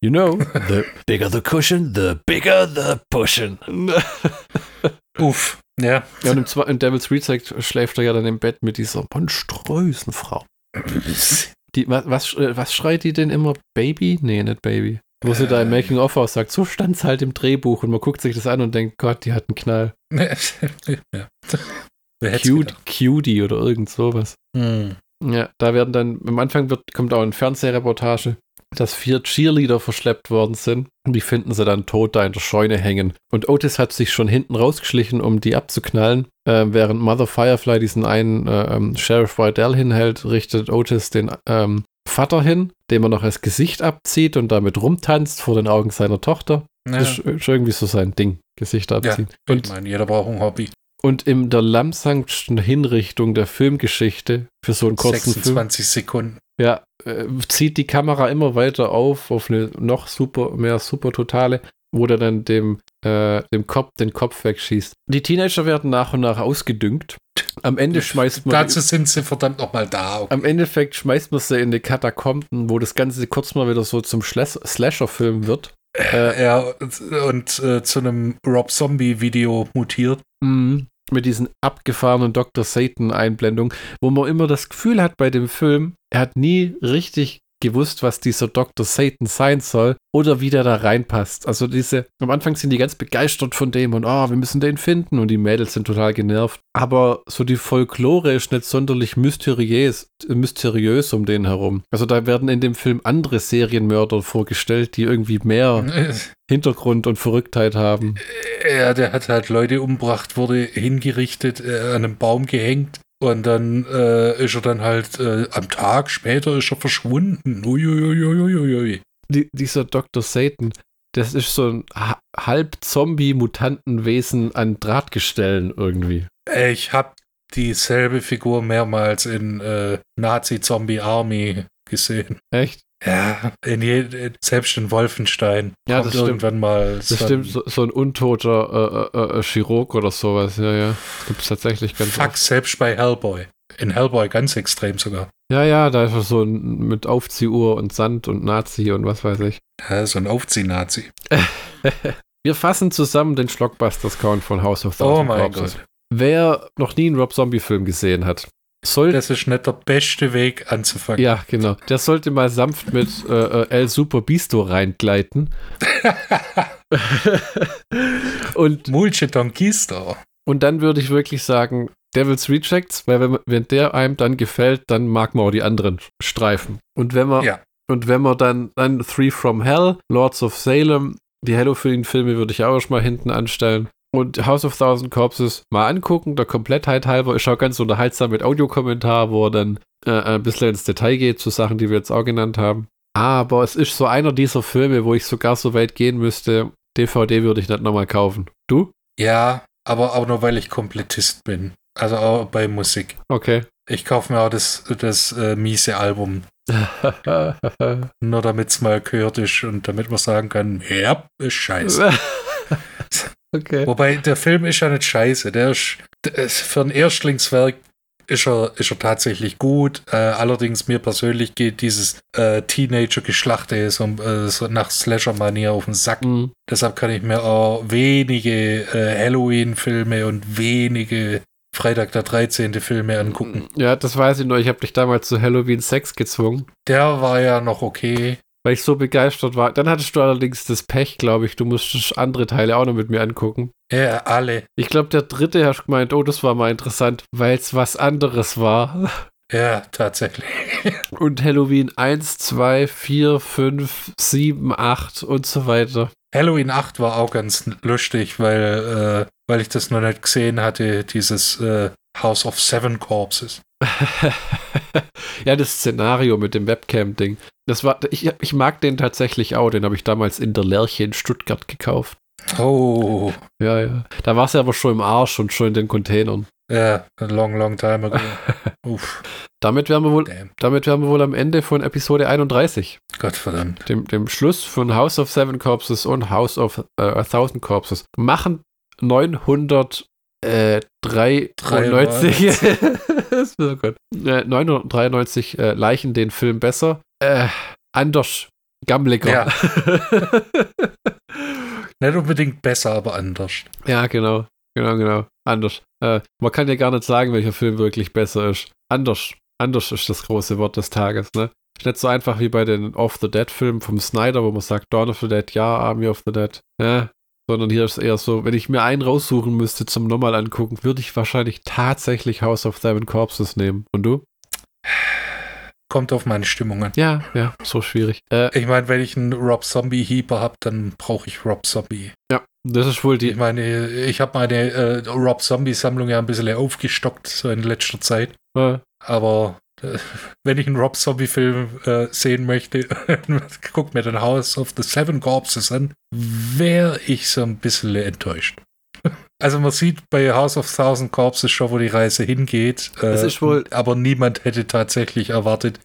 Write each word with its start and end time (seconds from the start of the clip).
You 0.00 0.10
know, 0.10 0.36
the 0.68 0.84
bigger 1.06 1.28
the 1.30 1.40
cushion, 1.40 1.92
the 1.94 2.20
bigger 2.26 2.66
the 2.66 3.00
pushing. 3.10 3.58
Uff. 5.18 5.58
Ja. 5.80 6.02
ja, 6.22 6.30
und 6.32 6.38
im, 6.38 6.44
Zwe- 6.44 6.66
in 6.66 6.78
Devil's 6.78 7.10
Reject 7.10 7.54
schläft 7.62 7.98
er 7.98 8.04
ja 8.04 8.12
dann 8.12 8.26
im 8.26 8.38
Bett 8.38 8.62
mit 8.62 8.78
dieser 8.78 9.04
monströsen 9.12 10.12
Frau. 10.12 10.44
Die, 11.74 11.86
was, 11.86 12.08
was, 12.08 12.34
äh, 12.34 12.56
was 12.56 12.72
schreit 12.72 13.04
die 13.04 13.12
denn 13.12 13.28
immer? 13.30 13.52
Baby? 13.74 14.18
Nee, 14.22 14.42
nicht 14.42 14.62
Baby. 14.62 15.00
Wo 15.24 15.34
sie 15.34 15.46
da 15.46 15.60
im 15.60 15.68
Äh. 15.68 15.76
Making-of 15.76 16.16
auch 16.16 16.28
sagt, 16.28 16.52
so 16.52 16.64
stand's 16.64 17.04
halt 17.04 17.22
im 17.22 17.34
Drehbuch 17.34 17.82
und 17.82 17.90
man 17.90 18.00
guckt 18.00 18.20
sich 18.20 18.34
das 18.34 18.46
an 18.46 18.60
und 18.60 18.74
denkt, 18.74 18.98
Gott, 18.98 19.24
die 19.24 19.32
hat 19.32 19.46
einen 19.48 19.56
Knall. 19.56 19.94
ja. 21.14 21.28
Cute? 22.42 22.74
Cutie 22.86 23.42
oder 23.42 23.56
irgend 23.56 23.90
sowas. 23.90 24.34
Hm. 24.56 24.96
Ja, 25.24 25.50
da 25.58 25.74
werden 25.74 25.92
dann, 25.92 26.20
am 26.26 26.38
Anfang 26.38 26.70
wird, 26.70 26.82
kommt 26.94 27.12
auch 27.12 27.22
eine 27.22 27.32
Fernsehreportage 27.32 28.36
dass 28.76 28.94
vier 28.94 29.22
Cheerleader 29.22 29.80
verschleppt 29.80 30.30
worden 30.30 30.54
sind. 30.54 30.88
Und 31.06 31.14
die 31.14 31.20
finden 31.20 31.52
sie 31.52 31.64
dann 31.64 31.86
tot 31.86 32.14
da 32.14 32.24
in 32.24 32.32
der 32.32 32.40
Scheune 32.40 32.78
hängen. 32.78 33.14
Und 33.32 33.48
Otis 33.48 33.78
hat 33.78 33.92
sich 33.92 34.12
schon 34.12 34.28
hinten 34.28 34.54
rausgeschlichen, 34.54 35.20
um 35.20 35.40
die 35.40 35.56
abzuknallen. 35.56 36.26
Äh, 36.46 36.66
während 36.68 37.00
Mother 37.00 37.26
Firefly 37.26 37.78
diesen 37.78 38.04
einen 38.04 38.46
äh, 38.46 38.76
ähm, 38.76 38.96
Sheriff 38.96 39.38
Rydell 39.38 39.74
hinhält, 39.74 40.24
richtet 40.24 40.70
Otis 40.70 41.10
den 41.10 41.30
ähm, 41.46 41.84
Vater 42.18 42.42
hin, 42.42 42.72
dem 42.90 43.04
er 43.04 43.10
noch 43.10 43.22
das 43.22 43.42
Gesicht 43.42 43.80
abzieht 43.80 44.36
und 44.36 44.48
damit 44.48 44.82
rumtanzt 44.82 45.40
vor 45.40 45.54
den 45.54 45.68
Augen 45.68 45.90
seiner 45.90 46.20
Tochter. 46.20 46.66
Ja. 46.88 46.98
Das 46.98 47.20
ist 47.20 47.46
irgendwie 47.46 47.70
so 47.70 47.86
sein 47.86 48.12
Ding, 48.16 48.40
Gesicht 48.58 48.90
abziehen. 48.90 49.28
Ja, 49.48 49.54
und 49.54 49.66
ich 49.66 49.72
meine, 49.72 49.88
jeder 49.88 50.04
braucht 50.04 50.28
ein 50.28 50.40
Hobby. 50.40 50.68
Und 51.00 51.28
in 51.28 51.48
der 51.48 51.62
langsamsten 51.62 52.58
Hinrichtung 52.58 53.34
der 53.34 53.46
Filmgeschichte 53.46 54.48
für 54.64 54.72
so 54.72 54.88
einen 54.88 54.96
kurzen 54.96 55.32
26 55.32 55.86
Film, 55.86 56.02
Sekunden. 56.02 56.38
Ja, 56.60 56.82
äh, 57.04 57.26
zieht 57.46 57.76
die 57.76 57.86
Kamera 57.86 58.28
immer 58.30 58.56
weiter 58.56 58.90
auf, 58.90 59.30
auf 59.30 59.48
eine 59.48 59.70
noch 59.78 60.08
super, 60.08 60.56
mehr 60.56 60.80
super 60.80 61.12
totale, 61.12 61.62
wo 61.94 62.08
der 62.08 62.16
dann 62.16 62.44
dem, 62.44 62.80
äh, 63.04 63.42
dem 63.52 63.66
Kopf 63.66 63.90
den 63.98 64.12
Kopf 64.12 64.44
wegschießt. 64.44 64.94
Die 65.06 65.22
Teenager 65.22 65.66
werden 65.66 65.90
nach 65.90 66.12
und 66.12 66.20
nach 66.20 66.38
ausgedüngt. 66.38 67.16
Am 67.62 67.78
Ende 67.78 68.02
schmeißt 68.02 68.46
man. 68.46 68.52
Dazu 68.52 68.80
sind 68.80 69.08
sie 69.08 69.22
verdammt 69.22 69.58
nochmal 69.58 69.86
da. 69.86 70.20
Okay. 70.20 70.34
Am 70.34 70.44
Endeffekt 70.44 70.94
schmeißt 70.94 71.32
man 71.32 71.40
sie 71.40 71.60
in 71.60 71.70
die 71.70 71.80
Katakomben, 71.80 72.70
wo 72.70 72.78
das 72.78 72.94
Ganze 72.94 73.26
kurz 73.26 73.54
mal 73.54 73.68
wieder 73.68 73.84
so 73.84 74.00
zum 74.00 74.22
Slasher-Film 74.22 75.46
wird. 75.46 75.72
Äh, 75.96 76.42
ja, 76.42 76.64
und 77.26 77.58
äh, 77.60 77.82
zu 77.82 77.98
einem 77.98 78.36
Rob 78.46 78.70
Zombie-Video 78.70 79.68
mutiert. 79.74 80.20
Mhm. 80.44 80.86
Mit 81.10 81.24
diesen 81.24 81.48
abgefahrenen 81.62 82.34
Dr. 82.34 82.64
Satan-Einblendungen, 82.64 83.72
wo 84.02 84.10
man 84.10 84.28
immer 84.28 84.46
das 84.46 84.68
Gefühl 84.68 85.00
hat 85.02 85.16
bei 85.16 85.30
dem 85.30 85.48
Film, 85.48 85.94
er 86.12 86.20
hat 86.20 86.36
nie 86.36 86.76
richtig 86.82 87.38
gewusst, 87.60 88.02
was 88.02 88.20
dieser 88.20 88.48
Dr. 88.48 88.84
Satan 88.84 89.26
sein 89.26 89.60
soll 89.60 89.96
oder 90.12 90.40
wie 90.40 90.50
der 90.50 90.64
da 90.64 90.76
reinpasst. 90.76 91.46
Also 91.46 91.66
diese, 91.66 92.06
am 92.20 92.30
Anfang 92.30 92.56
sind 92.56 92.70
die 92.70 92.78
ganz 92.78 92.94
begeistert 92.94 93.54
von 93.54 93.70
dem 93.70 93.94
und 93.94 94.04
oh, 94.04 94.30
wir 94.30 94.36
müssen 94.36 94.60
den 94.60 94.76
finden 94.76 95.18
und 95.18 95.28
die 95.28 95.38
Mädels 95.38 95.74
sind 95.74 95.86
total 95.86 96.14
genervt. 96.14 96.60
Aber 96.72 97.22
so 97.26 97.44
die 97.44 97.56
Folklore 97.56 98.32
ist 98.32 98.52
nicht 98.52 98.64
sonderlich 98.64 99.16
mysteriös, 99.16 100.08
mysteriös 100.28 101.12
um 101.12 101.26
den 101.26 101.46
herum. 101.46 101.82
Also 101.90 102.06
da 102.06 102.26
werden 102.26 102.48
in 102.48 102.60
dem 102.60 102.74
Film 102.74 103.00
andere 103.04 103.40
Serienmörder 103.40 104.22
vorgestellt, 104.22 104.96
die 104.96 105.02
irgendwie 105.02 105.40
mehr 105.42 105.84
Hintergrund 106.50 107.06
und 107.06 107.16
Verrücktheit 107.16 107.74
haben. 107.74 108.14
Ja, 108.68 108.94
der 108.94 109.12
hat 109.12 109.28
halt 109.28 109.48
Leute 109.48 109.82
umgebracht, 109.82 110.36
wurde 110.36 110.62
hingerichtet, 110.64 111.60
äh, 111.60 111.94
an 111.94 112.04
einem 112.04 112.16
Baum 112.16 112.46
gehängt 112.46 113.00
und 113.20 113.44
dann 113.44 113.84
äh, 113.86 114.44
ist 114.44 114.54
er 114.54 114.60
dann 114.60 114.80
halt 114.80 115.18
äh, 115.18 115.48
am 115.52 115.68
Tag 115.68 116.10
später 116.10 116.56
ist 116.56 116.70
er 116.70 116.76
verschwunden. 116.76 117.64
Uiuiuiuiui. 117.64 119.02
Die, 119.28 119.48
dieser 119.52 119.84
Dr. 119.84 120.22
Satan, 120.22 120.72
das 121.14 121.34
ist 121.34 121.54
so 121.54 121.68
ein 121.68 121.84
halb 122.36 122.76
Zombie-Mutantenwesen 122.80 124.54
an 124.54 124.78
Drahtgestellen 124.78 125.72
irgendwie. 125.76 126.26
Ich 126.54 126.92
habe 126.92 127.12
dieselbe 127.54 128.20
Figur 128.20 128.62
mehrmals 128.62 129.26
in 129.26 129.60
äh, 129.60 129.98
Nazi-Zombie-Army 130.16 131.64
gesehen. 131.88 132.38
Echt? 132.50 132.82
Ja, 133.04 133.52
in 133.64 133.80
je, 133.80 134.30
selbst 134.40 134.76
in 134.76 134.90
Wolfenstein 134.90 135.74
ja, 135.88 136.00
kommt 136.00 136.14
das 136.14 136.20
irgendwann 136.20 136.50
stimmt. 136.50 136.60
mal. 136.60 136.96
Das 136.96 137.14
stimmt, 137.14 137.46
so, 137.46 137.62
so, 137.64 137.84
ein 137.84 137.90
untoter 137.90 139.10
äh, 139.14 139.18
äh, 139.18 139.38
äh, 139.38 139.42
Chirurg 139.42 139.94
oder 139.94 140.10
sowas, 140.10 140.56
ja, 140.56 140.72
ja. 140.72 140.88
Das 140.88 141.26
gibt 141.28 141.40
es 141.42 141.48
tatsächlich 141.48 141.96
ganz 141.96 142.12
Fuck, 142.12 142.26
oft. 142.28 142.38
selbst 142.38 142.78
bei 142.78 142.96
Hellboy. 142.96 143.46
In 143.78 143.90
Hellboy 143.90 144.28
ganz 144.28 144.56
extrem 144.56 144.98
sogar. 144.98 145.28
Ja, 145.52 145.62
ja, 145.62 145.90
da 145.90 146.04
ist 146.04 146.28
so 146.28 146.42
ein, 146.42 146.78
mit 146.78 147.06
Aufziehuhr 147.06 147.76
und 147.76 147.92
Sand 147.92 148.26
und 148.26 148.44
Nazi 148.44 148.90
und 148.90 149.04
was 149.04 149.24
weiß 149.24 149.40
ich. 149.40 149.58
Ja, 149.88 150.04
so 150.06 150.18
ein 150.18 150.26
Aufzieh-Nazi. 150.26 151.08
Wir 152.44 152.54
fassen 152.56 152.90
zusammen 152.90 153.36
den 153.36 153.48
Schlockbusters-Count 153.48 154.42
von 154.42 154.62
House 154.64 154.84
of 154.84 154.96
Thousand 154.96 155.18
Oh 155.18 155.22
mein 155.22 155.52
Corpses. 155.52 155.74
Gott. 155.76 155.84
Wer 156.12 156.68
noch 156.76 156.96
nie 156.96 157.06
einen 157.06 157.16
Rob 157.16 157.32
Zombie-Film 157.32 157.84
gesehen 157.84 158.24
hat, 158.24 158.48
soll, 158.92 159.12
das 159.12 159.30
ist 159.30 159.46
nicht 159.46 159.66
der 159.66 159.72
beste 159.72 160.32
Weg 160.32 160.70
anzufangen. 160.72 161.22
Ja, 161.22 161.44
genau. 161.48 161.76
Der 161.88 161.98
sollte 161.98 162.30
mal 162.30 162.48
sanft 162.48 162.92
mit 162.92 163.08
äh, 163.28 163.32
äh 163.32 163.66
El 163.70 163.88
Super 163.88 164.20
Bisto 164.20 164.62
reingleiten. 164.62 165.50
und 168.54 168.88
Mulche 168.88 169.28
Donquisto. 169.28 170.16
Und 170.46 170.62
dann 170.62 170.80
würde 170.80 171.00
ich 171.00 171.10
wirklich 171.10 171.42
sagen, 171.42 171.90
Devil's 172.16 172.48
Rejects, 172.48 173.06
weil 173.06 173.20
wenn, 173.20 173.38
wenn 173.46 173.68
der 173.68 173.94
einem 173.94 174.16
dann 174.16 174.36
gefällt, 174.36 174.82
dann 174.86 175.06
mag 175.06 175.34
man 175.34 175.46
auch 175.46 175.50
die 175.50 175.62
anderen 175.62 176.00
Streifen. 176.22 176.78
Und 176.96 177.14
wenn 177.14 177.28
man, 177.28 177.44
ja. 177.44 177.60
und 177.90 178.08
wenn 178.08 178.22
man 178.22 178.38
dann, 178.38 178.70
dann 178.74 179.00
Three 179.00 179.30
from 179.30 179.62
Hell, 179.62 179.98
Lords 180.10 180.42
of 180.42 180.56
Salem, 180.56 181.16
die 181.46 181.56
Halloween-Filme 181.56 182.36
würde 182.36 182.52
ich 182.52 182.64
auch 182.64 182.80
schon 182.80 182.96
mal 182.96 183.02
hinten 183.02 183.30
anstellen. 183.30 183.88
Und 184.10 184.46
House 184.46 184.64
of 184.64 184.76
Thousand 184.76 185.10
Corpses 185.10 185.62
mal 185.70 185.86
angucken, 185.86 186.34
der 186.34 186.46
Komplettheit 186.46 187.06
halber. 187.06 187.36
Ist 187.36 187.46
auch 187.48 187.58
ganz 187.58 187.78
unterhaltsam 187.78 188.30
mit 188.30 188.42
Audiokommentar, 188.42 189.30
wo 189.30 189.46
er 189.46 189.50
dann 189.50 189.78
äh, 190.06 190.10
ein 190.10 190.42
bisschen 190.42 190.70
ins 190.70 190.84
Detail 190.84 191.16
geht 191.16 191.40
zu 191.40 191.50
Sachen, 191.50 191.78
die 191.78 191.90
wir 191.90 191.98
jetzt 191.98 192.10
auch 192.10 192.24
genannt 192.24 192.56
haben. 192.56 192.88
Aber 193.14 193.62
es 193.62 193.76
ist 193.76 193.96
so 193.96 194.06
einer 194.06 194.32
dieser 194.32 194.62
Filme, 194.62 195.04
wo 195.04 195.14
ich 195.14 195.26
sogar 195.26 195.56
so 195.56 195.74
weit 195.74 195.94
gehen 195.94 196.18
müsste. 196.18 196.72
DVD 196.96 197.42
würde 197.42 197.60
ich 197.60 197.68
nicht 197.68 197.82
nochmal 197.82 198.06
kaufen. 198.06 198.48
Du? 198.68 198.92
Ja, 199.18 199.64
aber 199.86 200.14
auch 200.14 200.26
nur, 200.26 200.42
weil 200.42 200.56
ich 200.56 200.70
Komplettist 200.70 201.44
bin. 201.44 201.72
Also 201.98 202.16
auch 202.16 202.46
bei 202.46 202.68
Musik. 202.68 203.16
Okay. 203.28 203.64
Ich 203.88 204.04
kaufe 204.04 204.32
mir 204.32 204.40
auch 204.40 204.50
das, 204.50 204.84
das 204.98 205.32
äh, 205.32 205.56
miese 205.56 205.96
Album. 205.96 206.44
nur 208.20 208.42
damit 208.42 208.68
es 208.68 208.80
mal 208.82 209.00
gehört 209.00 209.38
ist 209.38 209.64
und 209.64 209.88
damit 209.88 210.10
man 210.10 210.18
sagen 210.18 210.48
kann, 210.48 210.82
ja, 210.88 211.26
ist 211.42 211.54
scheiße. 211.54 212.12
Okay. 213.52 213.86
Wobei 213.86 214.16
der 214.16 214.36
Film 214.36 214.64
ist 214.64 214.80
ja 214.80 214.88
nicht 214.88 215.04
scheiße. 215.04 215.52
Der 215.52 215.70
ist, 215.70 215.98
der 216.24 216.34
ist 216.34 216.58
für 216.58 216.82
ein 216.82 216.90
Erstlingswerk 216.90 217.76
ist 218.28 218.46
er, 218.46 218.72
ist 218.76 218.90
er 218.90 218.98
tatsächlich 218.98 219.58
gut. 219.58 220.02
Äh, 220.12 220.16
allerdings 220.16 220.86
mir 220.86 220.98
persönlich 220.98 221.54
geht 221.54 221.80
dieses 221.80 222.20
äh, 222.36 222.62
Teenager-Geschlachte 222.62 223.90
so, 223.90 224.04
äh, 224.04 224.48
so 224.48 224.66
nach 224.68 224.90
Slasher-Manier 224.90 225.72
auf 225.72 225.86
den 225.86 225.94
Sack. 225.94 226.24
Mhm. 226.24 226.52
Deshalb 226.70 226.94
kann 226.96 227.10
ich 227.10 227.22
mir 227.22 227.42
auch 227.42 227.84
wenige 227.88 228.82
äh, 228.82 229.18
Halloween-Filme 229.24 230.26
und 230.26 230.58
wenige 230.58 231.40
Freitag 231.74 232.12
der 232.12 232.22
13. 232.22 232.74
Filme 232.74 233.18
angucken. 233.18 233.68
Ja, 233.76 233.96
das 233.96 234.16
weiß 234.16 234.40
ich 234.40 234.46
nur. 234.46 234.58
Ich 234.58 234.68
habe 234.68 234.80
dich 234.80 234.92
damals 234.92 235.28
zu 235.28 235.40
Halloween 235.40 235.80
6 235.80 236.14
gezwungen. 236.14 236.66
Der 236.86 237.22
war 237.22 237.40
ja 237.40 237.60
noch 237.60 237.82
okay 237.82 238.38
weil 238.68 238.74
ich 238.74 238.82
so 238.82 238.96
begeistert 238.96 239.56
war. 239.56 239.72
Dann 239.72 239.88
hattest 239.88 240.14
du 240.14 240.20
allerdings 240.20 240.66
das 240.66 240.82
Pech, 240.82 241.16
glaube 241.16 241.46
ich. 241.46 241.56
Du 241.56 241.64
musstest 241.64 242.18
andere 242.18 242.46
Teile 242.46 242.76
auch 242.76 242.84
noch 242.84 242.92
mit 242.92 243.08
mir 243.08 243.22
angucken. 243.22 243.70
Ja, 243.90 244.18
alle. 244.26 244.64
Ich 244.76 244.90
glaube, 244.90 245.08
der 245.08 245.22
dritte 245.22 245.64
hast 245.64 245.86
gemeint, 245.86 246.12
oh, 246.12 246.22
das 246.22 246.42
war 246.42 246.54
mal 246.54 246.70
interessant, 246.70 247.24
weil 247.34 247.56
es 247.56 247.72
was 247.72 247.96
anderes 247.96 248.60
war. 248.60 249.10
Ja, 249.50 249.80
tatsächlich. 249.90 250.44
und 251.12 251.42
Halloween 251.42 251.90
1, 251.96 252.36
2, 252.36 252.88
4, 252.88 253.40
5, 253.40 254.12
7, 254.20 254.78
8 254.78 255.22
und 255.22 255.46
so 255.46 255.66
weiter. 255.66 256.10
Halloween 256.34 256.68
8 256.68 257.00
war 257.00 257.16
auch 257.16 257.30
ganz 257.30 257.70
lustig, 257.80 258.38
weil, 258.38 259.24
äh, 259.24 259.30
weil 259.48 259.62
ich 259.62 259.70
das 259.70 259.90
noch 259.90 260.02
nicht 260.02 260.20
gesehen 260.20 260.60
hatte, 260.60 261.04
dieses 261.04 261.58
äh, 261.62 261.88
House 262.22 262.44
of 262.44 262.60
Seven 262.60 262.98
Corpses. 262.98 263.62
ja, 265.46 265.56
das 265.56 265.78
Szenario 265.78 266.36
mit 266.36 266.52
dem 266.52 266.66
Webcam-Ding. 266.66 267.38
Das 267.68 267.84
war, 267.84 268.00
ich, 268.10 268.30
ich 268.40 268.52
mag 268.54 268.80
den 268.80 268.96
tatsächlich 268.96 269.54
auch. 269.54 269.68
Den 269.68 269.84
habe 269.84 269.94
ich 269.94 270.02
damals 270.02 270.40
in 270.40 270.54
der 270.54 270.64
Lerche 270.64 271.04
in 271.04 271.12
Stuttgart 271.12 271.68
gekauft. 271.68 272.16
Oh. 272.58 273.32
Ja, 273.62 273.80
ja. 273.80 274.04
Da 274.22 274.36
war 274.36 274.46
es 274.46 274.54
ja 274.54 274.60
aber 274.60 274.72
schon 274.72 274.92
im 274.92 275.00
Arsch 275.02 275.38
und 275.38 275.52
schon 275.52 275.68
in 275.68 275.74
den 275.74 275.86
Containern. 275.86 276.46
Ja, 276.72 277.04
a 277.20 277.24
long, 277.26 277.56
long 277.56 277.76
time 277.76 278.06
ago. 278.06 278.18
Uff. 278.86 279.22
Damit 279.60 279.90
wären, 279.90 280.02
wir 280.02 280.12
wohl, 280.12 280.24
damit 280.58 280.86
wären 280.86 281.02
wir 281.02 281.08
wohl 281.08 281.20
am 281.20 281.34
Ende 281.34 281.60
von 281.60 281.82
Episode 281.82 282.28
31. 282.28 283.00
Gottverdammt. 283.18 283.86
Dem, 283.88 284.06
dem 284.06 284.28
Schluss 284.28 284.64
von 284.64 284.94
House 284.94 285.18
of 285.18 285.30
Seven 285.30 285.58
Corpses 285.58 286.06
und 286.06 286.30
House 286.30 286.56
of 286.56 286.84
äh, 286.98 287.02
a 287.02 287.24
Thousand 287.24 287.60
Corpses. 287.60 288.06
Machen 288.16 288.62
900 289.00 290.06
äh, 290.44 290.80
93. 291.02 292.52
oh 293.58 293.76
Gott. 293.76 293.96
Äh, 294.14 294.44
993 294.44 295.58
äh, 295.58 295.72
Leichen 295.72 296.14
den 296.14 296.30
Film 296.30 296.60
besser. 296.60 297.00
Äh, 297.22 297.48
anders. 297.94 298.48
Gammeliger. 298.86 299.30
Ja. 299.30 299.46
nicht 302.00 302.16
unbedingt 302.16 302.62
besser, 302.62 302.92
aber 302.92 303.14
anders. 303.14 303.64
Ja, 303.86 304.06
genau. 304.06 304.46
Genau, 304.76 304.96
genau. 304.96 305.26
Anders. 305.44 305.82
Äh, 306.02 306.20
man 306.40 306.52
kann 306.52 306.68
ja 306.68 306.76
gar 306.76 306.92
nicht 306.92 307.04
sagen, 307.04 307.32
welcher 307.32 307.52
Film 307.52 307.78
wirklich 307.78 308.12
besser 308.12 308.50
ist. 308.50 308.70
Anders. 308.88 309.34
Anders 309.60 309.90
ist 309.90 310.08
das 310.08 310.22
große 310.22 310.58
Wort 310.58 310.76
des 310.76 310.90
Tages, 310.90 311.28
ne? 311.34 311.50
Ist 311.76 311.86
nicht 311.86 311.98
so 311.98 312.08
einfach 312.08 312.38
wie 312.38 312.48
bei 312.48 312.64
den 312.64 312.94
Off 312.94 313.16
the 313.20 313.30
Dead 313.30 313.50
Filmen 313.50 313.80
vom 313.80 313.98
Snyder, 313.98 314.42
wo 314.42 314.52
man 314.52 314.60
sagt, 314.60 314.86
Dawn 314.90 315.10
of 315.10 315.18
the 315.18 315.28
Dead, 315.28 315.50
ja, 315.52 315.78
Army 315.78 316.06
of 316.06 316.22
the 316.24 316.32
Dead. 316.32 316.60
Ja, 316.80 317.10
sondern 317.48 317.70
hier 317.70 317.84
ist 317.84 317.98
es 317.98 318.04
eher 318.04 318.18
so, 318.18 318.44
wenn 318.44 318.54
ich 318.54 318.68
mir 318.68 318.82
einen 318.82 319.02
raussuchen 319.02 319.56
müsste 319.56 319.86
zum 319.86 320.06
nochmal 320.06 320.34
angucken, 320.36 320.78
würde 320.82 321.00
ich 321.00 321.16
wahrscheinlich 321.16 321.62
tatsächlich 321.64 322.42
House 322.42 322.66
of 322.66 322.78
Seven 322.78 323.06
Corpses 323.06 323.56
nehmen. 323.56 323.86
Und 323.92 324.04
du? 324.04 324.22
kommt 325.90 326.12
auf 326.12 326.26
meine 326.26 326.44
Stimmung 326.44 326.84
an. 326.84 326.92
Ja, 326.96 327.22
ja, 327.32 327.54
so 327.62 327.80
schwierig. 327.80 328.20
Äh, 328.30 328.56
Ich 328.58 328.66
meine, 328.66 328.88
wenn 328.88 329.00
ich 329.00 329.16
einen 329.16 329.32
Rob 329.32 329.64
Zombie 329.64 330.04
Heaper 330.04 330.38
habe, 330.40 330.54
dann 330.60 330.92
brauche 330.98 331.26
ich 331.28 331.44
Rob 331.46 331.64
Zombie. 331.64 332.12
ja, 332.30 332.42
das 332.62 332.86
ist 332.86 333.02
wohl 333.04 333.14
Ich 333.14 333.20
die. 333.20 333.34
meine, 333.34 333.88
ich 333.88 334.20
habe 334.20 334.32
meine 334.38 334.70
äh, 334.70 335.08
Rob 335.08 335.40
Zombie 335.40 335.72
Sammlung 335.72 336.08
ja 336.10 336.18
ein 336.18 336.26
bisschen 336.26 336.54
aufgestockt 336.54 337.26
so 337.26 337.48
in 337.50 337.62
letzter 337.62 338.00
Zeit. 338.00 338.34
Äh, 338.56 338.78
Aber 339.02 339.58
wenn 340.44 340.58
ich 340.58 340.66
einen 340.66 340.76
Rob 340.76 340.96
Zombie-Film 340.96 341.68
äh, 341.84 342.06
sehen 342.10 342.46
möchte, 342.46 342.86
guck 343.72 343.94
mir 343.94 344.02
den 344.02 344.20
House 344.20 344.58
of 344.58 344.72
the 344.76 344.82
Seven 344.82 345.20
Corpses 345.20 345.70
an, 345.72 345.92
wäre 346.10 347.00
ich 347.06 347.28
so 347.28 347.42
ein 347.42 347.56
bisschen 347.56 347.94
enttäuscht. 347.96 348.60
Also 349.40 349.60
man 349.60 349.70
sieht 349.70 350.10
bei 350.10 350.32
House 350.32 350.56
of 350.56 350.68
Thousand 350.74 351.12
Corpses 351.12 351.52
schon, 351.52 351.70
wo 351.70 351.78
die 351.78 351.86
Reise 351.86 352.24
hingeht. 352.24 352.90
Äh, 353.00 353.24
ist 353.24 353.40
wohl- 353.40 353.62
aber 353.70 353.94
niemand 353.94 354.44
hätte 354.44 354.66
tatsächlich 354.66 355.30
erwartet, 355.30 355.78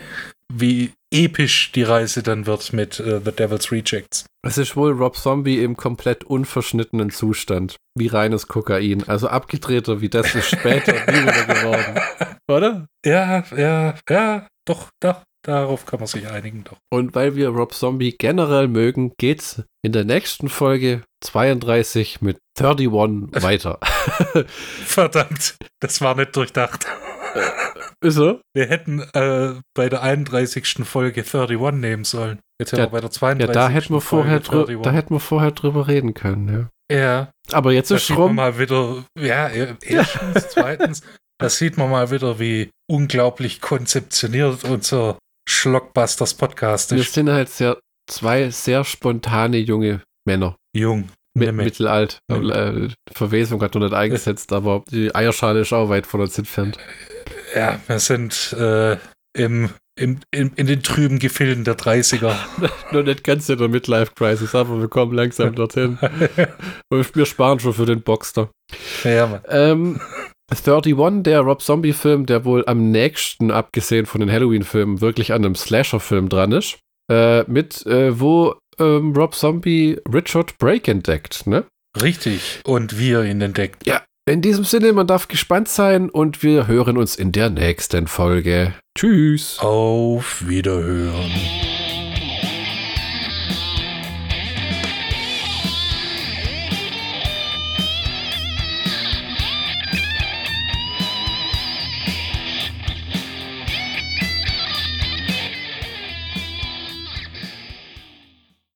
wie 0.51 0.91
episch 1.13 1.71
die 1.71 1.83
Reise 1.83 2.23
dann 2.23 2.47
wird 2.47 2.73
mit 2.73 2.99
äh, 2.99 3.21
The 3.23 3.31
Devil's 3.31 3.71
Rejects. 3.71 4.25
es 4.41 4.57
ist 4.57 4.75
wohl 4.75 4.91
Rob 4.93 5.15
Zombie 5.15 5.63
im 5.63 5.77
komplett 5.77 6.23
unverschnittenen 6.23 7.11
Zustand. 7.11 7.75
Wie 7.95 8.07
reines 8.07 8.47
Kokain. 8.47 9.07
Also 9.07 9.27
abgedrehter 9.27 10.01
wie 10.01 10.09
das 10.09 10.33
ist 10.33 10.47
später 10.49 10.93
nie 10.93 11.21
wieder 11.21 11.45
geworden. 11.45 12.01
Oder? 12.49 12.87
Ja, 13.05 13.43
ja, 13.55 13.95
ja, 14.09 14.47
doch, 14.65 14.89
doch, 15.01 15.21
darauf 15.45 15.85
kann 15.85 15.99
man 15.99 16.07
sich 16.07 16.27
einigen, 16.27 16.63
doch. 16.63 16.77
Und 16.91 17.15
weil 17.15 17.35
wir 17.35 17.49
Rob 17.49 17.73
Zombie 17.73 18.15
generell 18.17 18.67
mögen, 18.67 19.13
geht's 19.17 19.63
in 19.81 19.91
der 19.91 20.03
nächsten 20.05 20.49
Folge 20.49 21.03
32 21.23 22.21
mit 22.21 22.37
31 22.59 23.31
weiter. 23.43 23.79
Verdammt, 24.85 25.55
das 25.79 26.01
war 26.01 26.15
nicht 26.15 26.35
durchdacht. 26.35 26.85
Ist 28.01 28.15
so? 28.15 28.41
Wir 28.53 28.67
hätten 28.67 28.99
äh, 29.13 29.53
bei 29.73 29.89
der 29.89 30.01
31. 30.03 30.85
Folge 30.85 31.21
31 31.23 31.79
nehmen 31.79 32.03
sollen. 32.03 32.39
Jetzt 32.59 32.73
haben 32.73 32.79
Ja, 32.79 32.85
wir 32.87 32.91
bei 32.91 32.99
der 32.99 33.09
Ja, 33.09 33.13
32. 33.13 33.53
da 33.53 33.69
hätten 33.69 33.93
wir 33.93 34.01
vorher, 34.01 34.39
drü 34.41 34.81
da 34.81 34.91
hätten 34.91 35.15
wir 35.15 35.19
vorher 35.19 35.51
drüber 35.51 35.87
reden 35.87 36.13
können, 36.13 36.47
ja. 36.49 36.69
Ja, 36.95 37.31
Aber 37.53 37.71
jetzt 37.71 37.89
da 37.91 37.95
ist 37.95 38.11
rum. 38.11 38.35
mal 38.35 38.59
wieder, 38.59 39.05
ja, 39.17 39.47
erstens, 39.81 40.49
zweitens, 40.49 41.01
da 41.43 41.49
sieht 41.49 41.77
man 41.77 41.91
mal 41.91 42.09
wieder, 42.09 42.39
wie 42.39 42.69
unglaublich 42.89 43.59
konzeptioniert 43.59 44.63
unser 44.63 45.17
Schlockbusters 45.45 46.35
Podcast 46.35 46.91
Wir 46.91 46.99
ist. 46.99 47.13
sind 47.13 47.29
halt 47.29 47.49
sehr, 47.49 47.77
zwei 48.09 48.49
sehr 48.49 48.85
spontane 48.85 49.57
junge 49.57 50.01
Männer. 50.25 50.55
Jung. 50.73 51.09
Mit. 51.35 51.53
mittelalt. 51.53 52.19
Nimm. 52.31 52.49
Äh, 52.49 52.89
Verwesung 53.11 53.61
hat 53.61 53.75
noch 53.75 53.81
nicht 53.81 53.93
eingesetzt, 53.93 54.53
aber 54.53 54.85
die 54.89 55.13
Eierschale 55.13 55.59
ist 55.61 55.73
auch 55.73 55.89
weit 55.89 56.07
von 56.07 56.21
uns 56.21 56.37
entfernt. 56.37 56.77
Ja, 57.53 57.77
wir 57.87 57.99
sind 57.99 58.53
äh, 58.53 58.95
im, 59.35 59.69
im, 59.99 60.19
in, 60.31 60.53
in 60.55 60.67
den 60.67 60.81
trüben 60.81 61.19
Gefilden 61.19 61.65
der 61.65 61.75
30er. 61.75 62.35
Nur 62.93 63.03
nicht 63.03 63.25
ganz 63.25 63.49
in 63.49 63.57
der 63.57 63.67
Midlife-Crisis, 63.67 64.55
aber 64.55 64.79
wir 64.79 64.87
kommen 64.87 65.13
langsam 65.13 65.55
dorthin. 65.55 65.97
Und 66.89 67.15
wir 67.17 67.25
sparen 67.25 67.59
schon 67.59 67.73
für 67.73 67.85
den 67.85 68.01
Boxster. 68.01 68.49
ja, 69.03 69.27
Mann. 69.27 69.41
Ähm, 69.49 70.01
31, 70.51 71.23
der 71.23 71.41
Rob 71.41 71.61
Zombie-Film, 71.61 72.25
der 72.25 72.45
wohl 72.45 72.63
am 72.67 72.91
nächsten, 72.91 73.51
abgesehen 73.51 74.05
von 74.05 74.19
den 74.19 74.31
Halloween-Filmen, 74.31 75.01
wirklich 75.01 75.33
an 75.33 75.45
einem 75.45 75.55
Slasher-Film 75.55 76.29
dran 76.29 76.51
ist. 76.51 76.79
Äh, 77.11 77.43
mit, 77.43 77.85
äh, 77.85 78.19
wo 78.19 78.55
ähm, 78.79 79.13
Rob 79.15 79.35
Zombie 79.35 79.99
Richard 80.11 80.57
Brake 80.57 80.89
entdeckt, 80.89 81.47
ne? 81.47 81.65
Richtig. 82.01 82.61
Und 82.65 82.97
wir 82.97 83.23
ihn 83.23 83.41
entdeckt. 83.41 83.85
In 84.25 84.41
diesem 84.41 84.63
Sinne, 84.63 84.93
man 84.93 85.05
darf 85.05 85.27
gespannt 85.27 85.67
sein 85.67 86.09
und 86.09 86.43
wir 86.43 86.67
hören 86.67 86.97
uns 86.97 87.17
in 87.17 87.33
der 87.33 87.49
nächsten 87.49 88.07
Folge. 88.07 88.73
Tschüss. 88.97 89.59
Auf 89.59 90.47
Wiederhören. 90.47 91.31